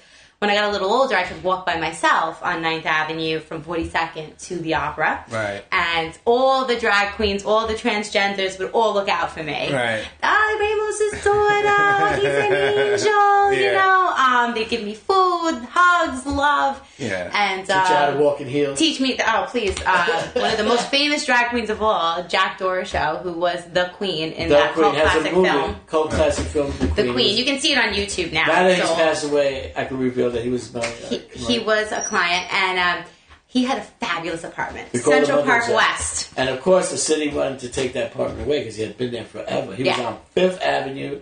[0.47, 3.65] When I got a little older, I could walk by myself on 9th Avenue from
[3.65, 5.25] 42nd to the opera.
[5.29, 5.65] Right.
[5.73, 9.73] And all the drag queens, all the transgenders would all look out for me.
[9.73, 10.05] Right.
[10.23, 12.17] Ah, Ramos' daughter.
[12.17, 13.53] He's an angel.
[13.55, 17.29] You know, um, they give me food, hugs, love, Yeah.
[17.35, 18.79] and Teach you how to um, walk in heels.
[18.79, 19.15] teach me.
[19.15, 19.75] The, oh, please!
[19.85, 23.91] Uh, one of the most famous drag queens of all, Jack Doroshow, who was the
[23.97, 26.71] queen in the that Queen cult has classic a movie, film, cult classic film.
[26.71, 26.95] The Queen.
[27.07, 27.37] The Queen.
[27.37, 28.47] You can see it on YouTube now.
[28.47, 30.81] now that he's passed away, I can reveal that he was my.
[30.81, 33.11] Uh, he, he was a client, and um,
[33.47, 35.75] he had a fabulous apartment, We Central Uncle Park Jack.
[35.75, 36.33] West.
[36.37, 39.11] And of course, the city wanted to take that apartment away because he had been
[39.13, 39.75] there forever.
[39.75, 40.07] He was Yeah.
[40.07, 41.21] on Fifth Avenue,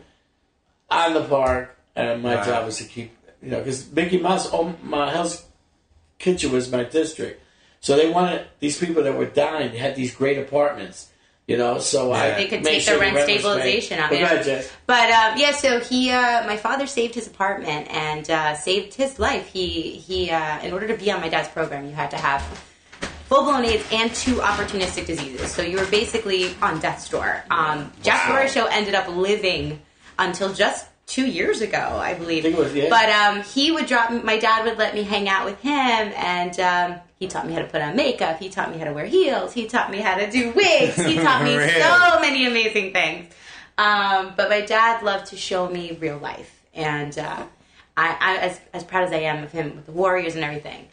[0.90, 2.44] on the park, and my Wow.
[2.44, 5.44] job was to keep, you know, because Mickey Mouse, oh, my Hell's
[6.18, 7.40] Kitchen was my district,
[7.80, 9.72] so they wanted these people that were dying.
[9.72, 11.08] They had these great apartments,
[11.46, 11.78] you know.
[11.78, 14.18] So I They could take sure the rent stabilization on But it.
[14.20, 14.72] go ahead, Jess.
[14.86, 19.18] But um, yeah, so he, uh, my father saved his apartment and uh, saved his
[19.18, 19.48] life.
[19.48, 22.40] He, he, uh, in order to be on my dad's program, you had to have
[23.28, 25.50] full blown AIDS and two opportunistic diseases.
[25.50, 27.42] So you were basically on death's door.
[27.50, 28.36] Um, Jack Wow.
[28.42, 29.80] Doroshow ended up living
[30.18, 32.40] until just two years ago, I believe.
[32.44, 32.88] I think it was, yeah.
[32.90, 34.10] But um, he would drop.
[34.24, 37.60] My dad would let me hang out with him, and um, he taught me how
[37.60, 38.38] to put on makeup.
[38.38, 39.52] He taught me how to wear heels.
[39.52, 40.96] He taught me how to do wigs.
[40.96, 41.80] He taught me Really?
[41.80, 43.32] so many amazing things.
[43.76, 47.44] Um, but my dad loved to show me real life, and uh,
[47.96, 50.86] I, I, as as proud as I am of him with the Warriors and everything,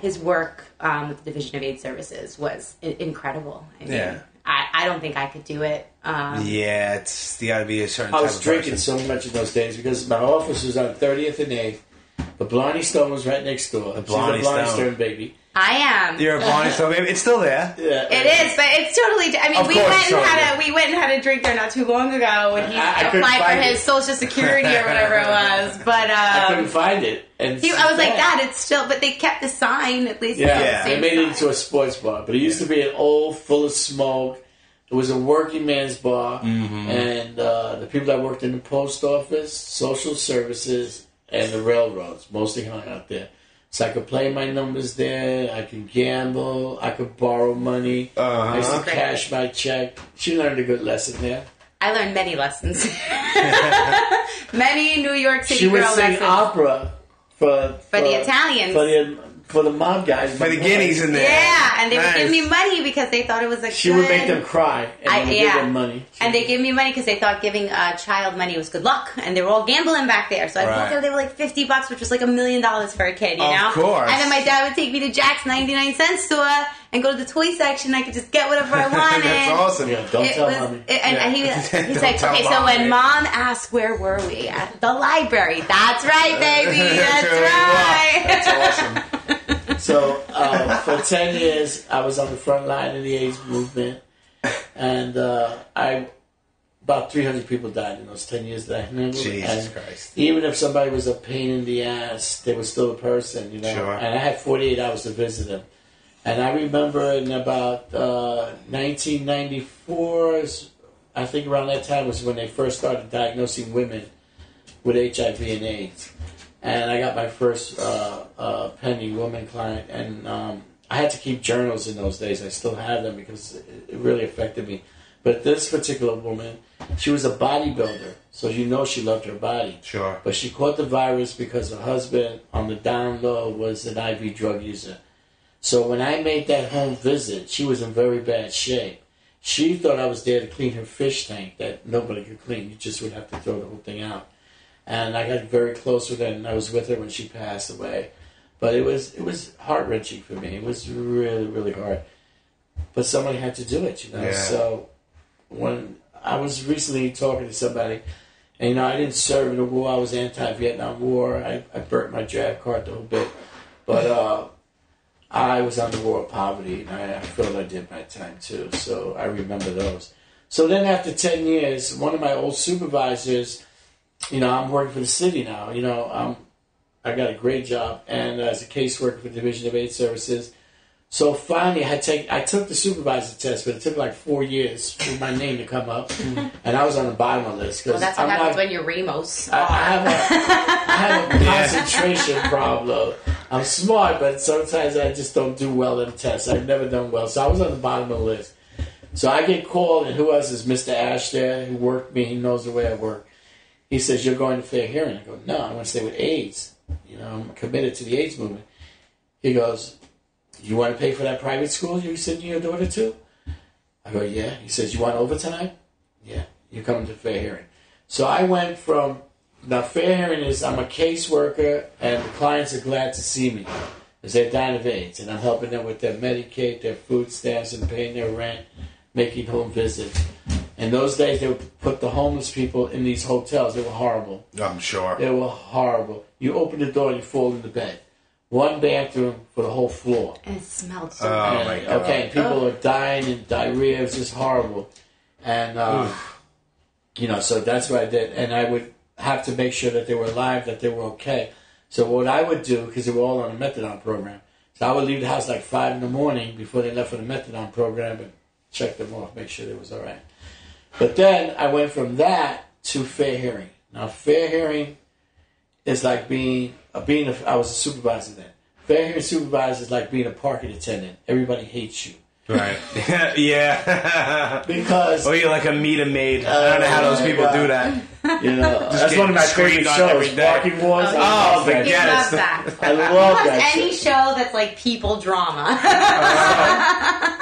[0.00, 3.66] his work um, with the Division of AIDS Services was I- incredible.
[3.80, 4.18] I mean, Yeah.
[4.46, 5.86] I, I don't think I could do it.
[6.04, 8.14] Um, Yeah, it's you got to be a certain.
[8.14, 8.98] I type was of drinking person.
[9.00, 11.78] so much in those days because my office was on 30th and 8th.
[12.38, 13.94] But Blarney Stone was right next door.
[13.94, 14.76] The Blarney She's a Blarney Stone.
[14.76, 15.34] Stone baby.
[15.58, 16.20] I am.
[16.20, 17.08] You're a Blarney Stone baby.
[17.08, 17.74] It's still there.
[17.78, 19.36] Yeah, It is, but it's totally.
[19.38, 20.28] I mean, Of we course, went and totally.
[20.28, 22.76] had a we went and had a drink there not too long ago when he
[22.76, 23.82] I- I applied for his it.
[23.82, 25.78] social security or whatever it was.
[25.84, 27.24] But I couldn't um, find it.
[27.38, 28.36] And he, I was like, Yeah.
[28.36, 30.38] "Dad, it's still." But they kept the sign at least.
[30.38, 30.82] Yeah, Yeah.
[30.82, 32.92] the they same made it into a sports bar, but it used to be an
[32.94, 34.42] old, full of smoke.
[34.90, 36.88] It was a working man's bar, Mm-hmm.
[36.90, 42.26] and uh, the people that worked in the post office, social services, and the railroads
[42.30, 43.28] mostly hung out there.
[43.76, 45.52] So I could play my numbers there.
[45.52, 46.78] I could gamble.
[46.80, 48.10] I could borrow money.
[48.16, 48.84] I used to Uh-huh.
[48.84, 48.94] Great.
[48.96, 49.98] cash my check.
[50.16, 51.44] She learned a good lesson there.
[51.78, 52.88] I learned many lessons,
[54.54, 56.22] many New York City She would girl sing lessons.
[56.22, 56.92] opera
[57.36, 58.72] for For the Italians.
[58.72, 59.18] for the
[59.48, 61.22] for the mob guys, For the guineas in there.
[61.28, 62.16] yeah, and they would Nice.
[62.18, 63.70] give me money because they thought it was a.
[63.70, 63.96] She good...
[63.98, 65.42] would make them cry and I- I, yeah.
[65.42, 66.04] give them money.
[66.20, 69.12] And they give me money because they thought giving a child money was good luck,
[69.18, 70.48] and they were all gambling back there.
[70.48, 70.74] So I Right.
[70.76, 73.14] thought they, they were like fifty bucks, which was like a million dollars for a
[73.14, 73.70] kid, you Of know.
[73.72, 74.10] course.
[74.10, 77.12] And then my dad would take me to Jack's ninety nine cent store and go
[77.12, 77.94] to the toy section.
[77.94, 79.24] I could just get whatever I wanted.
[79.24, 79.88] That's awesome.
[79.90, 80.78] Yeah, don't It tell was, mommy.
[80.88, 81.60] it- and, and he, Yeah.
[81.60, 85.60] he's Don't like, tell okay, so when mom asked where were we at the library,
[85.62, 88.24] that's right, baby, That's that's where right.
[88.26, 89.78] That's awesome.
[89.78, 94.00] So uh, for ten years, I was on the front line of the AIDS movement,
[94.74, 96.08] and uh, I
[96.82, 99.22] about three hundred people died in those ten years that I handled.
[99.22, 100.12] Jesus and Christ.
[100.16, 103.58] Even if somebody was a pain in the ass, they were still a person, you
[103.60, 103.74] know.
[103.74, 103.92] Sure.
[103.94, 105.62] And I had forty eight hours to visit them.
[106.26, 110.42] And I remember in about uh, 1994,
[111.14, 114.10] I think around that time was when they first started diagnosing women
[114.82, 116.12] with HIV and AIDS.
[116.62, 121.18] And I got my first uh, uh, pending woman client, and um, I had to
[121.18, 122.42] keep journals in those days.
[122.42, 124.82] I still have them because it it really affected me.
[125.22, 126.58] But this particular woman,
[126.98, 129.78] she was a bodybuilder, so you know she loved her body.
[129.82, 130.20] Sure.
[130.24, 134.34] But she caught the virus because her husband, on the down low, was an IV
[134.34, 134.98] drug user.
[135.66, 139.02] So when I made that home visit, she was in very bad shape.
[139.40, 142.70] She thought I was there to clean her fish tank that nobody could clean.
[142.70, 144.28] You just would have to throw the whole thing out.
[144.86, 147.68] And I got very close with her, and I was with her when she passed
[147.68, 148.12] away.
[148.60, 150.54] But it was it was heart wrenching for me.
[150.54, 152.02] It was really really hard.
[152.94, 154.22] But somebody had to do it, you know.
[154.22, 154.34] Yeah.
[154.34, 154.88] So
[155.48, 158.02] when I was recently talking to somebody,
[158.60, 159.90] and you know, I didn't serve in the war.
[159.90, 161.38] I was anti-Vietnam War.
[161.38, 163.26] I, I burnt my draft card a little bit,
[163.84, 164.48] but uh,
[165.36, 168.38] I was on the war of poverty, and I, I felt I did my time
[168.40, 168.70] too.
[168.72, 170.14] So I remember those.
[170.48, 173.64] So then, after ten years, one of my old supervisors,
[174.30, 175.70] you know, I'm working for the city now.
[175.70, 176.36] You know, um,
[177.04, 180.52] I got a great job, and as a caseworker for the Division of AIDS Services.
[181.08, 184.92] So finally, I take I took the supervisor test, but it took like four years
[184.92, 186.48] for my name to come up, mm-hmm.
[186.64, 188.56] and I was on the bottom of the list Well, because that's what I'm happens
[188.56, 188.62] not.
[188.64, 189.48] when you're Ramos.
[189.50, 193.14] I, I have a I have a concentration problem.
[193.50, 196.48] I'm smart, but sometimes I just don't do well in tests.
[196.48, 198.54] I've never done well, so I was on the bottom of the list.
[199.14, 200.92] So I get called, and who else is Mr.
[200.92, 201.64] Ash there?
[201.66, 202.24] Who worked me?
[202.24, 203.26] He knows the way I work.
[203.88, 206.18] He says, "You're going to fair hearing." I go, "No, I want to stay with
[206.18, 206.74] AIDS.
[207.08, 208.66] You know, I'm committed to the AIDS movement."
[209.40, 209.96] He goes,
[210.62, 213.14] "You want to pay for that private school you're sending your daughter to?"
[214.04, 215.72] I go, "Yeah." He says, "You want overtime?"
[216.24, 216.44] Yeah.
[216.70, 217.64] You're coming to fair hearing.
[218.08, 219.22] So I went from
[219.66, 223.66] now fair hearing is I'm a caseworker and the clients are glad to see me
[224.20, 227.72] because they're dying of AIDS and I'm helping them with their Medicaid, their food stamps,
[227.72, 228.66] and paying their rent,
[229.14, 230.24] making home visits.
[230.78, 233.74] In those days, they would put the homeless people in these hotels.
[233.74, 234.46] They were horrible.
[234.60, 235.16] I'm sure.
[235.16, 236.24] They were horrible.
[236.38, 238.00] You open the door, and you fall into bed.
[238.48, 240.36] One bathroom for the whole floor.
[240.44, 241.66] And it smelled so Oh, bad.
[241.66, 242.02] my And, God.
[242.02, 243.98] Okay, people are dying and diarrhea.
[243.98, 244.88] It was just horrible.
[245.44, 246.12] And, uh,
[247.18, 248.32] you know, so that's what I did.
[248.34, 251.50] And I would have to make sure that they were alive, that they were okay.
[251.88, 254.40] So what I would do, because they were all on a methadone program,
[254.74, 257.16] so I would leave the house like 5 in the morning before they left for
[257.16, 258.32] the methadone program and
[258.70, 260.20] check them off, make sure they was all right.
[260.98, 263.70] But then I went from that to fair hearing.
[263.92, 264.98] Now, fair hearing
[265.86, 268.50] is like being, uh, being a, I was a supervisor then.
[268.84, 271.18] Fair hearing supervisor is like being a parking attendant.
[271.26, 272.14] Everybody hates you.
[272.48, 272.78] Right.
[273.36, 274.62] yeah.
[274.68, 276.44] Because or you're like a meter maid.
[276.44, 278.02] I don't know how those Oh, people my do that.
[278.44, 280.28] You know, that's one of my favorite shows.
[280.34, 281.08] Parking Wars.
[281.10, 282.36] Oh, I Oh, love that He forget it.
[282.36, 282.74] that.
[282.82, 283.98] I love loves that any shit.
[284.00, 285.78] show that's like people drama.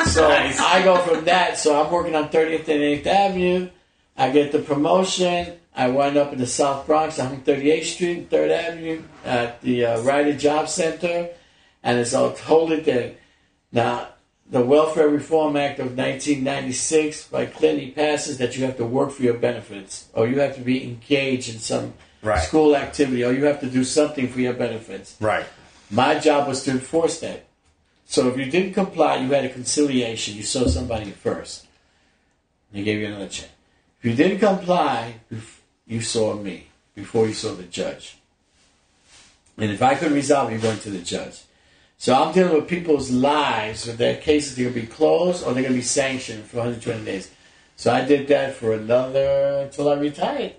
[0.07, 0.59] So Nice.
[0.61, 1.59] I go from that.
[1.59, 3.69] So I'm working on 30th and 8th Avenue.
[4.16, 5.53] I get the promotion.
[5.77, 10.37] I wind up in the South Bronx, 138th Street, 3rd Avenue, at the uh, Ryder
[10.37, 11.31] Job Center,
[11.83, 13.17] and it's a totally thing.
[13.73, 14.09] Now,
[14.49, 19.23] the Welfare Reform Act of 1996 by Clinton passes that you have to work for
[19.23, 22.41] your benefits, or you have to be engaged in some Right.
[22.43, 25.17] school activity, or you have to do something for your benefits.
[25.21, 25.45] Right.
[25.91, 27.45] My job was to enforce that.
[28.07, 30.37] So if you didn't comply, you had a conciliation.
[30.37, 31.67] You saw somebody first.
[32.73, 33.51] They gave you another chance.
[33.99, 35.17] If you didn't comply,
[35.86, 38.16] you saw me before you saw the judge.
[39.59, 41.43] And if I couldn't resolve, it, you're going to the judge.
[41.97, 45.55] So I'm dealing with people's lives, with their cases, they're going to be closed or
[45.55, 47.31] they're going to be sanctioned for 120 days.
[47.77, 50.55] So I did that for another until I retired.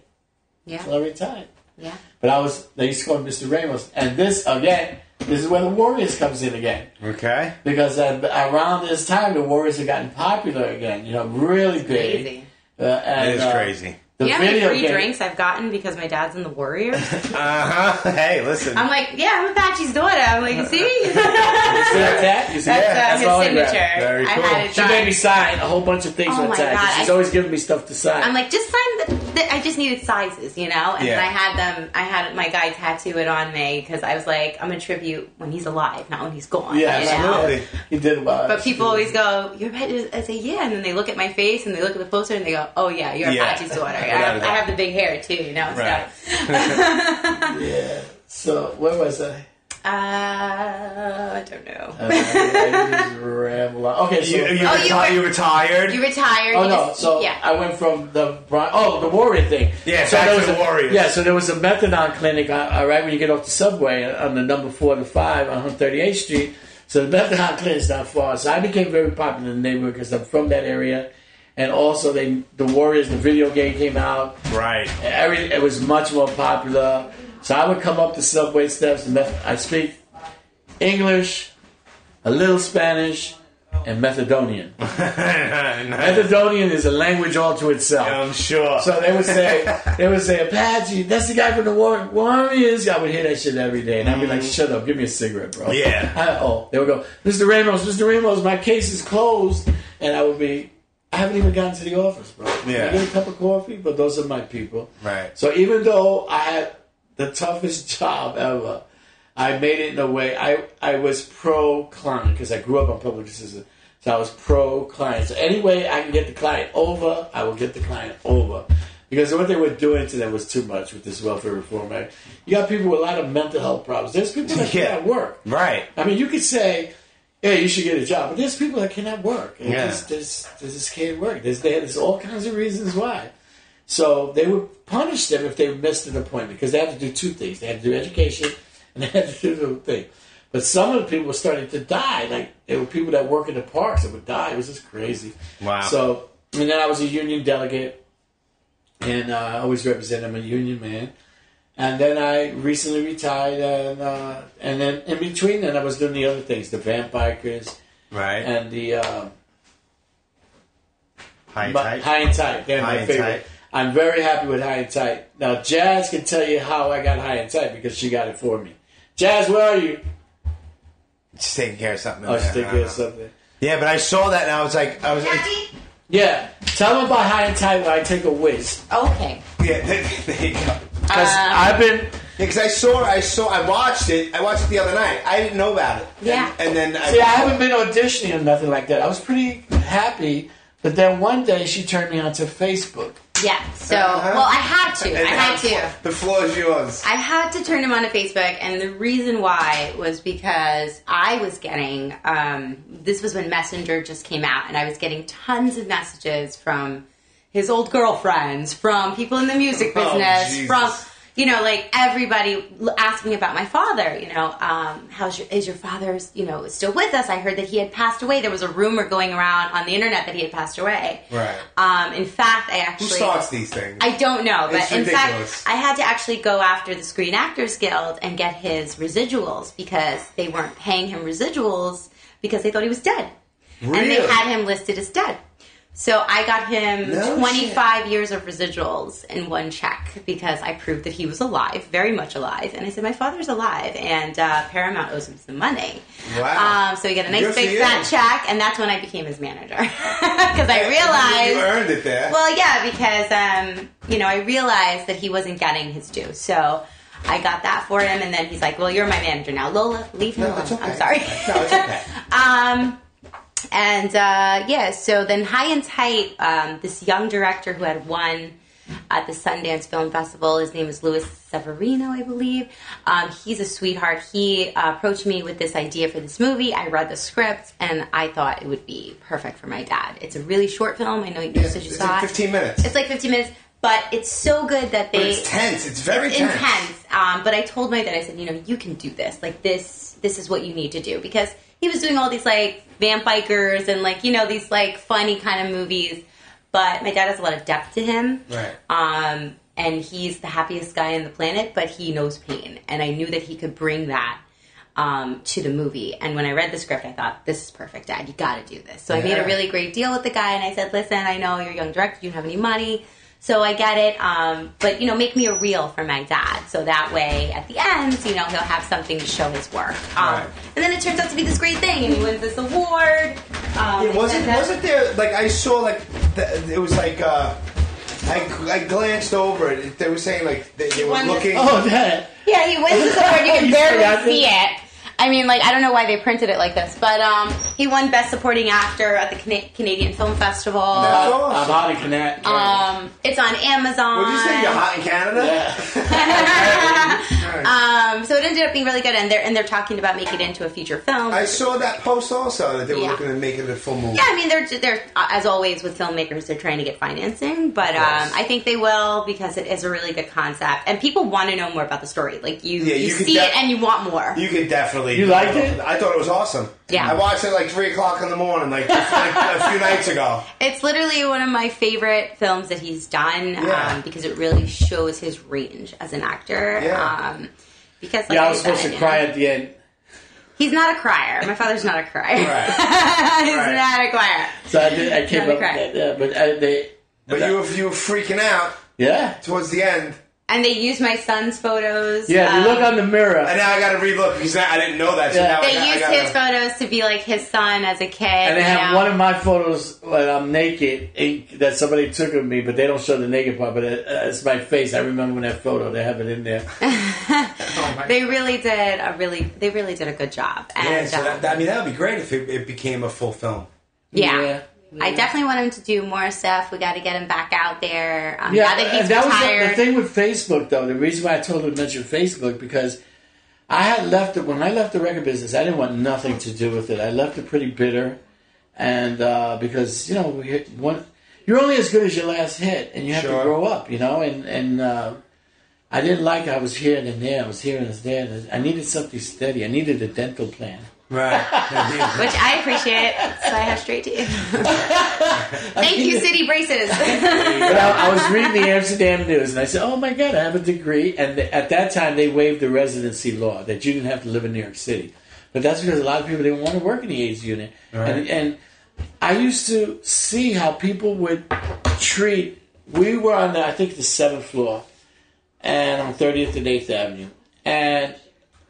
[0.66, 1.48] yeah, Until I retired.
[1.78, 1.96] yeah.
[2.22, 3.52] But I was, they used to call me Mr.
[3.52, 3.92] Ramos.
[3.96, 6.88] And this, again, this is where the Warriors comes in again.
[7.04, 7.54] Okay.
[7.64, 8.20] Because uh,
[8.52, 12.26] around this time, the Warriors had gotten popular again, you know, really big.
[12.26, 12.44] Crazy.
[12.80, 13.96] Uh, and, It is uh, crazy.
[14.18, 16.44] The You know how many video free game, drinks I've gotten because my dad's in
[16.44, 16.96] the Warriors?
[17.36, 18.12] Uh huh.
[18.12, 18.78] Hey, listen.
[18.78, 20.16] I'm like, yeah, I'm Apache's daughter.
[20.22, 20.80] I'm like, see?
[20.80, 22.56] You see that tat?
[22.56, 23.16] You see That's, that?
[23.16, 24.00] uh, his signature.
[24.00, 24.68] Very I cool.
[24.70, 24.90] She done.
[24.90, 26.48] made me sign a whole bunch of things Oh on.
[26.56, 28.24] God, She's I- always giving me stuff to sign.
[28.24, 30.96] I'm like, just sign the, I just needed sizes, you know.
[30.98, 31.20] And Yeah.
[31.20, 31.90] I had them.
[31.94, 35.30] I had my guy tattoo it on me because I was like, I'm a tribute
[35.38, 36.78] when he's alive, not when he's gone.
[36.78, 37.66] yeah, you know?
[37.90, 38.48] He did well.
[38.48, 41.32] But people always go, "You're Apache's." I say, "Yeah," and then they look at my
[41.34, 43.54] face and they look at the poster and they go, "Oh yeah, you're Yeah.
[43.54, 45.72] Apache's daughter." I, have, I have the big hair too, you know.
[45.76, 46.08] Right.
[46.14, 48.02] So, Yeah.
[48.28, 49.46] So, where was I?
[49.86, 51.96] Uh, I don't know.
[52.00, 54.08] Uh, I just ramble on.
[54.08, 54.36] Okay, so.
[54.36, 55.94] you, you, Oh, reti- you were- you retired.
[55.94, 56.56] You retired.
[56.56, 56.88] Oh no!
[56.88, 57.40] just- So yeah.
[57.44, 59.74] I went from the oh the Warrior thing.
[59.86, 60.94] Yeah, so back there was the a, Warriors.
[60.94, 62.50] Yeah, so there was a methadone clinic.
[62.50, 65.50] uh, All right, when you get off the subway on the number four to five
[65.50, 66.54] on 38th Street.
[66.88, 68.38] So the methadone clinic is not far.
[68.38, 71.12] So I became very popular in the neighborhood because I'm from that area,
[71.58, 74.38] and also they the Warriors the video game came out.
[74.52, 74.90] right.
[75.04, 77.12] Every it was much more popular.
[77.46, 79.06] So I would come up the subway steps.
[79.06, 79.94] And meth- I speak
[80.80, 81.52] English,
[82.24, 83.36] a little Spanish,
[83.86, 84.72] and Methadonian.
[84.78, 88.08] Methadonian is a language all to itself.
[88.08, 88.80] I'm sure.
[88.82, 92.90] So they would say, they would say, Apache, that's the guy from the War- Warriors.
[92.90, 94.52] I would hear that shit every day, and I'd be like, mm.
[94.52, 95.70] shut up, give me a cigarette, bro.
[95.70, 96.14] Yeah.
[96.16, 97.48] I, oh, they would go, Mr.
[97.48, 98.08] Ramos, Mr.
[98.12, 99.70] Ramos, my case is closed,
[100.00, 100.72] and I would be,
[101.14, 102.48] I haven't even gotten to the office, bro.
[102.66, 102.88] Yeah.
[102.88, 104.90] I get a cup of coffee, but those are my people.
[105.04, 105.38] Right.
[105.38, 106.76] So even though I had
[107.16, 108.82] the toughest job ever,
[109.38, 110.36] I made it in a way.
[110.38, 113.66] I I was pro client because I grew up on public assistance.
[114.02, 115.28] So I was pro client.
[115.30, 118.66] So any way I can get the client over, I will get the client over.
[119.10, 122.14] Because what they were doing to them was too much with this welfare reform act.
[122.46, 124.14] You got people with a lot of mental health problems.
[124.14, 124.88] There's people that Yeah.
[124.88, 125.40] cannot work.
[125.46, 125.86] Right.
[125.98, 126.94] I mean, you could say,
[127.42, 129.58] "Yeah, you should get a job," but there's people that cannot work.
[129.58, 129.88] They Yeah.
[130.10, 131.44] they just can't work.
[131.44, 133.30] There's, there's all kinds of reasons why.
[133.88, 137.12] So they would punish them if they missed an appointment because they had to do
[137.12, 138.50] two things: they had to do education
[138.96, 140.06] and they had to do the thing.
[140.52, 142.28] But some of the people were starting to die.
[142.28, 144.52] Like there were people that work in the parks that would die.
[144.54, 145.34] It was just crazy.
[145.62, 145.82] Wow.
[145.82, 148.04] So and then I was a union delegate,
[149.02, 150.26] and uh, I always represent.
[150.26, 151.14] I'm a union man.
[151.78, 156.14] And then I recently retired, and uh, and then in between, then I was doing
[156.14, 157.78] the other things, the vamp bikers
[158.12, 158.40] Right.
[158.40, 159.26] and the uh,
[161.50, 162.02] High and tight.
[162.02, 162.66] high and tight.
[162.66, 163.44] They're High my favorite.
[163.44, 163.46] tight.
[163.76, 165.28] I'm very happy with high and tight.
[165.40, 168.38] Now Jaz can tell you how I got high and tight because she got it
[168.40, 168.74] for me.
[169.18, 170.00] Jaz, where are you?
[171.36, 172.26] She's taking care of something.
[172.26, 172.64] Oh, she's there.
[172.64, 173.30] taking care of something.
[173.60, 175.26] Yeah, but I saw that and I was like, I was.
[176.08, 178.84] Yeah, tell them about high and tight when I take a whiz.
[178.94, 179.42] Okay.
[179.64, 179.82] Yeah,
[180.26, 180.78] there you go.
[181.02, 182.08] Because Um, I've been
[182.38, 184.34] Because I saw, I saw, I watched it.
[184.34, 185.22] I watched it the other night.
[185.26, 186.08] I didn't know about it.
[186.22, 186.50] Yeah.
[186.60, 189.02] And, and then I, See, I haven't been auditioning or nothing like that.
[189.02, 190.50] I was pretty happy,
[190.82, 193.16] but then one day she turned me onto Facebook.
[193.44, 193.62] Yeah.
[193.74, 194.32] So, Uh-huh.
[194.34, 195.10] well, I had to.
[195.22, 196.04] I had to.
[196.04, 197.04] The floor is yours.
[197.06, 201.38] I had to turn him on to Facebook, and the reason why was because I
[201.40, 202.14] was getting.
[202.24, 206.56] Um, this was when Messenger just came out, and I was getting tons of messages
[206.56, 207.08] from
[207.52, 210.68] his old girlfriends, from people in the music Oh, business, Jesus.
[210.68, 210.92] from
[211.36, 214.18] you know, like everybody l- asking about my father.
[214.18, 217.28] You know, um, how's your is your father's you know still with us?
[217.30, 218.42] I heard that he had passed away.
[218.42, 221.22] There was a rumor going around on the internet that he had passed away.
[221.30, 221.58] Right.
[221.78, 223.98] Um, in fact, I actually Who starts these things?
[224.02, 225.62] I don't know, but It's in ridiculous.
[225.64, 229.76] fact, I had to actually go after the Screen Actors Guild and get his residuals
[229.76, 232.10] because they weren't paying him residuals
[232.42, 233.30] because they thought he was dead.
[233.82, 235.38] And they had him listed as dead.
[235.98, 241.06] So I got him No 25 years of residuals in one check because I proved
[241.06, 242.74] that he was alive, very much alive.
[242.76, 246.02] And I said, My father's alive, and uh, Paramount owes him some money.
[246.38, 246.90] Wow.
[246.92, 249.40] Um, so we got a nice big fat check, and that's when I became his
[249.40, 249.78] manager.
[250.56, 251.56] Because I realized.
[251.58, 252.32] you earned it there.
[252.32, 256.86] Well, yeah, because um, you know, I realized that he wasn't getting his due, so
[257.26, 260.08] I got that for him, and then he's like, "Well, you're my manager now, Lola.
[260.14, 260.78] Leave him No, alone." okay.
[260.82, 261.18] I'm sorry.
[261.20, 262.02] No, it's okay.
[262.32, 262.98] um,
[263.72, 268.54] and uh, yeah, so then High and Tight, um, this young director who had won
[269.10, 270.58] at the Sundance Film Festival.
[270.60, 272.70] His name is Louis Severino, I believe.
[273.08, 274.24] Um, he's a sweetheart.
[274.32, 276.74] He uh, approached me with this idea for this movie.
[276.74, 280.18] I read the script, and I thought it would be perfect for my dad.
[280.22, 281.24] It's a really short film.
[281.24, 282.28] I know you said you it's saw like it.
[282.28, 282.86] 15 minutes.
[282.86, 283.52] It's like 15 minutes,
[283.82, 285.88] but it's so good that but they it's tense.
[285.88, 286.54] It's very tense.
[286.54, 287.06] intense.
[287.12, 289.42] Um, but I told my dad, I said, you know, you can do this.
[289.42, 291.50] Like this, this is what you need to do because
[291.82, 295.38] he was doing all these like vamp bikers and like you know these like funny
[295.38, 296.24] kind of movies.
[296.72, 298.44] But my dad has a lot of depth to him.
[298.50, 298.76] Right.
[298.90, 303.12] Um, and he's the happiest guy on the planet, but he knows pain, and I
[303.12, 304.42] knew that he could bring that.
[304.98, 308.08] Um, to the movie, and when I read the script, I thought, "This is perfect,
[308.08, 308.30] Dad.
[308.30, 310.54] You got to do this." So I made a really great deal with the guy,
[310.54, 312.20] and I said, "Listen, I know you're a young director.
[312.22, 313.06] You don't have any money,
[313.46, 314.20] so I get it.
[314.20, 317.68] Um, but you know, make me a reel for my dad, so that way at
[317.68, 319.94] the end, you know, he'll have something to show his work.
[320.18, 320.48] Um, Right.
[320.76, 323.38] And then it turns out to be this great thing, and he wins this award.
[323.78, 326.02] Um, Yeah, wasn't and wasn't there like I saw like
[326.34, 327.54] the, it was like uh,
[328.26, 328.42] I,
[328.72, 330.00] I glanced over it.
[330.00, 331.56] They were saying like they, they were won the- looking.
[331.58, 332.32] Oh, that.
[332.48, 333.46] Yeah, he wins this award.
[333.46, 334.52] You can barely see this?
[334.52, 334.82] it.
[335.18, 337.88] I mean, like I don't know why they printed it like this, but um, he
[337.88, 340.82] won Best Supporting Actor at the Cana- Canadian Film Festival.
[340.82, 342.46] That's I'm hot in Connect.
[342.46, 344.24] Um, it's on Amazon.
[344.26, 345.46] Would you say you're hot in Canada?
[345.46, 347.22] yeah.
[347.56, 350.36] Um, so it ended up being really good, and they're and they're talking about making
[350.42, 351.32] it into a feature film.
[351.34, 353.12] I saw that post also that they were Yeah.
[353.12, 354.18] looking to make it a full movie.
[354.18, 357.96] yeah, I mean, they're they're as always with filmmakers, they're trying to get financing, but
[357.96, 361.50] um, I think they will because it is a really good concept, and people want
[361.50, 362.40] to know more about the story.
[362.40, 364.36] Like you, Yeah, you, you see def- it and you want more.
[364.38, 365.05] You could definitely.
[365.14, 365.80] You liked it?
[365.80, 366.70] I thought it was awesome.
[366.90, 367.10] Yeah.
[367.10, 370.08] I watched it like three o'clock in the morning, like, just, like a few nights
[370.08, 370.44] ago.
[370.60, 373.94] It's literally one of my favorite films that he's done Yeah.
[373.96, 376.80] um, because it really shows his range as an actor.
[376.84, 377.34] Yeah.
[377.36, 377.50] Um,
[378.02, 379.70] because like Yeah, I I was supposed said, to you cry know, at the end.
[380.58, 381.46] He's not a crier.
[381.46, 382.36] My father's not a crier.
[382.46, 382.66] Right.
[383.44, 383.76] he's Right.
[383.76, 384.50] not a crier.
[384.68, 385.12] So I did.
[385.14, 385.76] I came Not up cry.
[385.76, 385.96] with that.
[385.96, 386.90] Yeah, but I, they.
[387.28, 389.34] But you were you were freaking out Yeah.
[389.42, 390.14] towards the end,
[390.48, 392.30] And they use my son's photos.
[392.30, 392.54] Yeah.
[392.64, 393.38] You um, look on the mirror.
[393.40, 395.34] and now I got to relook because I didn't know that.
[395.34, 395.48] So Yeah.
[395.48, 398.00] now I They got, I used gotta- his photos to be like his son as
[398.00, 398.28] a kid.
[398.28, 398.98] And they have know?
[398.98, 402.86] one of my photos when I'm naked ink, that somebody took of me, but they
[402.86, 403.74] don't show the naked part.
[403.74, 404.94] But it, uh, it's my face.
[404.94, 405.92] I remember that photo.
[405.92, 406.64] They have it in there.
[408.08, 409.42] They really did a really.
[409.44, 410.70] They really did a good job.
[410.76, 412.68] And Yeah, so um, that, that- I mean that would be great if it, it
[412.68, 413.66] became a full film.
[414.12, 414.42] Yeah.
[414.42, 414.62] Yeah.
[415.02, 416.72] I definitely want him to do more stuff.
[416.72, 418.38] We got to get him back out there.
[418.42, 420.86] Um, Yeah, now that he's and that was the, the thing with Facebook, though.
[420.86, 423.02] The reason why I told him to mention Facebook because
[423.70, 425.54] I had left it when I left the record business.
[425.54, 427.00] I didn't want nothing to do with it.
[427.00, 428.20] I left it pretty bitter,
[428.78, 431.04] and uh, because you know, we hit one,
[431.46, 433.38] you're only as good as your last hit, and you have Sure.
[433.40, 434.22] to grow up, you know.
[434.22, 435.16] And and uh,
[435.92, 437.44] I didn't like I was here and there.
[437.44, 438.44] I was here and there.
[438.52, 439.66] I needed something steady.
[439.66, 440.80] I needed a dental plan.
[441.10, 441.40] Right.
[442.20, 443.14] which I appreciate,
[443.44, 444.28] so I have straight teeth.
[445.74, 446.90] Thank you, City Braces.
[447.66, 450.44] But I, I was reading the Amsterdam News, and I said, "Oh my God, I
[450.44, 453.94] have a degree." And th- at that time, they waived the residency law that you
[453.94, 455.14] didn't have to live in New York City.
[455.54, 457.72] But that's because a lot of people didn't want to work in the AIDS unit.
[457.94, 458.58] And, and
[459.22, 461.46] I used to see how people would
[462.00, 462.62] treat.
[462.92, 464.84] We were on the, I think, the seventh floor,
[465.62, 467.28] and on 30th and 8th Avenue,
[467.64, 468.16] and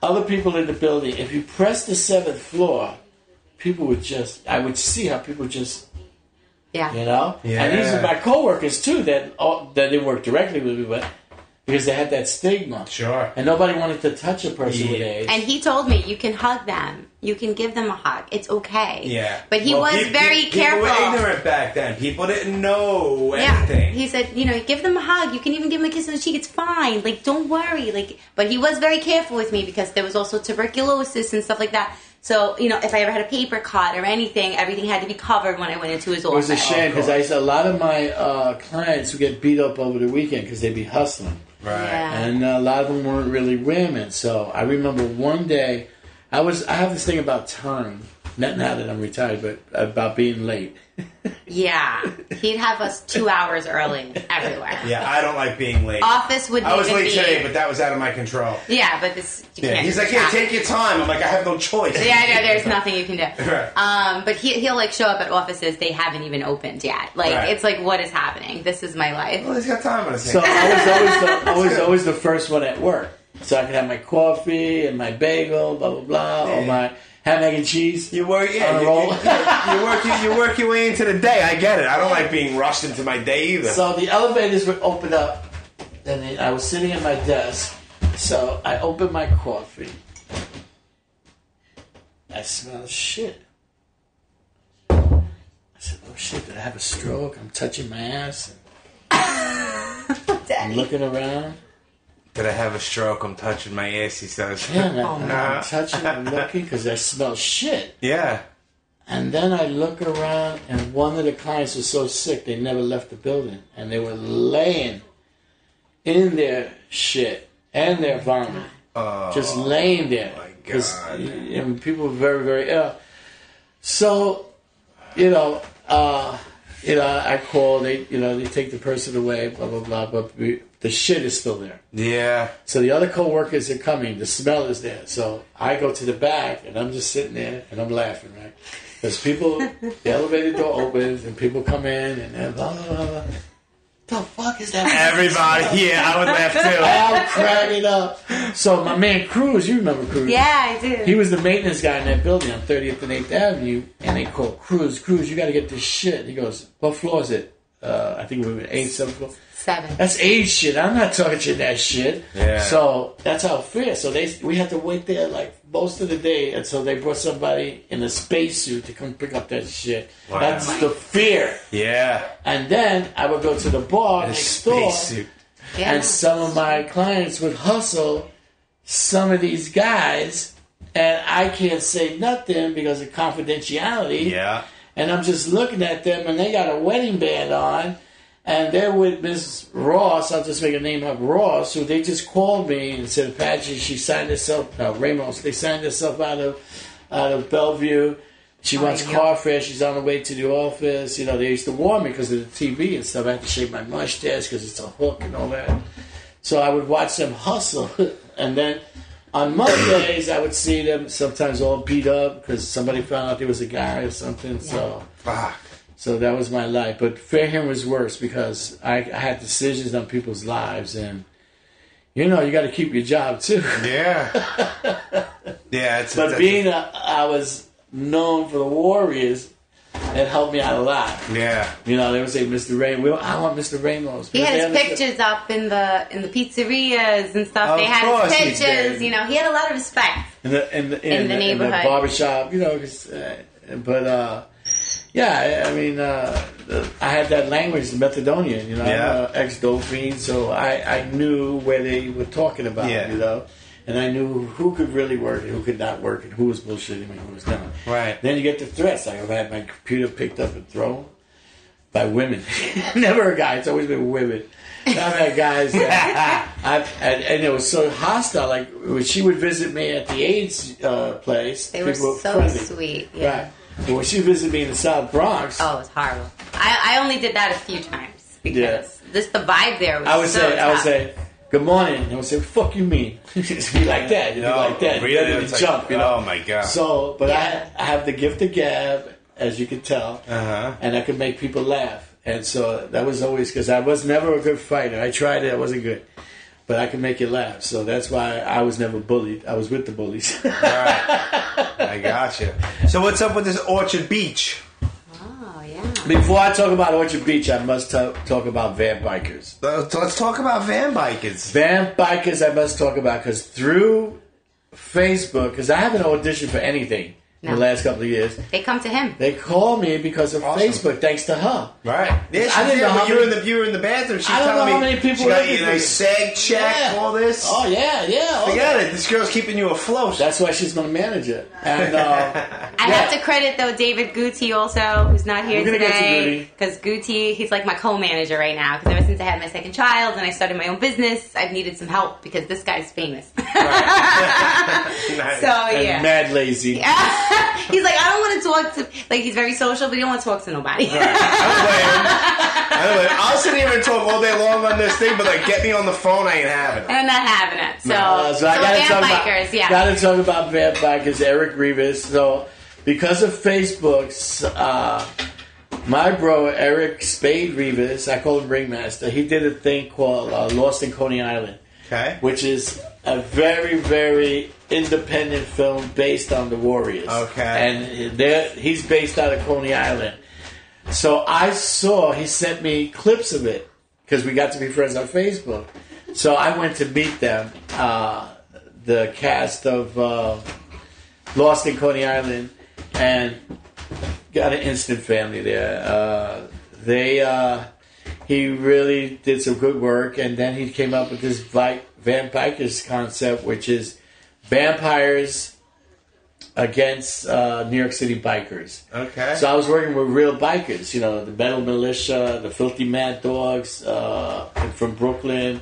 [0.05, 1.17] other people in the building.
[1.17, 2.95] If you press the seventh floor,
[3.57, 4.47] people would just.
[4.47, 5.87] I would see how people just
[6.75, 6.93] yeah.
[6.93, 7.39] you know.
[7.43, 7.63] Yeah.
[7.63, 11.05] And these are my coworkers too that all, that didn't work directly with me, but
[11.65, 13.31] because they had that stigma, Sure.
[13.35, 15.27] and nobody wanted to touch a person with AIDS.
[15.31, 17.07] And he told me you can hug them.
[17.21, 18.25] You can give them a hug.
[18.31, 19.01] It's okay.
[19.03, 19.39] Yeah.
[19.49, 20.85] But he Well, was pe- very pe- careful.
[20.87, 21.95] People were ignorant back then.
[21.95, 23.57] People didn't know Yeah.
[23.57, 23.93] anything.
[23.93, 25.33] He said, you know, give them a hug.
[25.33, 26.35] You can even give them a kiss on the cheek.
[26.35, 27.01] It's fine.
[27.03, 27.91] Like, don't worry.
[27.91, 31.59] Like, but he was very careful with me because there was also tuberculosis and stuff
[31.59, 31.97] like that.
[32.21, 35.07] So, you know, if I ever had a paper cut or anything, everything had to
[35.07, 36.49] be covered when I went into his office.
[36.49, 37.17] it was a shame because course.
[37.17, 40.43] I saw a lot of my uh, clients who get beat up over the weekend
[40.43, 41.83] because they'd be hustling, right.
[41.83, 42.25] Yeah.
[42.25, 44.11] and a lot of them weren't really women.
[44.11, 45.87] So I remember one day,
[46.31, 48.01] I was I have this thing about time.
[48.37, 50.75] Not now that I'm retired, but about being late.
[51.47, 52.01] Yeah.
[52.41, 54.79] He'd have us two hours early everywhere.
[54.85, 56.01] Yeah, I don't like being late.
[56.03, 57.09] Office wouldn't I was late be.
[57.11, 58.57] today, but that was out of my control.
[58.67, 59.43] yeah, but this.
[59.55, 60.31] You Yeah, can't he's like, yeah, that.
[60.31, 61.01] take your time.
[61.01, 62.03] I'm like, I have no choice.
[62.03, 62.47] Yeah, I know.
[62.47, 63.43] There's nothing you can do.
[63.51, 63.71] Right.
[63.75, 67.15] Um, but he, he'll like show up at offices they haven't even opened yet.
[67.15, 67.49] Like Right.
[67.49, 68.63] it's like, what is happening?
[68.63, 69.45] This is my life.
[69.45, 70.45] Well, he's got time on his hands.
[70.45, 70.51] So.
[70.51, 71.81] I was always the, always good.
[71.81, 73.09] always the first one at work,
[73.41, 76.65] so I could have my coffee and my bagel, blah blah blah, or Yeah.
[76.65, 76.91] my
[77.25, 78.13] ham egg and cheese.
[78.13, 79.07] You work, yeah, On a you, roll.
[79.07, 81.41] you, you work, you, you work your way into the day.
[81.41, 81.87] I get it.
[81.87, 83.69] I don't like being rushed into my day either.
[83.69, 85.45] So the elevators would open up,
[86.05, 87.75] and then I was sitting at my desk.
[88.15, 89.91] So I opened my coffee.
[92.33, 93.41] I smell shit.
[94.89, 95.23] I
[95.79, 96.45] said, "Oh shit!
[96.45, 98.53] Did I have a stroke?" I'm touching my ass.
[99.11, 101.55] I'm looking around.
[102.35, 103.23] Did I have a stroke?
[103.23, 104.19] I'm touching my ass.
[104.19, 104.69] He says.
[104.73, 105.61] Yeah, and I- Oh, I'm no.
[105.63, 106.05] touching.
[106.05, 107.95] I'm looking because I smell shit.
[108.01, 108.41] Yeah.
[109.07, 112.81] And then I look around, and one of the clients was so sick they never
[112.81, 115.01] left the building, and they were laying
[116.03, 118.63] in their shit and their vomit,
[118.95, 120.33] Oh, just laying there.
[120.37, 121.19] my 'Cause, God.
[121.19, 122.95] and people were very, very ill.
[123.81, 124.47] So,
[125.15, 126.37] you know, uh,
[126.83, 127.79] you know, I call.
[127.79, 129.49] They, you know, they take the person away.
[129.49, 130.05] Blah blah blah.
[130.11, 131.79] But we, the shit is still there.
[131.91, 132.49] yeah.
[132.65, 134.19] So the other coworkers are coming.
[134.19, 135.05] The smell is there.
[135.05, 138.53] So I go to the back and I'm just sitting there and I'm laughing, right?
[138.95, 143.05] Because people, the elevator door opens and people come in and blah blah blah.
[143.07, 143.23] blah.
[144.07, 144.85] The fuck is that?
[145.13, 145.65] Everybody.
[145.85, 146.59] Yeah, I would laugh too.
[146.83, 148.55] I'm cracking up.
[148.55, 150.29] So my man Cruz, you remember Cruz?
[150.29, 151.03] Yeah, I do.
[151.05, 154.25] He was the maintenance guy in that building on 30th and 8th Avenue, and they
[154.25, 154.99] called Cruz.
[154.99, 156.25] Cruz, you got to get this shit.
[156.27, 159.29] He goes, "What floor is it?" Uh, I think we were 8th, 7th floor.
[159.53, 159.97] Seven.
[159.97, 160.77] That's age shit.
[160.77, 162.23] I'm not talking that shit.
[162.35, 162.61] Yeah.
[162.61, 163.99] So that's how it feels.
[163.99, 167.17] So they we had to wait there like most of the day until they brought
[167.17, 170.09] somebody in a spacesuit to come pick up that shit.
[170.29, 170.39] Wow.
[170.39, 171.59] That's the fear.
[171.71, 172.23] Yeah.
[172.45, 175.27] And then I would go to the bar A next door, spacesuit.
[175.77, 175.91] Yeah.
[175.91, 178.31] and some of my clients would hustle
[178.85, 180.55] some of these guys,
[180.93, 184.31] and I can't say nothing because of confidentiality.
[184.31, 184.63] Yeah.
[184.95, 187.97] And I'm just looking at them, and they got a wedding band on,
[188.45, 190.31] and they're with Miss Ross.
[190.31, 193.77] I'll just make a name up, Ross, who they just called me and said, Apache,
[193.77, 196.59] she signed herself, no, Ramos, they signed herself out of
[197.11, 198.15] out of Bellevue.
[198.61, 199.13] She wants yeah.
[199.13, 199.61] car fare.
[199.61, 201.19] She's on the way to the office.
[201.19, 203.27] You know, they used to warn me because of the TV and stuff.
[203.27, 205.79] I had to shave my mustache because it's a hook and all that.
[206.41, 207.89] So I would watch them hustle,
[208.37, 208.79] and then
[209.33, 213.47] on Mondays I would see them sometimes all beat up because somebody found out there
[213.47, 214.59] was a guy or something.
[214.59, 215.59] So, Fuck.
[215.97, 216.97] So that was my life.
[216.99, 221.23] But fair hearing was worse because I, I had decisions on people's lives, and
[222.13, 223.61] you know you got to keep your job too.
[223.83, 224.29] Yeah.
[225.71, 225.99] yeah.
[225.99, 229.51] It's, But it's- being a, I was known for the Warriors,
[229.93, 231.17] it helped me out a lot.
[231.31, 231.69] Yeah.
[231.85, 232.77] You know, they would say, "Mr.
[232.77, 233.81] Ray, we, I want Mr.
[233.81, 237.69] Ramos." He had his understood- pictures up in the in the pizzerias and stuff.
[237.69, 239.01] Of they had his pictures.
[239.01, 240.19] You know, he had a lot of respect.
[240.43, 241.83] in the in the, in, In the the, in the neighborhood.
[241.85, 242.77] barbershop, you know.
[242.77, 243.37] 'cause, uh,
[243.77, 244.43] but uh,
[245.15, 248.67] Yeah, I, I mean, uh, the- I had that language, Methadonian.
[248.67, 249.11] You know, Yeah.
[249.19, 252.89] I'm uh, ex-Dolphine, so I, I knew where they were talking about.
[252.89, 253.09] Yeah.
[253.11, 253.45] You know,
[253.87, 254.27] and I knew
[254.57, 257.19] who could really work and who could not work, and who was bullshitting me and
[257.29, 257.59] who was not.
[257.87, 258.21] Right.
[258.21, 259.05] Then you get the threats.
[259.05, 261.05] Like I've had my computer picked up and thrown
[261.93, 262.41] by women.
[262.95, 263.55] Never a guy.
[263.55, 264.43] It's always been women.
[264.87, 268.49] I've had guys that I've, and, and it was so hostile.
[268.49, 272.33] Like when she would visit me at the AIDS uh, place, They were people so
[272.33, 272.57] friendly.
[272.59, 273.09] sweet.
[273.13, 273.43] Yeah.
[273.43, 273.51] Right.
[273.77, 276.29] But when she visited me in the South Bronx, Oh, it was horrible.
[276.53, 279.11] I, I only did that a few times because Yeah.
[279.11, 281.13] this the vibe there was I would so say, I would say,
[281.51, 284.35] "Good morning." And I would say, "Fuck you mean?" Just be like that.
[284.35, 285.01] You'd be like that.
[285.03, 285.15] really?
[285.15, 285.89] Ready to It's like- jump.
[285.91, 286.15] You know?
[286.15, 286.65] oh my God.
[286.65, 287.69] So, but Yeah.
[287.77, 290.73] I, I have the gift of gab, as you can tell, Uh-huh.
[290.81, 292.13] and I can make people laugh.
[292.25, 294.99] And so that was always because I was never a good fighter.
[295.01, 296.03] I tried it; I wasn't good,
[296.67, 297.61] but I can make you laugh.
[297.61, 299.45] So that's why I was never bullied.
[299.45, 300.43] I was with the bullies.
[300.43, 301.69] All right.
[301.79, 302.53] I got you.
[302.87, 304.61] So what's up with this Orchard Beach?
[305.21, 305.81] Oh yeah.
[306.07, 309.61] Before I talk about Orchard Beach, I must ta- talk about vamp bikers.
[309.63, 311.51] Uh, let's let's talk about vamp bikers.
[311.51, 314.19] Vamp bikers, I must talk about because through
[314.73, 317.15] Facebook, because I haven't auditioned for anything
[317.45, 317.59] in No.
[317.59, 318.37] the last couple of years.
[318.51, 319.15] They come to him.
[319.19, 320.67] They call me because of Awesome.
[320.67, 321.71] Facebook, thanks to her.
[321.83, 322.11] Right.
[322.31, 322.81] Yeah, I didn't did.
[322.81, 324.19] know When how you were in the you were in the bathroom.
[324.19, 326.33] She's I don't telling know how many people she got looking you for a me.
[326.35, 326.97] check, Yeah.
[326.99, 327.45] all this.
[327.47, 328.27] Oh yeah, yeah.
[328.33, 328.85] all Forget that.
[328.87, 328.91] it.
[328.91, 330.17] This girl's keeping you afloat.
[330.17, 331.51] That's why she's going to manage it.
[331.63, 332.31] And uh,
[332.79, 332.93] I Yeah.
[332.95, 336.77] have to credit though David Guti also, who's not here We're gonna get today, because
[336.79, 338.77] Gucci he's like my co-manager right now.
[338.79, 341.51] Because ever since I had my second child and I started my own business, I've
[341.51, 343.31] needed some help because this guy's famous.
[344.15, 345.41] Nice.
[345.41, 346.01] so and yeah.
[346.01, 346.81] mad lazy.
[347.71, 350.09] he's like, I don't want to talk to like he's very social, but he don't
[350.09, 350.87] want to talk to nobody.
[350.89, 352.05] I don't blame.
[352.75, 353.17] I don't blame him.
[353.19, 355.71] I'll sit here and talk all day long on this thing, but like, get me
[355.71, 356.89] on the phone, I ain't having it.
[356.89, 357.81] I'm not having it.
[357.81, 359.69] So, Uh, so I gotta vamp talk bikers, about, yeah.
[359.69, 362.03] Gotta talk about vamp bikers, Eric Rivas.
[362.03, 362.47] So
[362.83, 365.05] because of Facebook's, uh,
[365.87, 369.09] my bro Eric Spade Rivas, I call him Ringmaster.
[369.09, 372.17] He did a thing called uh, Lost in Coney Island, Okay.
[372.21, 377.07] which is a very very independent film based on the Warriors.
[377.07, 377.43] Okay.
[377.43, 380.17] and he's based out of Coney Island.
[380.91, 383.69] So I saw he sent me clips of it
[384.03, 385.65] because we got to be friends on Facebook.
[386.13, 388.33] So I went to meet them, uh,
[388.85, 390.39] the cast of uh,
[391.35, 392.51] Lost in Coney Island,
[392.93, 393.35] and
[394.33, 395.83] got an instant family there.
[395.83, 396.47] Uh,
[396.83, 397.63] they uh,
[398.27, 402.81] he really did some good work, and then he came up with this vi- vampires
[402.83, 403.99] concept, which is
[404.43, 405.57] vampires
[406.55, 408.83] against uh, New York City bikers.
[408.93, 409.35] Okay.
[409.35, 413.21] So I was working with real bikers, you know, the Metal Militia, the Filthy Mad
[413.21, 414.45] Dogs uh,
[414.75, 415.61] from Brooklyn.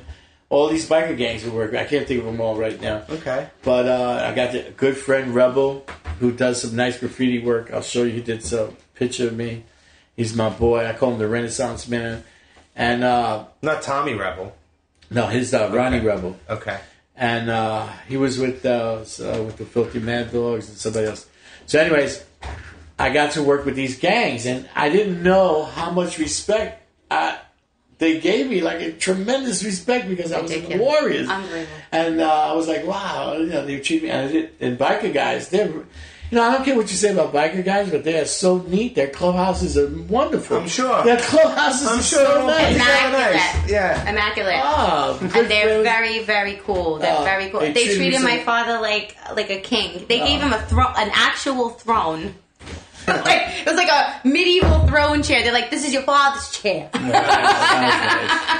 [0.50, 1.80] All these biker gangs we work with.
[1.80, 3.02] I can't think of them all right now.
[3.10, 3.48] okay.
[3.62, 5.84] But uh, I got a good friend, Rebel,
[6.20, 7.72] who does some nice graffiti work.
[7.72, 8.12] I'll show you.
[8.12, 9.64] He did some picture of me.
[10.14, 10.86] He's my boy.
[10.86, 12.22] I call him the Renaissance Man.
[12.76, 14.54] And uh, Not Tommy Rebel.
[15.14, 16.78] No, his uh, Ronnie Rebel Okay.
[17.16, 21.26] and uh, he was with uh, so, with the Filthy Mad Dogs and somebody else.
[21.66, 22.22] So, anyways,
[22.98, 27.38] I got to work with these gangs, and I didn't know how much respect I,
[27.98, 28.60] they gave me.
[28.60, 31.00] Like a tremendous respect because I was in the Ridiculous.
[31.02, 31.28] Warriors,
[31.92, 34.10] and uh, I was like, wow, you know, they treat me.
[34.10, 35.72] And, I and biker guys, they're.
[36.30, 38.58] You know, I don't care what you say about biker guys, but they are so
[38.62, 38.94] neat.
[38.96, 40.56] Their clubhouses are wonderful.
[40.56, 41.04] I'm sure.
[41.04, 42.74] Their clubhouses I'm are sure so nice.
[42.74, 43.36] Immaculate.
[43.36, 43.70] nice.
[43.70, 44.10] Yeah.
[44.10, 44.60] Immaculate.
[44.64, 46.98] Oh, and they're for- very, very cool.
[46.98, 47.60] They're Oh, very cool.
[47.60, 50.06] they They, treated me treated so- my father like like a king.
[50.08, 50.26] They Oh.
[50.26, 50.46] gave ah.
[50.46, 52.34] him a throne, an actual throne.
[53.24, 55.42] like it was like a medieval throne chair.
[55.42, 56.90] They're like, "This is your father's chair."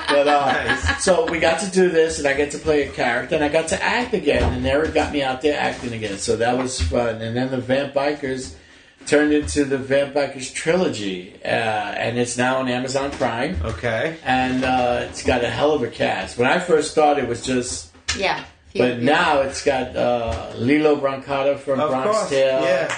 [0.06, 3.34] But uh, so we got to do this, and I get to play a character,
[3.34, 6.18] and I got to act again, and Eric got me out there acting again.
[6.18, 7.20] So that was fun.
[7.20, 8.54] And then the Vamp Bikers
[9.06, 14.16] turned into the Vamp Bikers trilogy, uh, and it's now on Amazon Prime, Okay.
[14.24, 16.38] and uh, it's got a hell of a cast.
[16.38, 17.92] When I first started, it was just.
[18.16, 18.44] yeah.
[18.76, 22.28] But now it's got uh, Lillo Brancato from Of Bronx course.
[22.30, 22.60] Tale.
[22.62, 22.94] Yeah.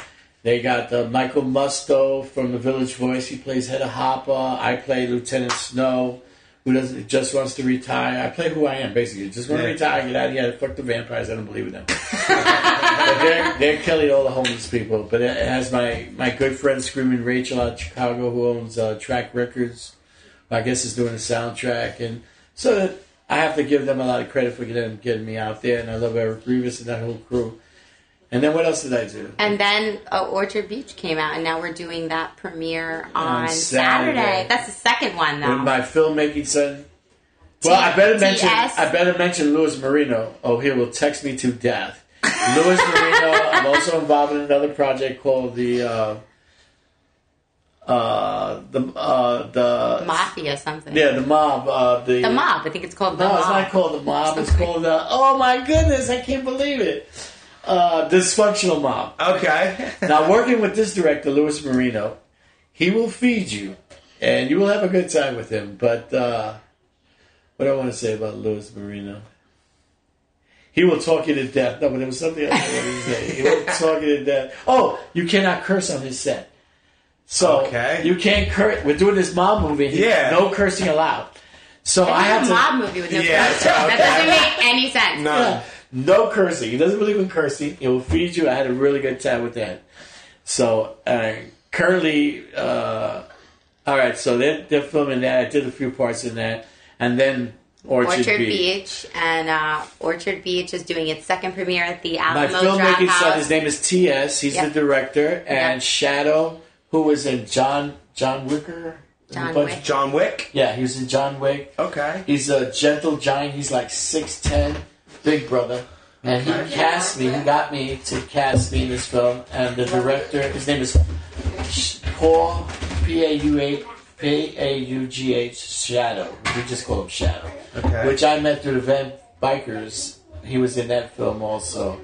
[0.47, 3.27] They got uh, Michael Musto from The Village Voice.
[3.27, 4.31] He plays Hedda Hopper.
[4.31, 6.23] I play Lieutenant Snow,
[6.65, 8.25] who doesn't just wants to retire.
[8.25, 9.29] I play who I am, basically.
[9.29, 9.73] Just want to Yeah.
[9.73, 10.53] retire, get out of here.
[10.53, 11.31] Fuck the vampires.
[11.31, 11.85] I don't believe in them.
[12.29, 15.03] they're, they're killing all the homeless people.
[15.03, 19.01] But it has my, my good friend Screaming Rachel out of Chicago, who owns uh,
[19.01, 19.97] Trax Records.
[20.49, 21.99] I guess is doing a soundtrack.
[21.99, 22.23] And
[22.55, 22.95] so
[23.29, 25.81] I have to give them a lot of credit for getting, getting me out there.
[25.81, 27.59] And I love Eric Rivas and that whole crew.
[28.33, 29.33] And then what else did I do?
[29.39, 33.49] And then uh, Orchard Beach came out, and now we're doing that premiere on, On
[33.49, 34.17] Saturday.
[34.19, 34.47] Saturday.
[34.49, 35.51] That's the second one, though.
[35.55, 36.85] with my filmmaking son.
[37.65, 38.49] Well, I better mention.
[38.49, 38.79] TS.
[38.79, 40.35] I better mention Louis Marino.
[40.45, 42.05] Oh, he will text me to death.
[42.25, 43.33] Luis Marino.
[43.53, 46.17] I'm also involved in another project called the uh,
[47.87, 50.95] uh, the uh, the Mafia something.
[50.97, 52.67] yeah the mob uh, the The mob.
[52.67, 53.39] I think it's called the No, mob.
[53.41, 54.39] it's not called the mob.
[54.39, 55.07] It's called the.
[55.09, 56.11] Oh my goodness!
[56.11, 57.09] I can't believe it.
[57.67, 59.13] Uh, dysfunctional mom.
[59.21, 59.91] Okay.
[60.03, 62.17] Now, working with this director, Louis Marino,
[62.73, 63.77] he will feed you,
[64.21, 65.77] and you will have a good time with him.
[65.77, 66.55] But uh,
[67.57, 69.21] what do I want to say about Louis Marino?
[70.73, 71.81] He will talk you to death.
[71.81, 73.35] No, but there was something else I wanted to say.
[73.37, 74.55] He will talk you to death.
[74.69, 76.51] Oh, you cannot curse on his set.
[77.25, 78.03] So Okay.
[78.05, 78.85] you can't curse.
[78.85, 79.87] We're doing this mob movie.
[79.87, 80.31] Yeah.
[80.31, 81.29] No cursing allowed.
[81.83, 82.53] So I It's have a to.
[82.55, 83.71] mob movie with no Yeah, cursing.
[83.73, 83.97] okay.
[83.97, 85.21] That doesn't make any sense.
[85.23, 85.39] No.
[85.39, 85.63] Yeah.
[85.93, 86.71] No cursing.
[86.71, 87.77] He doesn't believe in cursing.
[87.77, 88.49] He will feed you.
[88.49, 89.83] I had a really good time with that.
[90.45, 91.33] So uh,
[91.71, 93.23] currently, uh,
[93.87, 94.17] all right.
[94.17, 95.47] So they're, they're filming that.
[95.47, 96.67] I did a few parts in that,
[96.99, 97.55] and then
[97.85, 99.03] Orchard, Orchard Beach.
[99.05, 99.07] Beach.
[99.15, 103.39] and uh, Orchard Beach is doing its second premiere at the My filmmaking Draft son,
[103.39, 104.41] his name is T.S.
[104.41, 104.73] He's Yep.
[104.73, 105.83] the director, and Yep.
[105.83, 106.61] Shadow,
[106.91, 108.97] who was in John John Wicker.
[109.31, 109.83] John Wick.
[109.83, 110.51] John Wick.
[110.53, 111.75] Yeah, he was in John Wick.
[111.79, 112.23] Okay.
[112.27, 113.55] He's a gentle giant.
[113.55, 114.77] He's like six ten,
[115.27, 115.85] big brother.
[116.23, 117.31] And he cast me.
[117.31, 119.45] He got me to cast me in this film.
[119.53, 120.97] And the director, his name is
[122.17, 122.67] Paul
[123.05, 123.85] P A U A
[124.19, 126.33] P A U G H Shadow.
[126.57, 127.51] We just call him Shadow.
[127.77, 128.07] Okay.
[128.07, 130.19] Which I met through the Vamp Bikers.
[130.45, 132.01] He was in that film also.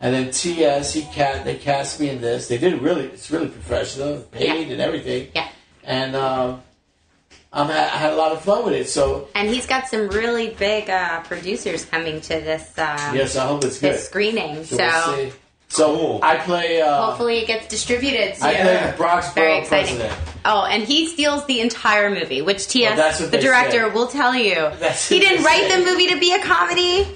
[0.00, 0.94] And then T.S.
[0.94, 1.44] He cast.
[1.44, 2.48] They cast me in this.
[2.48, 3.04] They did really.
[3.06, 4.72] It's really professional, paid Yeah.
[4.72, 5.28] and everything.
[5.34, 5.48] Yeah.
[5.84, 6.62] And um,
[7.52, 8.88] I'm, I had a lot of fun with it.
[8.88, 13.46] So And he's got some really big uh, producers coming to this uh, Yes, I
[13.46, 13.94] hope it's good.
[13.94, 14.64] this screening.
[14.64, 15.32] So, So, we'll see.
[15.68, 16.20] So Cool.
[16.22, 16.80] I play.
[16.82, 18.48] Uh, hopefully it gets distributed soon.
[18.48, 19.96] I play the Bronx Very exciting.
[19.98, 20.18] president.
[20.44, 22.96] Oh, and he steals the entire movie, which T.S.
[23.20, 23.90] Well, the director say.
[23.94, 24.54] will tell you.
[24.80, 25.80] That's he didn't they write say.
[25.84, 27.06] the movie to be a comedy,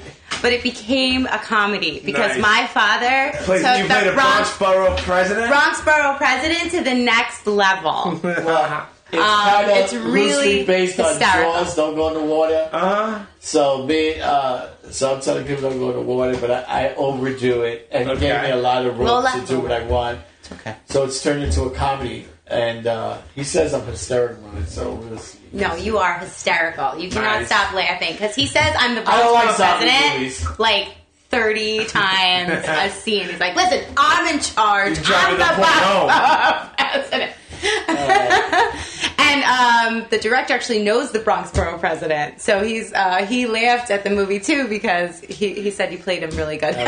[0.42, 2.40] but it became a comedy because Nice.
[2.40, 5.48] my father Play, took you played the a Bronx, Bronx Borough president.
[5.48, 8.20] Bronx Borough president to the next level.
[8.22, 11.50] Well, it's Um, it's really based hysterical.
[11.52, 11.74] on Jaws.
[11.76, 12.68] Don't go in the water.
[12.72, 16.64] Uh, So me, uh, so I'm telling people don't go in the water, but I,
[16.90, 19.72] I overdo it, and he gave me a lot of room Well, to do what
[19.72, 20.20] I want.
[20.52, 20.74] okay.
[20.86, 24.50] So it's turned into a comedy, and uh, he says I'm hysterical.
[24.66, 25.38] So we'll see.
[25.52, 26.98] No, you are hysterical.
[26.98, 27.46] You cannot Nice.
[27.46, 30.58] stop laughing because he says I'm the like president movies.
[30.58, 30.88] like
[31.30, 33.28] 30 times a scene.
[33.28, 34.98] He's like, listen, I'm in charge.
[35.04, 36.06] I'm the the point home.
[36.06, 37.32] Bronx Borough president.
[39.24, 43.90] and um, the director actually knows the Bronx Borough president, so he's uh, he laughed
[43.90, 46.74] at the movie too because he, he said you played him really good.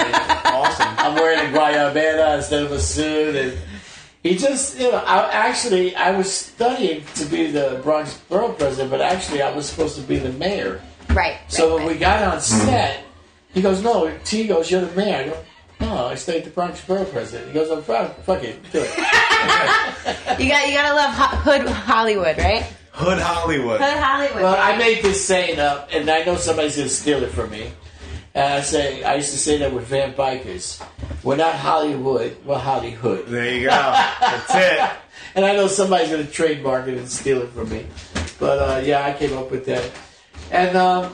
[0.57, 0.87] Awesome.
[0.99, 3.59] I'm wearing a guayabera instead of a suit, and
[4.23, 8.91] he just, you know, I actually I was studying to be the Bronx Borough president,
[8.91, 10.81] but actually I was supposed to be the mayor.
[11.11, 11.37] right.
[11.49, 11.95] So right, when right.
[11.95, 13.05] we got on set,
[13.53, 15.45] he goes, "No, T goes, you're the mayor." I go,
[15.81, 18.99] "No, I stayed the Bronx Borough president." He goes, "Oh, fuck, fuck it, do it."
[20.39, 22.63] you got you gotta love Ho- Hood Hollywood, right?
[22.93, 23.81] Hood Hollywood.
[23.81, 24.43] Hood Hollywood.
[24.43, 27.71] Well, I made this saying up, and I know somebody's gonna steal it from me.
[28.35, 30.85] And I say, I used to say that with Vamp Bikers.
[31.23, 33.27] We're not Hollywood, we're Hollywood.
[33.29, 33.71] There you go.
[33.71, 34.91] That's it.
[35.35, 37.87] And I know somebody's going to trademark it and steal it from me.
[38.39, 39.91] But uh, yeah, I came up with that.
[40.51, 41.13] And um,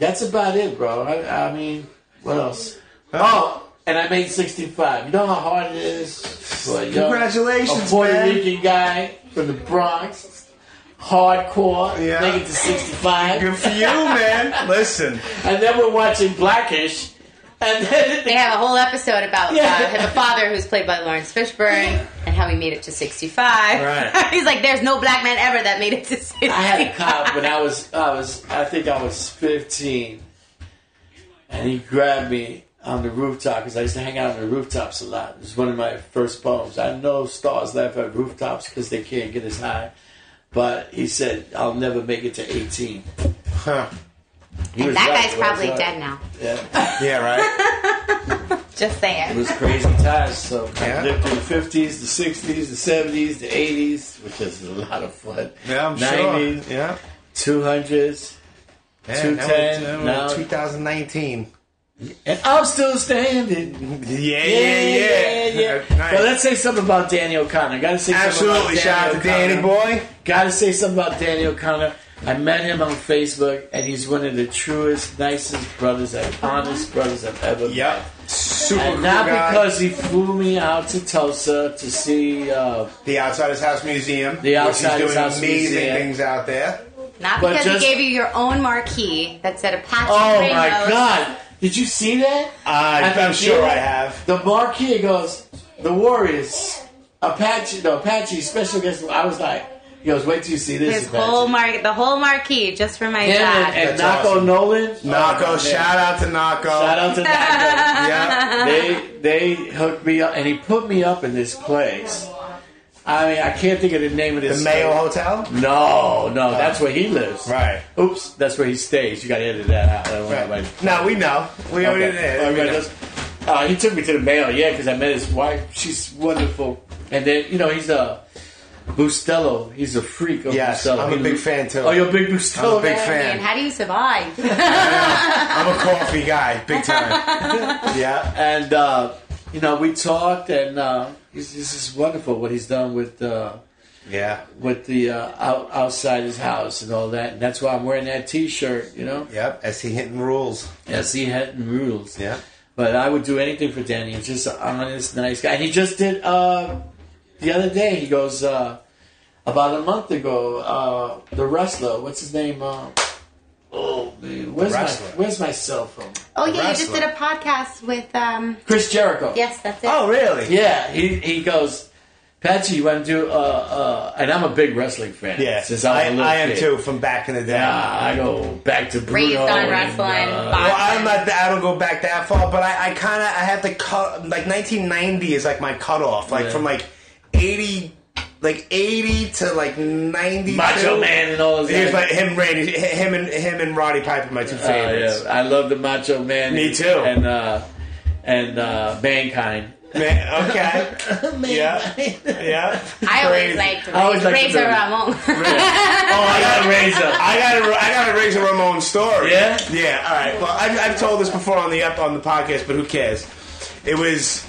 [0.00, 1.02] that's about it, bro.
[1.04, 1.86] I, I mean,
[2.24, 2.76] what else?
[3.12, 5.06] Oh, and I made 65.
[5.06, 6.24] You know how hard it is
[6.64, 8.34] for a young, Congratulations, a Puerto man.
[8.34, 10.48] Rican guy from the Bronx,
[11.00, 12.20] hardcore, Yeah.
[12.20, 13.40] make it to 65.
[13.40, 14.68] Good for you, man.
[14.68, 15.20] Listen.
[15.44, 17.10] And then we're watching Blackish.
[17.60, 19.92] And then They have a whole episode about Yeah.
[19.98, 23.36] uh, the father who's played by Laurence Fishburne and how he made it to 65.
[23.82, 24.26] Right.
[24.32, 26.50] He's like, there's no black man ever that made it to 65.
[26.50, 30.20] I had a cop when I was I was I think I was 15,
[31.48, 34.46] and he grabbed me on the rooftop because I used to hang out on the
[34.46, 35.30] rooftops a lot.
[35.36, 36.78] It was one of my first poems.
[36.78, 39.90] I know stars laugh at rooftops because they can't get as high,
[40.52, 43.02] but he said I'll never make it to 18.
[43.54, 43.88] Huh.
[44.74, 45.78] He And that right, guy's probably right.
[45.78, 46.20] dead now.
[46.40, 48.60] Yeah, Yeah, right?
[48.76, 49.30] Just saying.
[49.30, 50.36] it was crazy times.
[50.36, 51.00] So Yeah.
[51.00, 55.02] I lived through the 50s, the 60s, the 70s, the 80s, which is a lot
[55.02, 55.50] of fun.
[55.68, 56.72] Yeah, I'm 90s, sure.
[56.72, 56.98] Yeah.
[57.34, 58.36] 200s.
[59.08, 61.46] Yeah, 210, now now- now 2019.
[62.26, 64.02] And I'm still standing.
[64.04, 65.48] Yeah, yeah, yeah.
[65.60, 65.96] yeah.
[65.96, 66.12] Nice.
[66.14, 67.80] But let's say something about Danny O'Connor.
[67.80, 68.72] Gotta say something Absolutely.
[68.72, 70.02] about Shout out to Danny boy.
[70.24, 71.94] Gotta say something about Danny O'Connor.
[72.26, 76.92] I met him on Facebook, and he's one of the truest, nicest brothers, and honest
[76.92, 77.74] brothers I've ever met.
[77.76, 78.04] Yep.
[78.26, 79.50] Super And cool not guy.
[79.52, 82.50] because he flew me out to Tulsa to see.
[82.50, 84.38] Uh, the Outsiders House Museum.
[84.40, 85.96] The Outside which His is doing House amazing Museum.
[85.96, 86.80] things out there.
[87.20, 90.52] Not But because just- he gave you your own marquee that said Apache oh Ramos.
[90.54, 91.36] my God!
[91.64, 92.50] Did you see that?
[92.66, 94.26] Uh, I'm sure I have.
[94.26, 95.48] The marquee goes,
[95.80, 96.82] the Warriors,
[97.22, 99.02] Apache, no Apache special guest.
[99.08, 99.64] I was like,
[100.02, 100.94] he goes, wait till you see this.
[100.94, 101.24] His Apache.
[101.24, 103.72] whole mar- the whole marquee just for my Him dad.
[103.74, 104.46] and, and That's Naco awesome.
[104.46, 104.90] Nolan.
[105.04, 106.64] Naco, Oh, shout out to Naco.
[106.64, 107.30] Shout out to Naco.
[108.08, 108.64] Yeah.
[108.66, 112.28] they they hooked me up, and he put me up in this place.
[113.06, 114.58] I mean, I can't think of the name of this.
[114.58, 114.74] The this.
[114.74, 115.14] Mayo place.
[115.16, 115.48] Hotel?
[115.52, 117.46] No, no, that's where he lives.
[117.48, 117.82] Right.
[117.98, 119.22] Oops, that's where he stays.
[119.22, 120.08] You got to edit that out.
[120.08, 120.58] I don't want Right.
[120.60, 121.46] anybody- No, we know.
[121.72, 122.40] We already did.
[122.40, 122.72] All We right, know.
[122.72, 122.90] let's-
[123.46, 125.60] uh, he took me to the Mayo, yeah, because I met his wife.
[125.74, 126.82] She's wonderful.
[127.10, 128.20] And then, you know, he's a
[128.88, 129.72] Bustelo.
[129.74, 131.00] He's a freak of Yes, Bustelo.
[131.06, 131.80] I'm a He- big fan, too.
[131.80, 133.04] Oh, you're a big Bustelo I'm a big guy?
[133.06, 133.30] fan.
[133.32, 134.26] And how do you survive?
[134.38, 137.10] I'm a coffee guy, big time.
[137.98, 138.32] yeah.
[138.36, 139.12] And uh,
[139.52, 143.56] you know, we talked, and uh, he's, this is wonderful what he's done with uh,
[144.10, 144.40] Yeah.
[144.60, 147.34] with the uh, out, Outsiders House and all that.
[147.34, 148.96] And that's why I'm wearing that T-shirt.
[148.96, 149.60] You know, Yep.
[149.64, 149.90] S.E.
[149.92, 150.68] Hinton rules.
[150.88, 152.18] yes, he had rules.
[152.18, 152.38] Yeah.
[152.76, 154.14] But I would do anything for Danny.
[154.14, 155.52] He's just an honest, nice guy.
[155.54, 156.80] And he just did uh,
[157.40, 157.96] the other day.
[157.96, 158.78] He goes uh,
[159.46, 160.58] about a month ago.
[160.58, 162.62] Uh, the wrestler, what's his name?
[163.76, 166.12] Oh, man, where's my where's my cell phone?
[166.36, 167.00] oh yeah, you just wrestler.
[167.00, 168.56] did a podcast with um.
[168.66, 169.32] Chris Jericho.
[169.34, 169.88] Yes, that's it.
[169.92, 170.54] Oh, really?
[170.54, 171.88] Yeah, he he goes,
[172.40, 174.14] Patsy, you want to do uh uh?
[174.18, 175.40] And I'm a big wrestling fan.
[175.40, 175.62] Yeah.
[175.62, 176.58] since I was I, a little I am kid.
[176.60, 177.52] too from back in the day.
[177.52, 179.14] Yeah, I go back to Bruno.
[179.14, 180.28] Raised on and, wrestling.
[180.28, 181.28] uh, Well, I'm not.
[181.30, 184.28] I don't go back that far, but I, I kind of I have to cut.
[184.28, 186.30] Like 1990 is like my cutoff.
[186.30, 186.50] Like Yeah.
[186.50, 186.84] from like
[187.32, 187.93] 80,
[188.44, 190.54] like 80 to like ninety.
[190.54, 192.10] Macho Man and all Here's that.
[192.10, 195.22] my him, Randy, him and him and Roddy Piper, my two Uh, favorites.
[195.24, 196.54] yeah, I love the Macho Man.
[196.54, 196.84] Me too.
[196.86, 197.62] And uh,
[198.22, 199.72] and uh, Mankind.
[199.94, 200.92] Man, okay,
[201.54, 201.94] yeah,
[202.26, 202.82] yeah.
[203.08, 203.58] I always Crazy.
[203.58, 205.08] liked I always liked Razor the- Ramon.
[206.16, 207.10] Oh, I got a Razor.
[207.20, 209.30] I got to I got to Razor Ramon story.
[209.30, 209.56] Yeah?
[209.70, 210.04] yeah.
[210.08, 210.40] All right.
[210.40, 213.24] Well, I've, I've told this before on the up on the podcast, but who cares?
[213.84, 214.44] It was.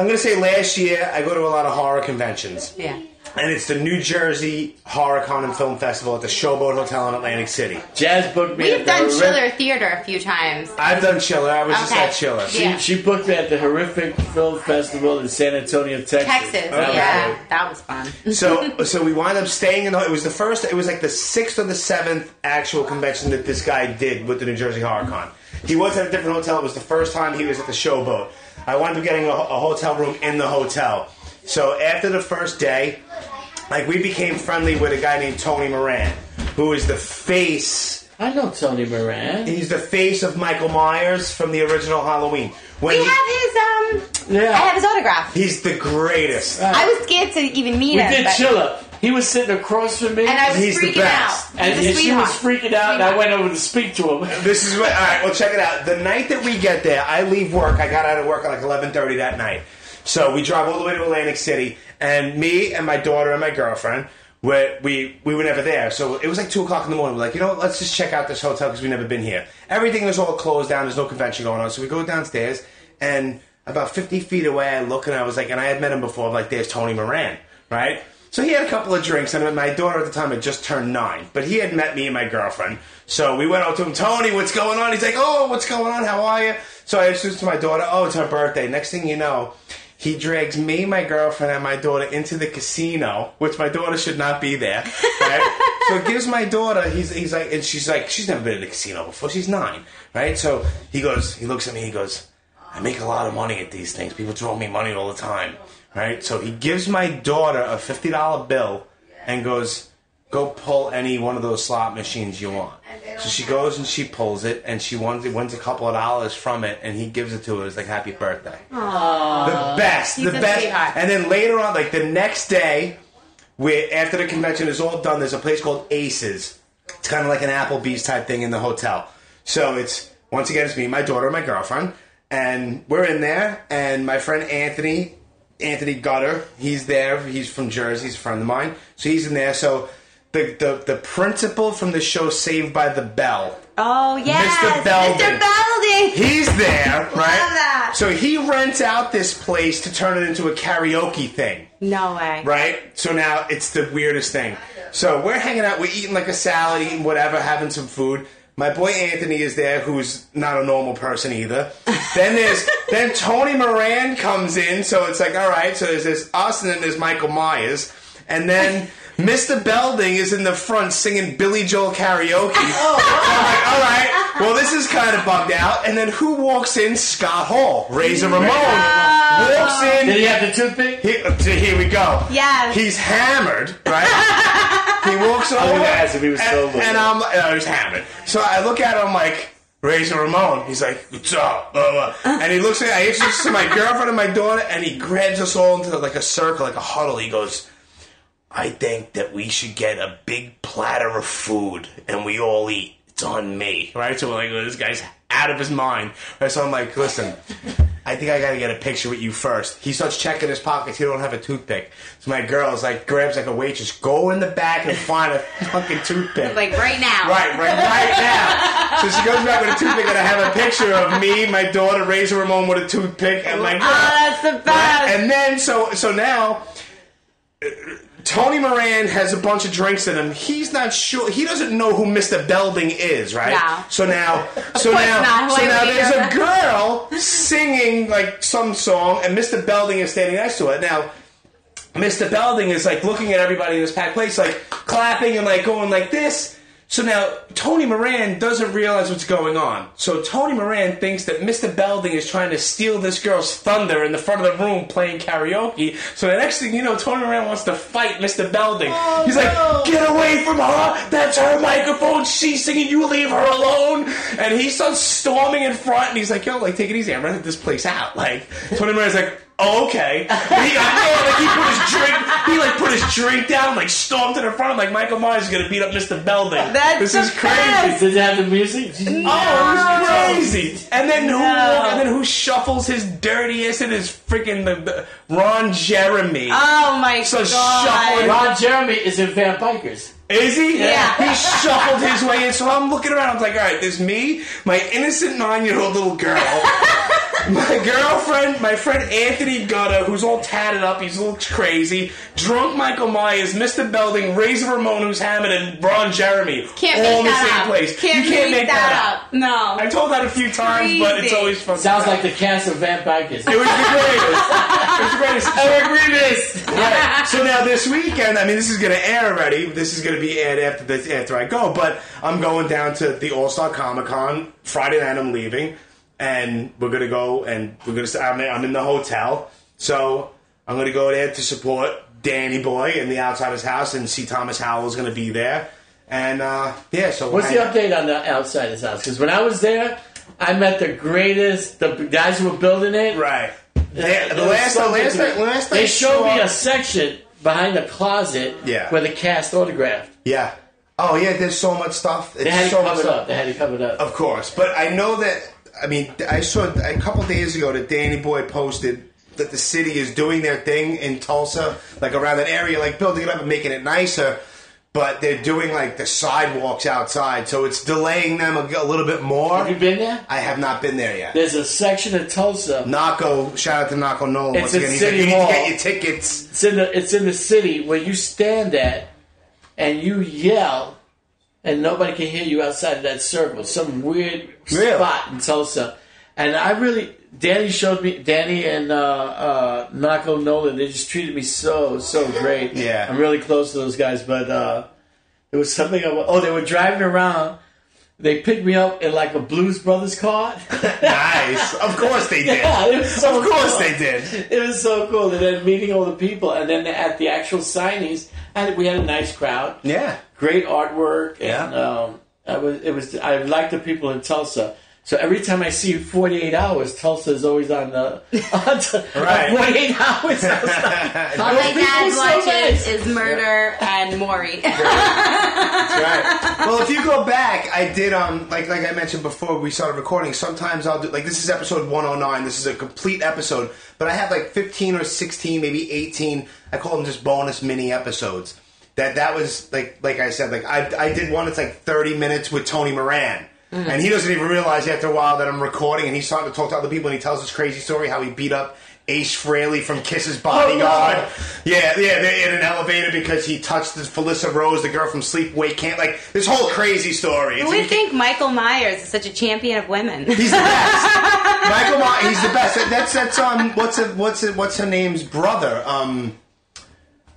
[0.00, 2.74] I'm gonna say last year I go to a lot of horror conventions.
[2.78, 2.98] yeah.
[3.36, 7.14] and it's the New Jersey Horror Con and Film Festival at the Showboat Hotel in
[7.14, 7.76] Atlantic City.
[7.94, 8.64] Jaz booked me.
[8.64, 10.70] We've at done the horrific- Chiller Theater a few times.
[10.78, 11.50] I've done Chiller.
[11.50, 12.04] I was just Okay.
[12.06, 12.48] at Chiller.
[12.48, 12.76] She, Yeah.
[12.78, 16.24] she booked me at the horrific film festival in San Antonio, Texas.
[16.24, 16.94] Texas, Okay.
[16.94, 18.06] yeah, that was fun.
[18.32, 20.00] So, so we wind up staying in the.
[20.00, 20.64] It was the first.
[20.64, 24.40] It was like the sixth or the seventh actual convention that this guy did with
[24.40, 25.28] the New Jersey Horror Con.
[25.66, 26.56] He was at a different hotel.
[26.58, 28.28] It was the first time he was at the Showboat.
[28.70, 31.08] I wound up getting a, a hotel room in the hotel.
[31.44, 33.00] So after the first day,
[33.68, 36.12] like we became friendly with a guy named Tony Moran,
[36.54, 39.46] who is the face I know Tony Moran.
[39.46, 42.50] He's the face of Michael Myers from the original Halloween.
[42.80, 43.56] When We he- have his
[44.28, 44.34] um.
[44.36, 44.50] Yeah.
[44.52, 45.34] I have his autograph.
[45.34, 46.60] he's the greatest.
[46.62, 48.12] I was scared to even meet We him.
[48.12, 48.78] did chill Chiller.
[49.00, 50.26] He was sitting across from me.
[50.26, 51.54] and I was He's the freaking best.
[51.54, 51.60] out.
[51.60, 52.62] and He's a she was sweetheart.
[52.62, 54.20] freaking out, and I went over to speak to him.
[54.44, 54.92] This is what.
[54.92, 55.86] All right, well, check it out.
[55.86, 57.80] The night that we get there, I leave work.
[57.80, 59.62] I got out of work at like eleven thirty that night.
[60.04, 63.40] So we drive all the way to Atlantic City, and me and my daughter and
[63.40, 64.06] my girlfriend.
[64.42, 67.16] We, we we were never there, so it was like two o'clock in the morning.
[67.18, 69.22] We're like, you know, what, let's just check out this hotel because we've never been
[69.22, 69.46] here.
[69.68, 70.86] Everything was all closed down.
[70.86, 72.62] There's no convention going on, so we go downstairs,
[73.02, 75.92] and about fifty feet away, I look and I was like, and I had met
[75.92, 76.28] him before.
[76.28, 77.36] I'm like, there's Tony Moran,
[77.70, 78.02] right?
[78.30, 80.64] So he had a couple of drinks, and my daughter at the time had just
[80.64, 81.26] turned nine.
[81.32, 82.78] But he had met me and my girlfriend.
[83.06, 84.92] So we went out to him, Tony, what's going on?
[84.92, 86.04] He's like, oh, what's going on?
[86.04, 86.54] How are you?
[86.84, 88.68] So I introduced to my daughter, oh, it's her birthday.
[88.68, 89.54] Next thing you know,
[89.96, 94.16] he drags me, my girlfriend, and my daughter into the casino, which my daughter should
[94.16, 94.84] not be there.
[95.20, 95.76] Right?
[95.88, 98.62] so it gives my daughter, he's, he's like, and she's like, she's never been in
[98.64, 99.28] a casino before.
[99.28, 99.84] She's nine,
[100.14, 100.36] right?
[100.36, 102.26] So he goes, he looks at me, he goes,
[102.72, 104.14] I make a lot of money at these things.
[104.14, 105.56] People throw me money all the time,
[105.94, 106.22] right?
[106.22, 108.86] So he gives my daughter a fifty dollar bill
[109.26, 109.88] and goes,
[110.30, 112.74] "Go pull any one of those slot machines you want."
[113.18, 116.34] So she goes and she pulls it, and she wins, wins a couple of dollars
[116.34, 118.58] from it, and he gives it to her It's like happy birthday.
[118.70, 120.60] The best, He's the a best.
[120.62, 120.92] sweetheart.
[120.96, 122.96] And then later on, like the next day,
[123.58, 126.58] we after the convention is all done, there's a place called Aces.
[126.98, 129.08] It's kind of like an Applebee's type thing in the hotel.
[129.44, 131.92] So it's once again, it's me, my daughter, and my girlfriend,
[132.30, 133.64] and we're in there.
[133.68, 135.14] And my friend Anthony,
[135.60, 137.22] Anthony Gutter, he's there.
[137.26, 138.06] He's from Jersey.
[138.06, 138.74] He's a friend of mine.
[138.96, 139.54] So he's in there.
[139.54, 139.88] So
[140.32, 143.58] the the the principal from the show Saved by the Bell.
[143.78, 144.84] Oh yes, Mr.
[144.84, 145.26] Belding.
[145.26, 145.40] Mr.
[145.40, 146.10] Belding.
[146.14, 147.14] He's there, right?
[147.16, 147.92] that.
[147.94, 151.66] So he rents out this place to turn it into a karaoke thing.
[151.80, 152.42] No way.
[152.44, 152.96] Right?
[152.98, 154.56] So now it's the weirdest thing.
[154.92, 158.26] So we're hanging out, we're eating like a salad, eating whatever, having some food.
[158.60, 161.72] My boy Anthony is there, who's not a normal person either.
[162.14, 166.28] then there's then Tony Moran comes in, so it's like, all right, so there's this
[166.34, 167.90] us and then there's Michael Myers.
[168.28, 169.64] And then Mr.
[169.64, 172.52] Belding is in the front singing Billy Joel karaoke.
[172.54, 175.88] I'm like, all right, well this is kind of bugged out.
[175.88, 176.96] And then who walks in?
[176.96, 180.06] Scott Hall, Razor Ramon, walks in.
[180.06, 181.00] Did he have the toothpick?
[181.00, 182.26] He- uh, here we go.
[182.30, 182.74] Yes.
[182.74, 184.86] He's hammered, right?
[185.10, 185.72] he walks over.
[185.72, 186.78] gonna ask if he was and, sober.
[186.78, 188.04] And I'm like, oh, he's hammered.
[188.26, 189.50] So I look at him like,
[189.82, 190.66] Razor Ramon.
[190.66, 191.72] He's like, what's up?
[191.72, 192.14] Blah, blah.
[192.24, 195.40] And he looks at I introduce to my girlfriend and my daughter, and he grabs
[195.40, 197.16] us all into like a circle, like a huddle.
[197.16, 197.70] He goes,
[198.50, 202.96] I think that we should get a big platter of food and we all eat.
[203.08, 203.92] It's on me.
[203.94, 204.18] Right?
[204.18, 206.12] So we're like, this guy's out of his mind.
[206.40, 206.50] Right?
[206.50, 207.34] So I'm like, listen,
[208.04, 209.78] I think I gotta get a picture with you first.
[209.78, 210.98] He starts checking his pockets.
[210.98, 211.92] He don't have a toothpick.
[212.20, 215.38] So my girl's like, grabs like a waitress, go in the back and find a
[215.38, 216.56] fucking toothpick.
[216.56, 217.28] Like right now.
[217.28, 219.00] Right, right, right now.
[219.00, 221.70] So she goes back with a toothpick, and I have a picture of me, my
[221.70, 223.88] daughter, Razor Ramon with a toothpick, and my oh, girl.
[223.88, 225.14] Oh, that's the best.
[225.14, 226.66] And then so so now
[228.24, 230.32] Tony Moran has a bunch of drinks in him.
[230.32, 231.30] He's not sure.
[231.30, 232.46] He doesn't know who Mr.
[232.46, 233.52] Belding is, right?
[233.52, 233.84] No.
[233.88, 235.50] So now, so now, not.
[235.50, 239.64] so Why now there's a girl singing like some song, and Mr.
[239.64, 240.80] Belding is standing next to it.
[240.80, 241.10] Now,
[241.94, 242.30] Mr.
[242.30, 245.90] Belding is like looking at everybody in this packed place, like clapping and like going
[245.90, 246.59] like this.
[246.90, 249.88] So now Tony Moran doesn't realize what's going on.
[249.94, 251.74] So Tony Moran thinks that Mr.
[251.74, 255.20] Belding is trying to steal this girl's thunder in the front of the room playing
[255.20, 255.96] karaoke.
[256.16, 258.50] So the next thing you know, Tony Moran wants to fight Mr.
[258.50, 258.90] Belding.
[258.92, 259.52] Oh, he's like,
[259.86, 261.10] "Get away from her!
[261.10, 262.24] That's her microphone.
[262.24, 262.88] She's singing.
[262.88, 266.74] You leave her alone!" And he starts storming in front, and he's like, "Yo, like
[266.74, 267.14] take it easy.
[267.14, 269.40] I'm renting this place out." Like Tony Moran's like.
[269.62, 270.26] Oh, okay.
[270.28, 272.16] But he, yeah, like he put his drink,
[272.46, 275.50] he like put his drink down, like stormed to the front, like Michael Myers is
[275.50, 276.22] gonna beat up Mr.
[276.24, 276.72] Belding.
[276.72, 277.56] That's this the is crazy.
[277.56, 278.00] best.
[278.00, 278.92] Did it have the music?
[278.98, 280.86] Oh, it was crazy.
[280.92, 281.38] And then who?
[281.38, 281.82] No.
[281.90, 286.48] And then who shuffles his dirtiest and his freaking the, the Ron Jeremy?
[286.50, 288.16] Oh my So god.
[288.16, 290.12] shuffling- Ron Jeremy is in Vampikers.
[290.30, 290.78] Is he?
[290.78, 291.16] Yeah.
[291.16, 292.52] He shuffled his way in.
[292.52, 293.36] So I'm looking around.
[293.36, 296.38] I'm like, all right, there's me, my innocent nine year old little girl,
[297.48, 301.00] my girlfriend, my friend Anthony Gutta, who's all tatted up.
[301.00, 302.12] He's a little crazy.
[302.36, 303.90] Drunk Michael Myers, Mr.
[303.90, 306.68] Belding, Razor Ramon, who's hammered, and Ron Jeremy.
[306.76, 307.66] Can't all make in the that same up.
[307.68, 308.00] place.
[308.00, 309.32] Can't, you can't make, make that, up.
[309.32, 309.76] No.
[309.78, 311.78] I told that a few times, but it's always fun.
[311.78, 313.48] Sounds like the cast of Van Vampikers.
[313.48, 314.26] It was the greatest.
[315.00, 315.56] It was the greatest.
[315.56, 316.66] Eric Remus.
[316.68, 317.24] Right.
[317.26, 319.66] So now this weekend, I mean, this is going to air already.
[319.66, 321.72] This is going to be aired after this, after I go.
[321.72, 325.18] But I'm going down to the All Star Comic Con Friday night.
[325.18, 325.76] I'm leaving,
[326.20, 328.22] and we're to go and we're to.
[328.22, 330.30] I'm, I'm in the hotel, so
[330.68, 331.90] I'm to go there to support
[332.22, 335.70] Danny Boy in the Outsiders House, and see Thomas Howell is to be there.
[336.06, 339.00] And uh, yeah, so What's I- the update on the Outsiders House?
[339.00, 339.98] Because when I was there,
[340.38, 343.16] I met the greatest, the guys who were building it.
[343.18, 343.52] Right.
[343.74, 348.54] It the last, the last, night, last They showed me a section behind the closet
[348.64, 348.88] Yeah.
[348.90, 350.10] where the cast autographed.
[350.24, 350.54] Yeah.
[350.98, 352.34] Oh yeah, there's so much stuff.
[352.36, 353.26] It's They had it so much covered up.
[353.26, 353.98] They had it covered up.
[353.98, 355.50] Of course, but I know that.
[355.82, 359.92] I mean, I saw a couple days ago that Danny Boy posted that the city
[359.92, 363.48] is doing their thing in Tulsa, like around that area, like building it up and
[363.48, 364.38] making it nicer.
[364.92, 369.22] But they're doing like the sidewalks outside, so it's delaying them a, a little bit
[369.22, 369.58] more.
[369.58, 370.26] Have you been there?
[370.28, 371.32] I have not been there yet.
[371.32, 372.82] There's a section of Tulsa.
[372.88, 374.90] Naco, shout out to Naco Nolan It's once again.
[374.90, 376.50] He's City like, you need to get your tickets.
[376.50, 379.10] It's in the it's in the city where you stand at
[379.78, 380.98] and you yell
[381.62, 383.64] and nobody can hear you outside of that circle.
[383.64, 384.94] Some weird Really?
[384.96, 385.98] spot in Tulsa.
[386.36, 391.42] And I really Danny showed me Danny and uh uh Nolan, they just treated me
[391.42, 392.74] so, so great.
[392.74, 393.06] Yeah.
[393.08, 394.86] I'm really close to those guys, but uh
[395.50, 397.58] there was something I, oh they were driving around
[398.20, 400.54] they picked me up in like a Blues Brothers car.
[401.02, 401.74] Nice.
[401.74, 402.58] of course they did.
[402.58, 403.78] Yeah, so of course cool.
[403.80, 404.52] they did.
[404.52, 405.30] It was so cool.
[405.32, 408.96] And then meeting all the people, and then at the actual signings, and we had
[409.00, 410.16] a nice crowd, Yeah.
[410.36, 411.64] great artwork, Yeah.
[411.72, 414.76] um, I was it was I like the people in Tulsa.
[415.10, 418.12] So every time I see 48 hours, Tulsa is always on the
[418.52, 419.50] on the, Right.
[419.58, 420.44] 48 hours.
[420.44, 422.86] I was like, All my people dad so nice.
[422.86, 424.60] is Murder and Maury.
[424.62, 426.54] right.
[426.60, 429.98] Well, if you go back, I did um like like I mentioned before we started
[429.98, 430.32] recording.
[430.32, 432.44] Sometimes I'll do like this is episode 109.
[432.44, 436.46] This is a complete episode, but I have like 15 or 16, maybe 18.
[436.70, 438.60] I call them just bonus mini episodes.
[438.94, 442.16] That that was like like I said like I I did one that's like 30
[442.16, 443.46] minutes with Tony Moran.
[443.72, 446.56] And he doesn't even realize after a while that I'm recording, and he's starting to
[446.56, 448.76] talk to other people, and he tells this crazy story how he beat up
[449.08, 451.16] Ace Frehley from Kiss's bodyguard.
[451.16, 451.28] no.
[451.64, 455.20] Yeah, yeah, they're in an elevator because he touched this Felissa Rose, the girl from
[455.20, 455.98] Sleepaway Camp.
[455.98, 457.60] Like this whole crazy story.
[457.60, 460.26] Who would think Michael Myers is such a champion of women?
[460.26, 461.14] He's the best.
[461.70, 462.76] Michael Myers, he's the best.
[462.90, 465.82] That's that's um what's it, what's it, what's her name's brother?
[465.86, 466.36] Um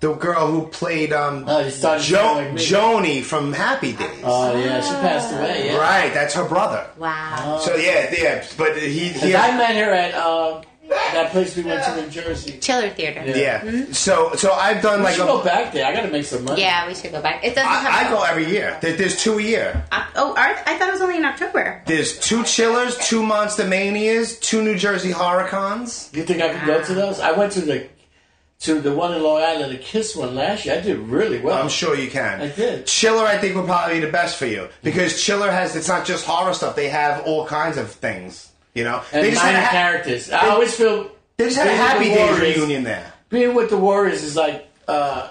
[0.04, 1.64] the girl who played um, Oh,
[2.00, 2.58] jo- like.
[2.58, 4.22] Joanie from Happy Days.
[4.24, 5.68] Oh yeah, she passed away.
[5.68, 5.78] Yeah.
[5.78, 6.86] Right, that's her brother.
[6.98, 7.60] Wow.
[7.64, 11.64] So yeah, yeah, but he, he 'Cause I met her at uh, that place we
[11.64, 12.58] went to in Jersey.
[12.60, 13.24] Chiller theater.
[13.26, 13.64] Yeah.
[13.64, 13.86] yeah.
[13.94, 15.86] So so I've done We like should a, go back there.
[15.86, 16.62] I gotta make some money.
[16.62, 17.42] Yeah, we should go back.
[17.46, 17.94] It doesn't have.
[17.94, 18.78] I, I go every year.
[18.82, 19.86] There's two a year.
[19.94, 21.82] Oc- oh, Art, I thought it was only in October.
[21.86, 26.14] There's two Chillers, two Monster Manias, two New Jersey Horrorcons.
[26.16, 27.22] You think I could go to those?
[27.22, 27.88] I went to the
[28.64, 30.76] to the one in Long Island, the Kiss one last year.
[30.76, 31.62] I did really well.
[31.62, 32.42] I'm sure you can.
[32.42, 32.86] I did.
[32.88, 35.76] Chiller, I think, would probably be the best for you because Chiller has.
[35.76, 36.76] It's not just horror stuff.
[36.76, 38.50] They have all kinds of things.
[38.74, 40.32] You know, And they just had minor a, ha- characters.
[40.32, 43.14] I always feel they just had a Happy Warriors- reunion there.
[43.30, 45.30] Being with the Warriors is like uh,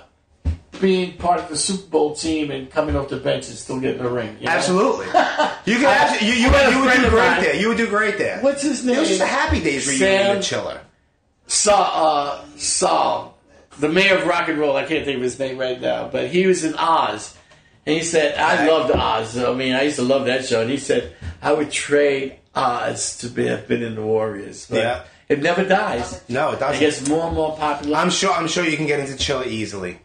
[0.80, 4.00] being part of the Super Bowl team and coming off the bench and still getting
[4.00, 4.36] a ring.
[4.40, 4.52] you know?
[4.52, 5.06] Absolutely.
[5.64, 7.54] You actually, you, you, would, you would do great there.
[7.54, 8.40] You would do great there.
[8.40, 8.96] What's his name?
[8.96, 10.80] It was just a Happy Days reunion Sam- with Chiller.
[11.46, 13.38] Saul, uh, Saul,
[13.78, 14.76] the mayor of rock and roll.
[14.76, 17.36] I can't think of his name right now, but he was in Oz,
[17.86, 18.70] and he said, "I Right.
[18.70, 19.36] loved Oz.
[19.38, 21.12] I mean, I used to love that show." And he said,
[21.42, 25.00] "I would trade Oz to be have been in the Warriors." But Yeah.
[25.28, 26.20] it never dies.
[26.28, 26.80] No, it It doesn't.
[26.80, 27.96] gets more and more popular.
[27.98, 28.32] I'm sure.
[28.32, 29.98] I'm sure you can get into Chiller easily.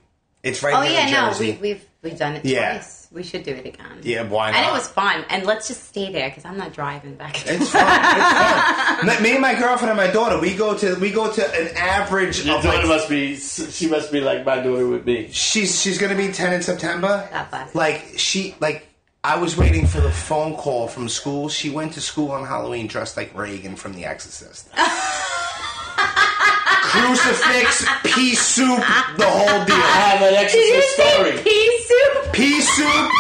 [0.43, 1.57] It's right Oh here yeah, in no, Jersey.
[1.61, 2.73] we, we've we've done it Yeah.
[2.73, 2.96] twice.
[3.11, 3.99] We should do it again.
[4.03, 4.57] yeah, why not?
[4.59, 5.23] And it was fun.
[5.29, 7.35] And let's just stay there because I'm not driving back.
[7.47, 7.57] It's fun.
[7.59, 7.71] It's
[9.13, 9.23] fun.
[9.23, 12.45] Me and my girlfriend and my daughter, we go to we go to an average
[12.45, 13.35] Your of daughter like, must be.
[13.37, 15.31] She must be like my daughter would be.
[15.31, 17.27] she's she's gonna be ten in September.
[17.31, 17.73] God bless.
[17.75, 18.87] Like she like
[19.23, 21.49] I was waiting for the phone call from school.
[21.49, 24.69] She went to school on Halloween dressed like Regan from The Exorcist.
[26.87, 28.79] Crucifix, pea soup,
[29.17, 29.75] the whole I deal.
[29.75, 31.43] have an Did you exorcist say story.
[31.43, 32.33] pea soup?
[32.33, 33.11] Pea soup,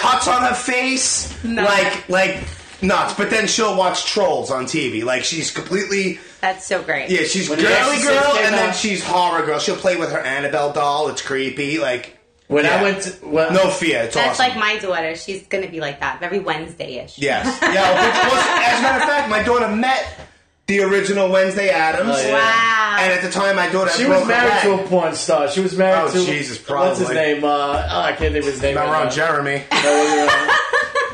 [0.00, 1.62] cuts on her face, No.
[1.64, 2.38] like like
[2.82, 3.14] nuts.
[3.14, 5.04] But then she'll watch Trolls on TV.
[5.04, 7.10] Like she's completely That's so great.
[7.10, 9.58] Yeah, she's When The girly Exorcist girl, came and then out- she's horror girl.
[9.58, 11.08] She'll play with her Annabelle doll.
[11.08, 11.78] It's creepy.
[11.78, 12.16] Like
[12.48, 12.80] When Yeah.
[12.80, 14.02] I went to well, no fear.
[14.02, 14.48] It's That's awesome.
[14.50, 15.14] like my daughter.
[15.14, 16.22] She's gonna be like that.
[16.22, 17.18] every Wednesday-ish.
[17.18, 17.46] yes.
[17.62, 17.92] Yeah.
[17.94, 20.04] Which was, as a matter of fact, my daughter met
[20.66, 22.10] the original Wednesday Addams.
[22.16, 22.32] Oh, yeah.
[22.34, 22.96] Wow.
[23.00, 24.86] And at the time, my daughter She was married her to leg.
[24.86, 25.48] a porn star.
[25.48, 27.42] She was married Oh, to Jesus, What's his name?
[27.42, 28.74] Uh, oh, I can't think of his name.
[28.76, 29.10] Not right wrong.
[29.12, 29.64] Jeremy.
[29.72, 30.58] No, it wasn't wrong.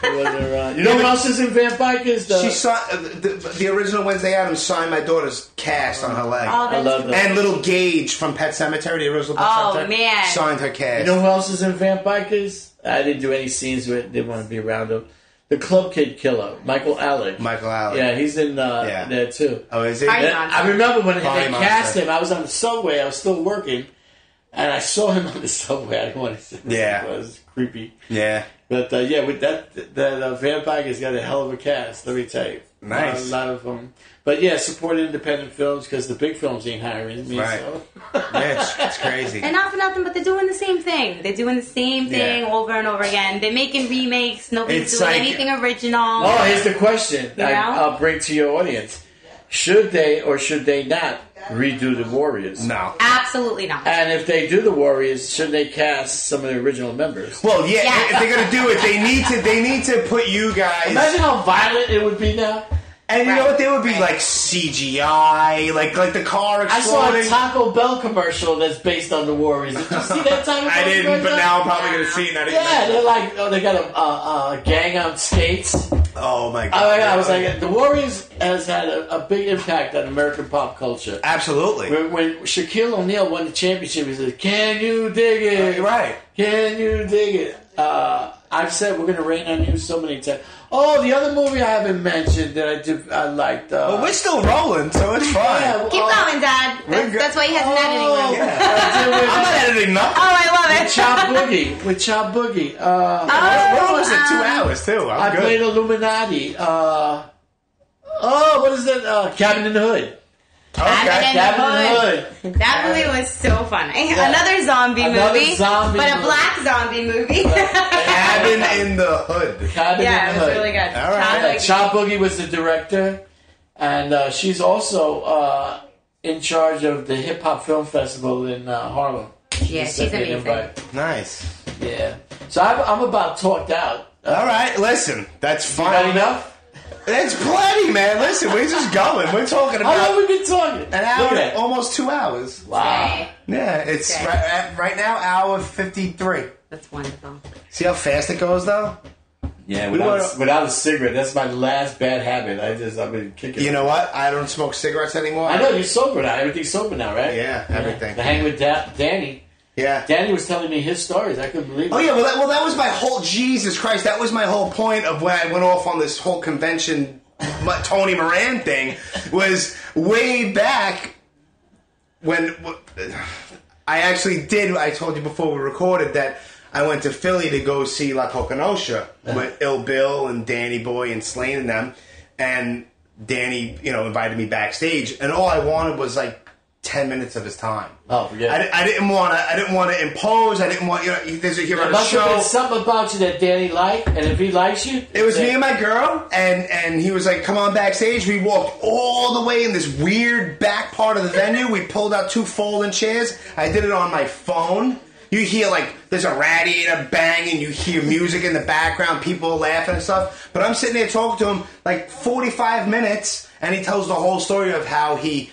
[0.01, 0.77] It wasn't wrong.
[0.79, 2.29] You know who else is in Vampikers?
[2.29, 6.25] The, She signed uh, the, the original Wednesday Addams signed my daughter's cast on her
[6.25, 6.47] leg.
[6.49, 7.27] Oh, I love that.
[7.27, 10.25] and little Gage from Pet Sematary, the original Pet Oh, Sematary, man.
[10.27, 11.07] signed her cast.
[11.07, 12.71] You know who else is in Vampikers?
[12.85, 14.13] I didn't do any scenes with.
[14.13, 15.07] Didn't want to be around him.
[15.49, 17.39] The Club Kid Killer, Michael Alig.
[17.39, 17.97] Michael Allen.
[17.97, 19.05] Yeah, he's in uh, Yeah.
[19.09, 19.65] there too.
[19.73, 20.07] Oh, is he?
[20.07, 20.57] Party And Monster.
[20.59, 21.69] I remember when Party they Monster.
[21.69, 22.09] cast him.
[22.11, 23.01] I was on the subway.
[23.01, 23.87] I was still working,
[24.53, 26.01] and I saw him on the subway.
[26.01, 27.05] I didn't want to say who Yeah.
[27.07, 27.95] it was creepy.
[28.11, 28.45] Yeah.
[28.69, 32.07] But uh, yeah, with that that uh, Vampires got a hell of a cast.
[32.07, 33.29] Let me tell you, Nice.
[33.29, 33.93] a lot, of them.
[34.25, 37.39] But yeah, support independent films because the big films ain't hiring me.
[37.41, 37.59] Right.
[37.61, 37.83] So.
[38.15, 39.43] Bitch, it's crazy.
[39.43, 41.23] And not for nothing, but they're doing the same thing.
[41.23, 42.53] They're doing the same thing Yeah.
[42.53, 43.41] over and over again.
[43.41, 44.53] They're making remakes.
[44.53, 46.01] Nobody's It's doing like- anything original.
[46.27, 49.05] Oh, here's the question I, I'll bring to your audience:
[49.51, 52.67] Should they or should they not redo the Warriors?
[52.67, 52.93] No.
[53.01, 53.87] Absolutely not.
[53.87, 57.43] And if they do the Warriors, should they cast some of the original members?
[57.43, 58.13] Well, yeah, Yes.
[58.13, 59.41] if they're gonna do it, they need to.
[59.41, 60.91] They need to put you guys.
[60.91, 62.65] Imagine how violent it would be now.
[63.09, 63.59] And you know what?
[63.59, 64.01] They would be Right.
[64.01, 67.25] like CGI, like like the car I saw a.
[67.27, 69.75] Taco Bell commercial that's based on the Warriors.
[69.75, 72.29] Did you see that Taco Bell I didn't, but now I'm probably gonna see it.
[72.31, 75.91] and I didn't Yeah, they're like, oh, they got a, a, a gang on skates.
[76.21, 76.83] Oh my god!
[76.83, 77.01] Oh my god!
[77.09, 81.21] I was like, the Warriors has had a, a big impact on American pop culture.
[81.23, 85.81] absolutely When, when Shaquille O'Neal won the championship, he said, "Can you dig it?
[85.81, 86.17] right.
[86.37, 90.21] Can you dig it?" Uh, I've said we're going to rain on you so many
[90.21, 90.41] times.
[90.73, 93.73] Oh, the other movie I haven't mentioned that I did, I liked.
[93.73, 95.61] Uh, But we're still rolling, so it's fine.
[95.63, 96.83] yeah, Keep uh, going, Dad.
[96.89, 97.21] That's, good.
[97.21, 98.35] that's why he has an editing Oh, room.
[98.39, 99.29] Yeah.
[99.31, 100.17] I'm not editing nothing.
[100.17, 100.91] Oh, I love it.
[100.91, 102.77] Chop Boogie with Chop Boogie.
[102.79, 103.27] Uh,
[103.77, 104.21] What was it?
[104.29, 105.11] Two um, hours too.
[105.11, 105.41] I'm I good.
[105.41, 106.57] played Illuminati.
[106.57, 107.23] Uh,
[108.23, 109.05] oh, what is that?
[109.05, 110.18] Uh, Cabin in the Hood.
[110.79, 111.29] Cabin okay.
[111.29, 112.19] in Cabin in the Hood.
[112.43, 112.55] Hood.
[112.55, 114.13] That movie was so funny.
[114.13, 117.43] Another zombie Another movie, zombie but a black zombie movie.
[117.43, 119.71] Cabin in the Hood.
[119.71, 120.57] Cabin yeah, in it was Hood.
[120.57, 120.95] really good.
[120.95, 121.59] All right.
[121.61, 122.17] Chop Boogie.
[122.17, 123.27] Boogie was the director,
[123.77, 125.81] and uh, she's also uh,
[126.23, 129.27] in charge of the Hip Hop Film Festival in uh, Harlem.
[129.63, 130.39] Yeah, she's amazing.
[130.39, 130.95] invite.
[130.95, 131.65] Nice.
[131.81, 132.17] Yeah,
[132.49, 134.13] so I'm, I'm about talked out.
[134.25, 135.27] All right, listen.
[135.41, 136.11] That's Got fine.
[136.13, 136.58] enough?
[137.11, 138.19] It's plenty, man.
[138.21, 139.33] Listen, we're just going.
[139.33, 140.81] We're talking about How long about we been talking?
[140.83, 141.57] an Look hour, at that.
[141.57, 142.65] almost two hours.
[142.65, 143.29] Wow.
[143.47, 144.27] Yeah, it's Okay.
[144.27, 146.45] right, at- right now hour fifty three.
[146.71, 147.41] that's wonderful.
[147.71, 148.97] See how fast it goes, though.
[149.67, 152.59] Yeah, We without, were- without a cigarette, that's my last bad habit.
[152.61, 153.63] I just, I've been kicking.
[153.63, 154.15] You know what?
[154.15, 155.49] I don't smoke cigarettes anymore.
[155.49, 156.35] I know you're sober now.
[156.37, 157.35] Everything's sober now, right?
[157.35, 158.17] Yeah, everything.
[158.17, 159.45] The hang with da- Danny.
[159.79, 160.05] Yeah.
[160.07, 161.39] Danny was telling me his stories.
[161.39, 162.01] I couldn't believe oh, it.
[162.01, 164.05] Oh yeah, well that, well that was my whole Jesus Christ.
[164.05, 167.21] That was my whole point of when I went off on this whole convention
[167.85, 168.97] Tony Moran thing
[169.33, 171.15] was way back
[172.21, 172.57] when
[173.87, 174.77] I actually did.
[174.77, 176.41] I told you before we recorded that
[176.73, 180.83] I went to Philly to go see La Coka Nostra with Ill Bill and Danny
[180.83, 181.95] Boy and Slaine and them,
[182.39, 182.87] and
[183.25, 186.48] Danny, you know, invited me backstage, and all I wanted was like
[186.89, 187.91] ten minutes of his time.
[188.11, 188.53] Oh, yeah.
[188.73, 189.39] I, I didn't want to.
[189.39, 190.61] I didn't want to impose.
[190.61, 191.19] I didn't want you know.
[191.37, 192.41] There's a here There on a must have show.
[192.41, 195.61] something about you that Danny liked, and if he likes you, It was me and
[195.61, 199.65] my girl, and and he was like, "Come on backstage." We walked all the way
[199.65, 201.71] in this weird back part of the venue.
[201.71, 203.39] We pulled out two folding chairs.
[203.57, 204.99] I did it on my phone.
[205.31, 207.61] You hear like there's a radiator banging.
[207.61, 210.49] You hear music in the background, people laughing and stuff.
[210.55, 214.41] But I'm sitting there talking to him like 45 minutes, and he tells the whole
[214.41, 215.51] story of how he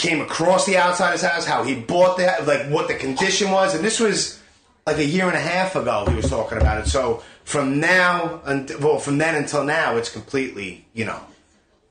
[0.00, 3.50] came across the outside of his house, how he bought that, like what the condition
[3.50, 4.40] was, and this was
[4.86, 6.06] like a year and a half ago.
[6.08, 6.88] He was talking about it.
[6.88, 11.20] So from now, and well, from then until now, it's completely you know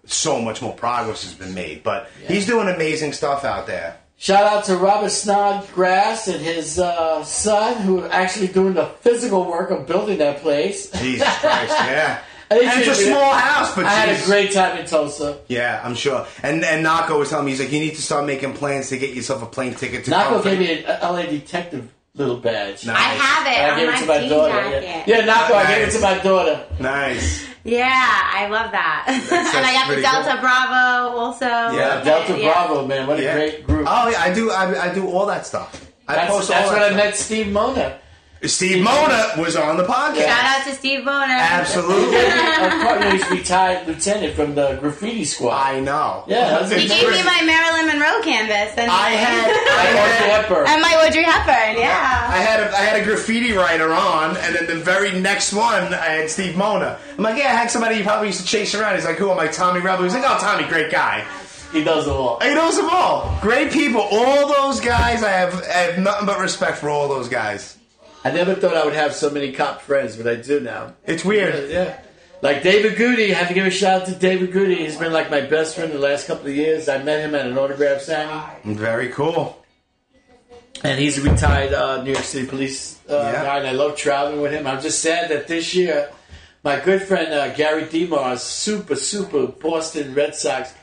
[0.06, 1.84] so much more progress has been made.
[1.84, 3.98] But he's doing amazing stuff out there.
[4.18, 9.46] Shout out to Robert Snodgrass and his uh, son, who are actually doing the physical
[9.46, 10.92] work of building that place.
[10.92, 12.22] Jesus Christ, yeah.
[12.52, 15.38] And And it's a small house, but I had a great time in Tulsa.
[15.48, 16.26] Yeah, I'm sure.
[16.42, 18.98] And and Nako was telling me he's like, you need to start making plans to
[18.98, 20.12] get yourself a plane ticket to.
[20.12, 22.86] Nako come." gave me an LA detective little badge.
[22.86, 22.96] Nice.
[22.98, 24.54] I have it And I gave it to my daughter.
[24.54, 24.84] jacket.
[25.08, 26.66] Yeah, yeah Nako, I gave it to my daughter.
[26.80, 27.46] Nice.
[27.64, 29.04] Yeah, I love that.
[29.56, 30.42] and I got the Delta cool.
[30.42, 31.46] Bravo also.
[31.46, 32.52] Yeah, Delta Yeah.
[32.54, 33.34] Bravo, man, what a Yeah.
[33.36, 33.86] great group.
[33.88, 34.50] Oh, yeah, I do.
[34.50, 35.86] I, I do all that stuff.
[36.08, 38.00] I that's post that's all when that I met Steve Mona.
[38.42, 38.50] Stuff.
[38.50, 40.26] Steve Mona was on the podcast.
[40.26, 41.34] Shout out to Steve Mona.
[41.34, 42.16] Absolutely.
[42.60, 45.52] Our partner, he's retired lieutenant from the graffiti squad.
[45.56, 46.24] I know.
[46.28, 48.78] Yeah, that's He It's gave me my Marilyn Monroe canvas.
[48.78, 49.50] And I had.
[49.52, 50.68] I Like Audrey Hepburn.
[50.70, 52.28] and my Audrey Hepburn, yeah.
[52.32, 55.94] I had a, I had a graffiti writer on, and then the very next one,
[55.94, 56.98] I had Steve Mona.
[57.18, 58.96] I'm like, yeah, I had somebody you probably used to chase around.
[58.96, 59.30] He's like, who?
[59.32, 60.04] I'm like, Tommy Rebel.
[60.04, 61.26] He's like, oh, Tommy, great guy.
[61.72, 62.40] He does it all.
[62.40, 63.38] He knows them all.
[63.42, 64.02] Great people.
[64.02, 67.78] All those guys, I have, I have nothing but respect for all those guys.
[68.24, 70.94] I never thought I would have so many cop friends, but I do now.
[71.06, 71.70] It's weird.
[71.70, 72.00] yeah.
[72.42, 74.76] Like David Goody, I have to give a shout out to David Goody.
[74.76, 76.88] He's been like my best friend the last couple of years.
[76.88, 79.62] I met him at an autograph signing, Very cool.
[80.84, 83.44] and he's a retired uh, New York City police uh, Yeah.
[83.44, 84.68] guy, and I love traveling with him.
[84.68, 86.10] I'm just sad that this year,
[86.64, 90.74] my good friend uh, Gary Demars, super super Boston Red Sox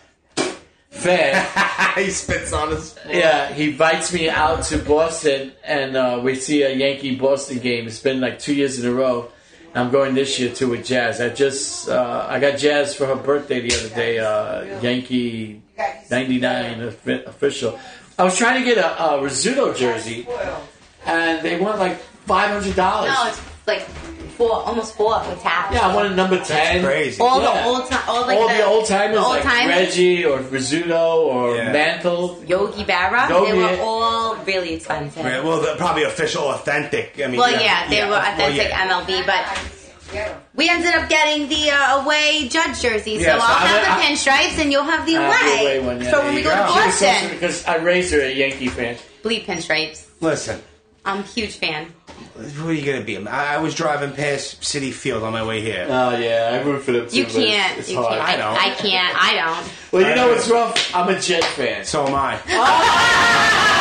[0.97, 1.95] fan.
[1.95, 2.99] he spits on his.
[3.09, 7.87] Yeah, he invites me out to Boston, and uh, we see a Yankee Boston game.
[7.87, 9.31] It's been like two years in a row.
[9.75, 11.25] I'm going this year too with Jaz.
[11.25, 14.19] I just uh, I got Jaz for her birthday the other day.
[14.19, 15.61] Uh, Yankee
[16.11, 16.83] '99
[17.27, 17.79] official.
[18.19, 20.27] I was trying to get a, a Rizzuto jersey,
[21.05, 23.39] and they want like five hundred dollars.
[23.67, 23.97] No, it's like
[24.37, 25.75] four, almost four with tabs.
[25.75, 26.85] yeah, I wanted number ten.
[26.85, 27.21] Crazy.
[27.21, 27.63] all Yeah.
[27.63, 29.77] the old time, all like All the, old timers the old like timers.
[29.77, 31.73] Reggie or Rizzuto or Yeah.
[31.73, 32.43] Mantle.
[32.47, 33.29] Yogi Berra.
[33.29, 33.53] Yogi.
[33.53, 35.25] They were all really expensive.
[35.25, 37.19] Right, well, the, probably official, authentic.
[37.23, 38.89] I mean, Well, yeah, they were Well, authentic yeah.
[38.89, 43.17] MLB, but we ended up getting the uh, away judge jersey.
[43.19, 45.27] So Yeah, so I'll I'm have gonna- the pinstripes and you'll have the I the
[45.27, 45.61] away.
[45.79, 46.11] away one, yeah.
[46.11, 46.67] so when we you go to go.
[46.75, 48.97] She was so- Boston, because I raised her a Yankee fan.
[49.25, 50.05] bleep pinstripes.
[50.21, 50.63] Listen,
[51.05, 51.93] I'm a huge fan.
[52.37, 53.17] Who are you going to be?
[53.27, 55.87] I, I was driving past Citi Field on my way here.
[55.89, 57.17] Oh yeah, I root for them too.
[57.19, 57.73] You can't.
[57.79, 58.19] It's, it's you hard.
[58.19, 58.29] can't.
[58.29, 58.51] I know.
[58.59, 59.17] I can't.
[59.23, 59.73] I don't.
[59.93, 60.95] Well, you know what's rough?
[60.95, 61.85] I'm a Jet fan.
[61.85, 62.39] so am I.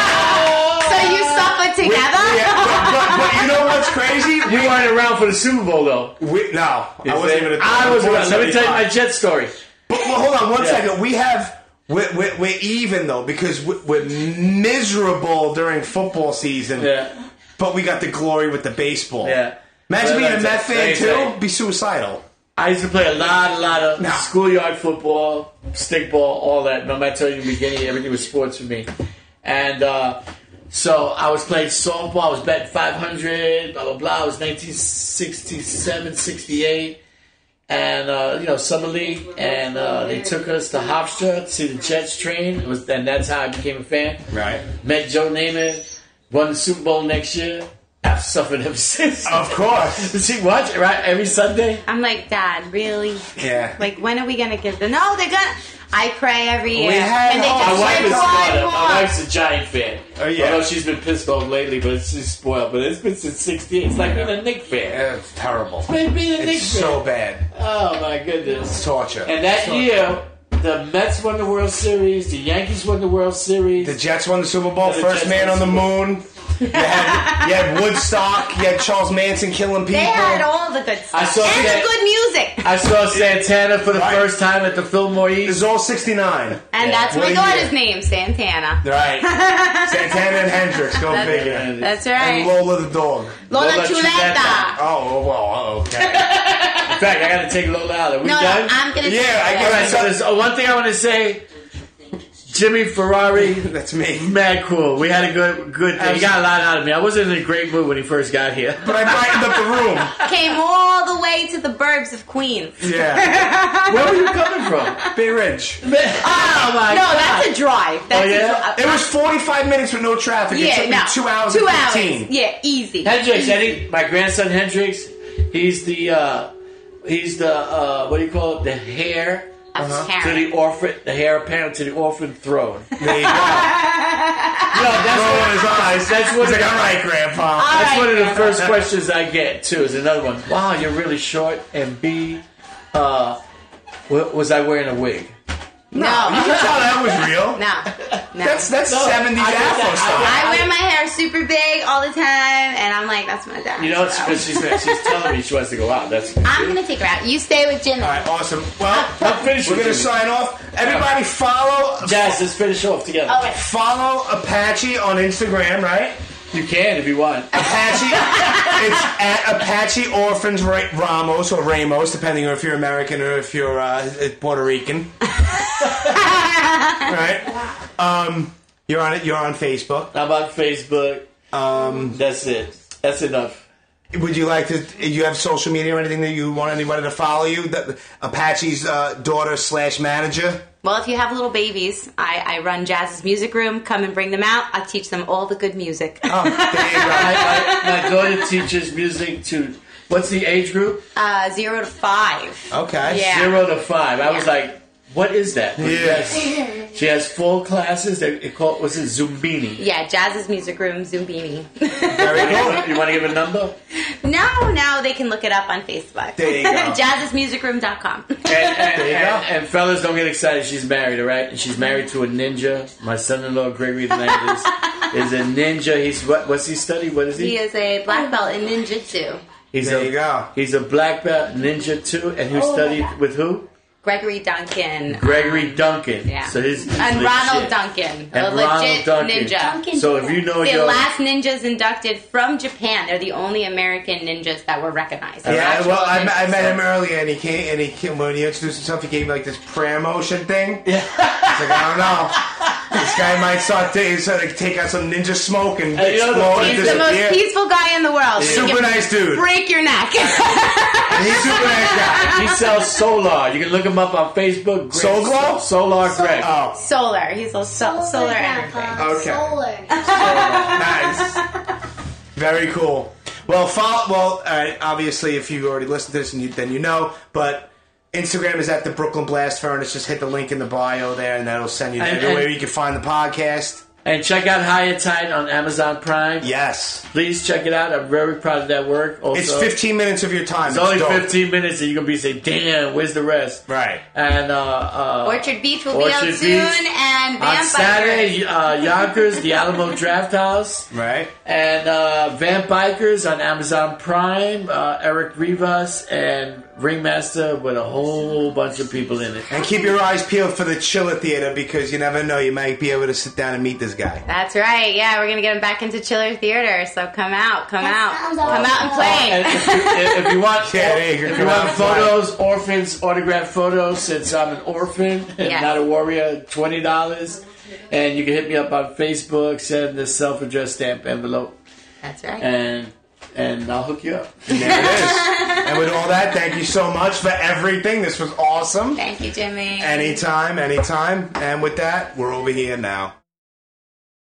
[0.85, 2.23] So you suffer together?
[2.37, 4.35] Yeah, but, but, but you know what's crazy?
[4.55, 6.15] You weren't around for the Super Bowl though.
[6.21, 7.53] We, no, I wasn't even.
[7.53, 8.29] A, I was around.
[8.29, 9.47] Let me tell you my Jet story.
[9.87, 10.69] But well, hold on one Yeah.
[10.69, 11.01] second.
[11.01, 16.81] We have we're, we're, we're even though because we're, we're miserable during football season.
[16.81, 17.24] Yeah,
[17.57, 19.27] But we got the glory with the baseball.
[19.27, 19.55] yeah.
[19.89, 21.39] Imagine being a Met fan too.
[21.39, 22.23] Be suicidal.
[22.57, 24.09] I used to play a lot, a lot of No.
[24.11, 26.81] schoolyard football, stickball, all that.
[26.81, 28.85] Remember I told you in the beginning, everything was sports for me.
[29.43, 30.21] And uh,
[30.69, 32.23] so I was playing softball.
[32.23, 34.23] I was betting 500, blah, blah, blah.
[34.23, 37.01] It was 1967, 68.
[37.67, 39.27] And, uh, you know, Summer League.
[39.37, 42.59] And uh, they took us to Hofstra to see the Jets train.
[42.59, 44.19] It was, and that's how I became a fan.
[44.31, 44.61] Right.
[44.83, 45.94] Met Joe Namath,
[46.35, 47.67] won the Super Bowl next year.
[48.03, 49.25] I've suffered ever since.
[49.31, 50.11] Of course.
[50.11, 51.03] Does he watch it, right?
[51.03, 51.81] Every Sunday?
[51.87, 53.17] I'm like, Dad, really?
[53.37, 53.75] Yeah.
[53.79, 54.91] Like, when are we gonna give them?
[54.91, 55.55] No, they're gonna.
[55.93, 56.87] I pray every year.
[56.89, 57.59] We had and they hope.
[57.59, 58.73] just My wife went is spoiled.
[58.73, 59.99] My wife's a giant fan.
[60.19, 60.45] Oh, yeah.
[60.51, 62.73] Although she's been pissed off lately, but she's spoiled.
[62.73, 63.83] But it's been since '68.
[63.85, 64.79] It's like being a Knick fan.
[64.91, 65.85] Yeah, It's terrible.
[65.89, 66.81] Being being a Knick It's fan.
[66.81, 67.45] so bad.
[67.59, 68.83] Oh my goodness.
[68.83, 69.23] Torture.
[69.27, 69.81] And that Torture.
[69.81, 70.21] year,
[70.61, 72.31] the Mets won the World Series.
[72.31, 73.87] The Yankees won the World Series.
[73.87, 74.87] The Jets won the Super Bowl.
[74.93, 76.23] The First Jets man on the the moon.
[76.57, 78.49] You had, you had Woodstock.
[78.57, 79.99] You had Charles Manson killing people.
[79.99, 81.21] They had all the good stuff.
[81.21, 82.65] I saw and that- the good music.
[82.65, 84.15] I saw Santana for the Right.
[84.15, 85.49] first time at the Fillmore This East.
[85.57, 86.57] is all 69.
[86.71, 86.97] And Yeah.
[86.97, 87.81] that's What my daughter's year.
[87.81, 88.81] name, Santana.
[88.85, 89.21] Right.
[89.89, 90.97] Santana and Hendrix.
[90.99, 91.75] Go That's- figure.
[91.81, 92.47] That's And right.
[92.47, 93.25] Lola the dog.
[93.49, 94.33] Lola Lola Chuleta.
[94.33, 94.75] Chuleta.
[94.79, 96.71] Oh, well, okay.
[96.95, 98.13] In fact, I got to take Lola out.
[98.15, 98.67] Are we No, no, done?
[98.71, 99.07] I'm gonna.
[99.09, 101.43] Yeah, I take guess All right, so there's uh, one thing I want to say.
[102.47, 104.25] Jimmy Ferrari, That's me.
[104.29, 104.95] mad cool.
[104.95, 106.15] We had a good, good thing.
[106.15, 106.93] He got a lot out of me.
[106.93, 108.77] I wasn't in a great mood when he first got here.
[108.85, 109.71] But I brightened up the
[110.23, 110.29] room.
[110.29, 112.73] Came all the way to the burbs of Queens.
[112.81, 113.91] Yeah.
[113.93, 115.15] Where were you coming from?
[115.17, 115.81] Bay Ridge.
[115.83, 117.17] Oh my No, god!
[117.17, 118.07] that's a drive.
[118.07, 118.73] That's Oh, yeah?
[118.73, 118.79] a drive.
[118.79, 120.57] It was 45 minutes with no traffic.
[120.57, 122.29] it yeah, took me two hours Two and hours.
[122.29, 123.03] Yeah, easy.
[123.03, 125.09] Hendrix, Eddie, my grandson Hendrix.
[125.51, 126.49] He's the, uh,
[127.07, 128.63] he's the, uh, what do you call it?
[128.63, 130.29] The heir That's Uh-huh.
[130.29, 132.81] To the orphan, the heir apparent to the orphan throne.
[132.89, 133.29] There you go.
[134.75, 136.09] No, that's Roll what in his eyes.
[136.09, 137.59] That's what He's like, all right, Grandpa.
[137.59, 139.83] That's All one of the right, first questions I get too.
[139.83, 140.41] Is another one.
[140.49, 141.61] Wow, you're really short.
[141.73, 142.41] And B,
[142.93, 143.41] uh,
[144.09, 145.27] was I wearing a wig?
[145.99, 146.11] You No.
[146.11, 147.57] can tell that was real.
[147.57, 147.73] No.
[148.35, 148.43] No.
[148.43, 149.95] That's that's No, 70s I Afro that.
[149.95, 150.19] style.
[150.27, 153.81] I wear my hair super big all the time, and I'm like, that's my dad.
[153.81, 154.27] You know, it's so.
[154.35, 156.09] she's, she's telling me she wants to go out.
[156.09, 157.25] That's I'm gonna take her out.
[157.25, 158.01] You stay with Jimmy.
[158.01, 158.61] All right, awesome.
[158.77, 160.61] Well, I'm finished we're gonna sign off.
[160.77, 163.31] Everybody, follow Jaz, let's finish off together.
[163.31, 163.55] All right.
[163.55, 166.11] follow Apache on Instagram, right?
[166.53, 167.45] You can if you want.
[167.47, 168.05] Apache.
[168.85, 173.53] it's at Apache Orphans Ra- Ramos or Ramos, depending on if you're American or if
[173.53, 174.09] you're uh,
[174.39, 175.11] Puerto Rican.
[175.21, 177.41] right.
[177.99, 178.53] Um,
[178.87, 179.25] you're on it.
[179.25, 180.15] You're on Facebook.
[180.15, 181.23] I'm on Facebook.
[181.51, 182.75] Um, That's it.
[183.01, 183.64] That's enough.
[184.17, 184.85] Would you like to?
[184.99, 187.67] You have social media or anything that you want anybody to follow you?
[187.69, 190.61] That Apache's uh, daughter slash manager.
[190.83, 193.81] Well, if you have little babies, I, I run Jaz's music room.
[193.81, 194.65] Come and bring them out.
[194.71, 196.19] I teach them all the good music.
[196.23, 196.59] Oh, there you go.
[197.09, 197.33] My,
[197.83, 199.73] my, my daughter teaches music to.
[200.07, 201.03] What's the age group?
[201.15, 202.69] Uh, zero to five.
[202.71, 203.19] Okay.
[203.19, 203.39] Yeah.
[203.39, 204.19] Zero to five.
[204.19, 204.79] I was like,
[205.15, 205.77] what is that?
[205.77, 206.35] But Yes.
[206.35, 208.19] yes, She has full classes.
[208.19, 209.75] They it call was it Zumbini?
[209.79, 211.63] Yeah, Jaz's music room, Zumbini.
[211.75, 212.87] Very cool.
[212.93, 213.73] You want to give a number?
[214.23, 216.35] no, no, they can look it up on Facebook.
[216.35, 216.69] There you go.
[217.01, 218.25] Jazz'sMusicRoom.com.
[218.29, 219.25] And, and, There you go.
[219.25, 220.65] and, and fellas, don't get excited.
[220.65, 221.49] She's married, all right?
[221.49, 222.89] And she's married to a ninja.
[223.01, 224.63] My son-in-law, Gregory Landis,
[225.15, 226.03] is a ninja.
[226.03, 226.47] He's what?
[226.47, 227.09] What's he study?
[227.09, 227.49] What is he?
[227.49, 229.39] He is a black belt in ninjutsu.
[229.71, 230.47] He's There a, you go.
[230.55, 232.73] He's a black belt ninja too, and who oh.
[232.73, 233.67] studied with who?
[234.05, 235.13] Gregory Duncan.
[235.19, 236.27] Gregory um, Duncan.
[236.27, 236.47] Yeah.
[236.47, 237.23] So his And legit.
[237.23, 239.37] Ronald Duncan, a And legit Ronald Duncan.
[239.47, 239.59] ninja.
[239.73, 239.99] Duncan.
[239.99, 243.07] So if you know The your last ninjas inducted from Japan.
[243.07, 245.45] They're the only American ninjas that were recognized.
[245.45, 248.17] They're Yeah, well, I, met- I met him earlier, and he came, and he came,
[248.19, 250.83] when he introduced himself, he gave me like this prayer motion thing.
[250.85, 250.97] Yeah.
[251.03, 255.09] It's like I don't know, this guy might start to sort of take out some
[255.11, 258.11] ninja smoke and Hey, you know, explode and He's the most peaceful guy in the
[258.11, 258.43] world.
[258.43, 259.37] He Super nice dude.
[259.37, 260.11] Break your neck.
[261.15, 262.41] He's super nice guy.
[262.41, 263.49] he sells solar.
[263.53, 264.89] You can look him up on Facebook.
[264.89, 265.57] Greg- Soul Glow?
[265.59, 266.43] Solar Greg.
[266.45, 267.25] Oh, solar.
[267.33, 268.77] He's a so- solar energy.
[268.77, 269.23] Okay.
[269.23, 269.77] Solar.
[269.89, 271.37] nice.
[272.35, 273.13] Very cool.
[273.47, 274.03] Well, follow.
[274.11, 274.77] Well, all right.
[274.81, 277.13] Obviously, if you already listened to this, and you, then you know.
[277.33, 277.71] But
[278.13, 279.93] Instagram is at the Brooklyn Blast Furnace.
[279.93, 282.53] Just hit the link in the bio there, and that'll send you And- everywhere and-
[282.53, 283.83] you can find the podcast.
[284.07, 286.41] And check out High and Tight on Amazon Prime.
[286.43, 287.91] Yes, Please check it out.
[287.91, 289.19] I'm very proud of that work.
[289.23, 290.69] Also, it's 15 minutes of your time.
[290.69, 291.11] It's only dope.
[291.11, 294.01] 15 minutes, and you're gonna be saying, "Damn, where's the rest?" Right.
[294.13, 296.91] And uh, uh, Orchard Beach will be out Orchard soon, Beach.
[296.95, 300.95] and on Saturday, uh, Yonkers, the Alamo Drafthouse.
[300.95, 301.27] Right.
[301.45, 308.51] And uh, Vamp Bikers on Amazon Prime, uh, Eric Rivas and Ringmaster with a whole
[308.51, 309.45] bunch of people in it.
[309.51, 312.37] And keep your eyes peeled for the Chiller Theater because you never know.
[312.39, 314.21] You might be able to sit down and meet this guy.
[314.27, 314.93] That's right.
[314.93, 316.85] Yeah, we're gonna get him back into Chiller Theater.
[316.91, 318.95] So come out, come That out, sounds come out and awesome.
[318.97, 319.31] play.
[319.31, 321.27] And if you, if you want, Yeah, there you go.
[321.27, 321.87] if Come you want out play.
[321.87, 325.61] photos, orphans, autographed photos, since I'm an orphan and Yes.
[325.61, 327.45] not a warrior, twenty dollars.
[327.91, 331.57] And you can hit me up on Facebook, send the self-addressed stamp envelope,
[332.01, 332.43] That's right.
[332.43, 332.93] and
[333.35, 334.39] and I'll hook you up.
[334.45, 335.67] There it is.
[335.67, 338.01] and with all that, thank you so much for everything.
[338.01, 338.95] This was awesome.
[338.95, 339.81] Thank you, Jimmy.
[339.81, 341.29] Anytime, anytime.
[341.35, 343.15] And with that, we're over here now.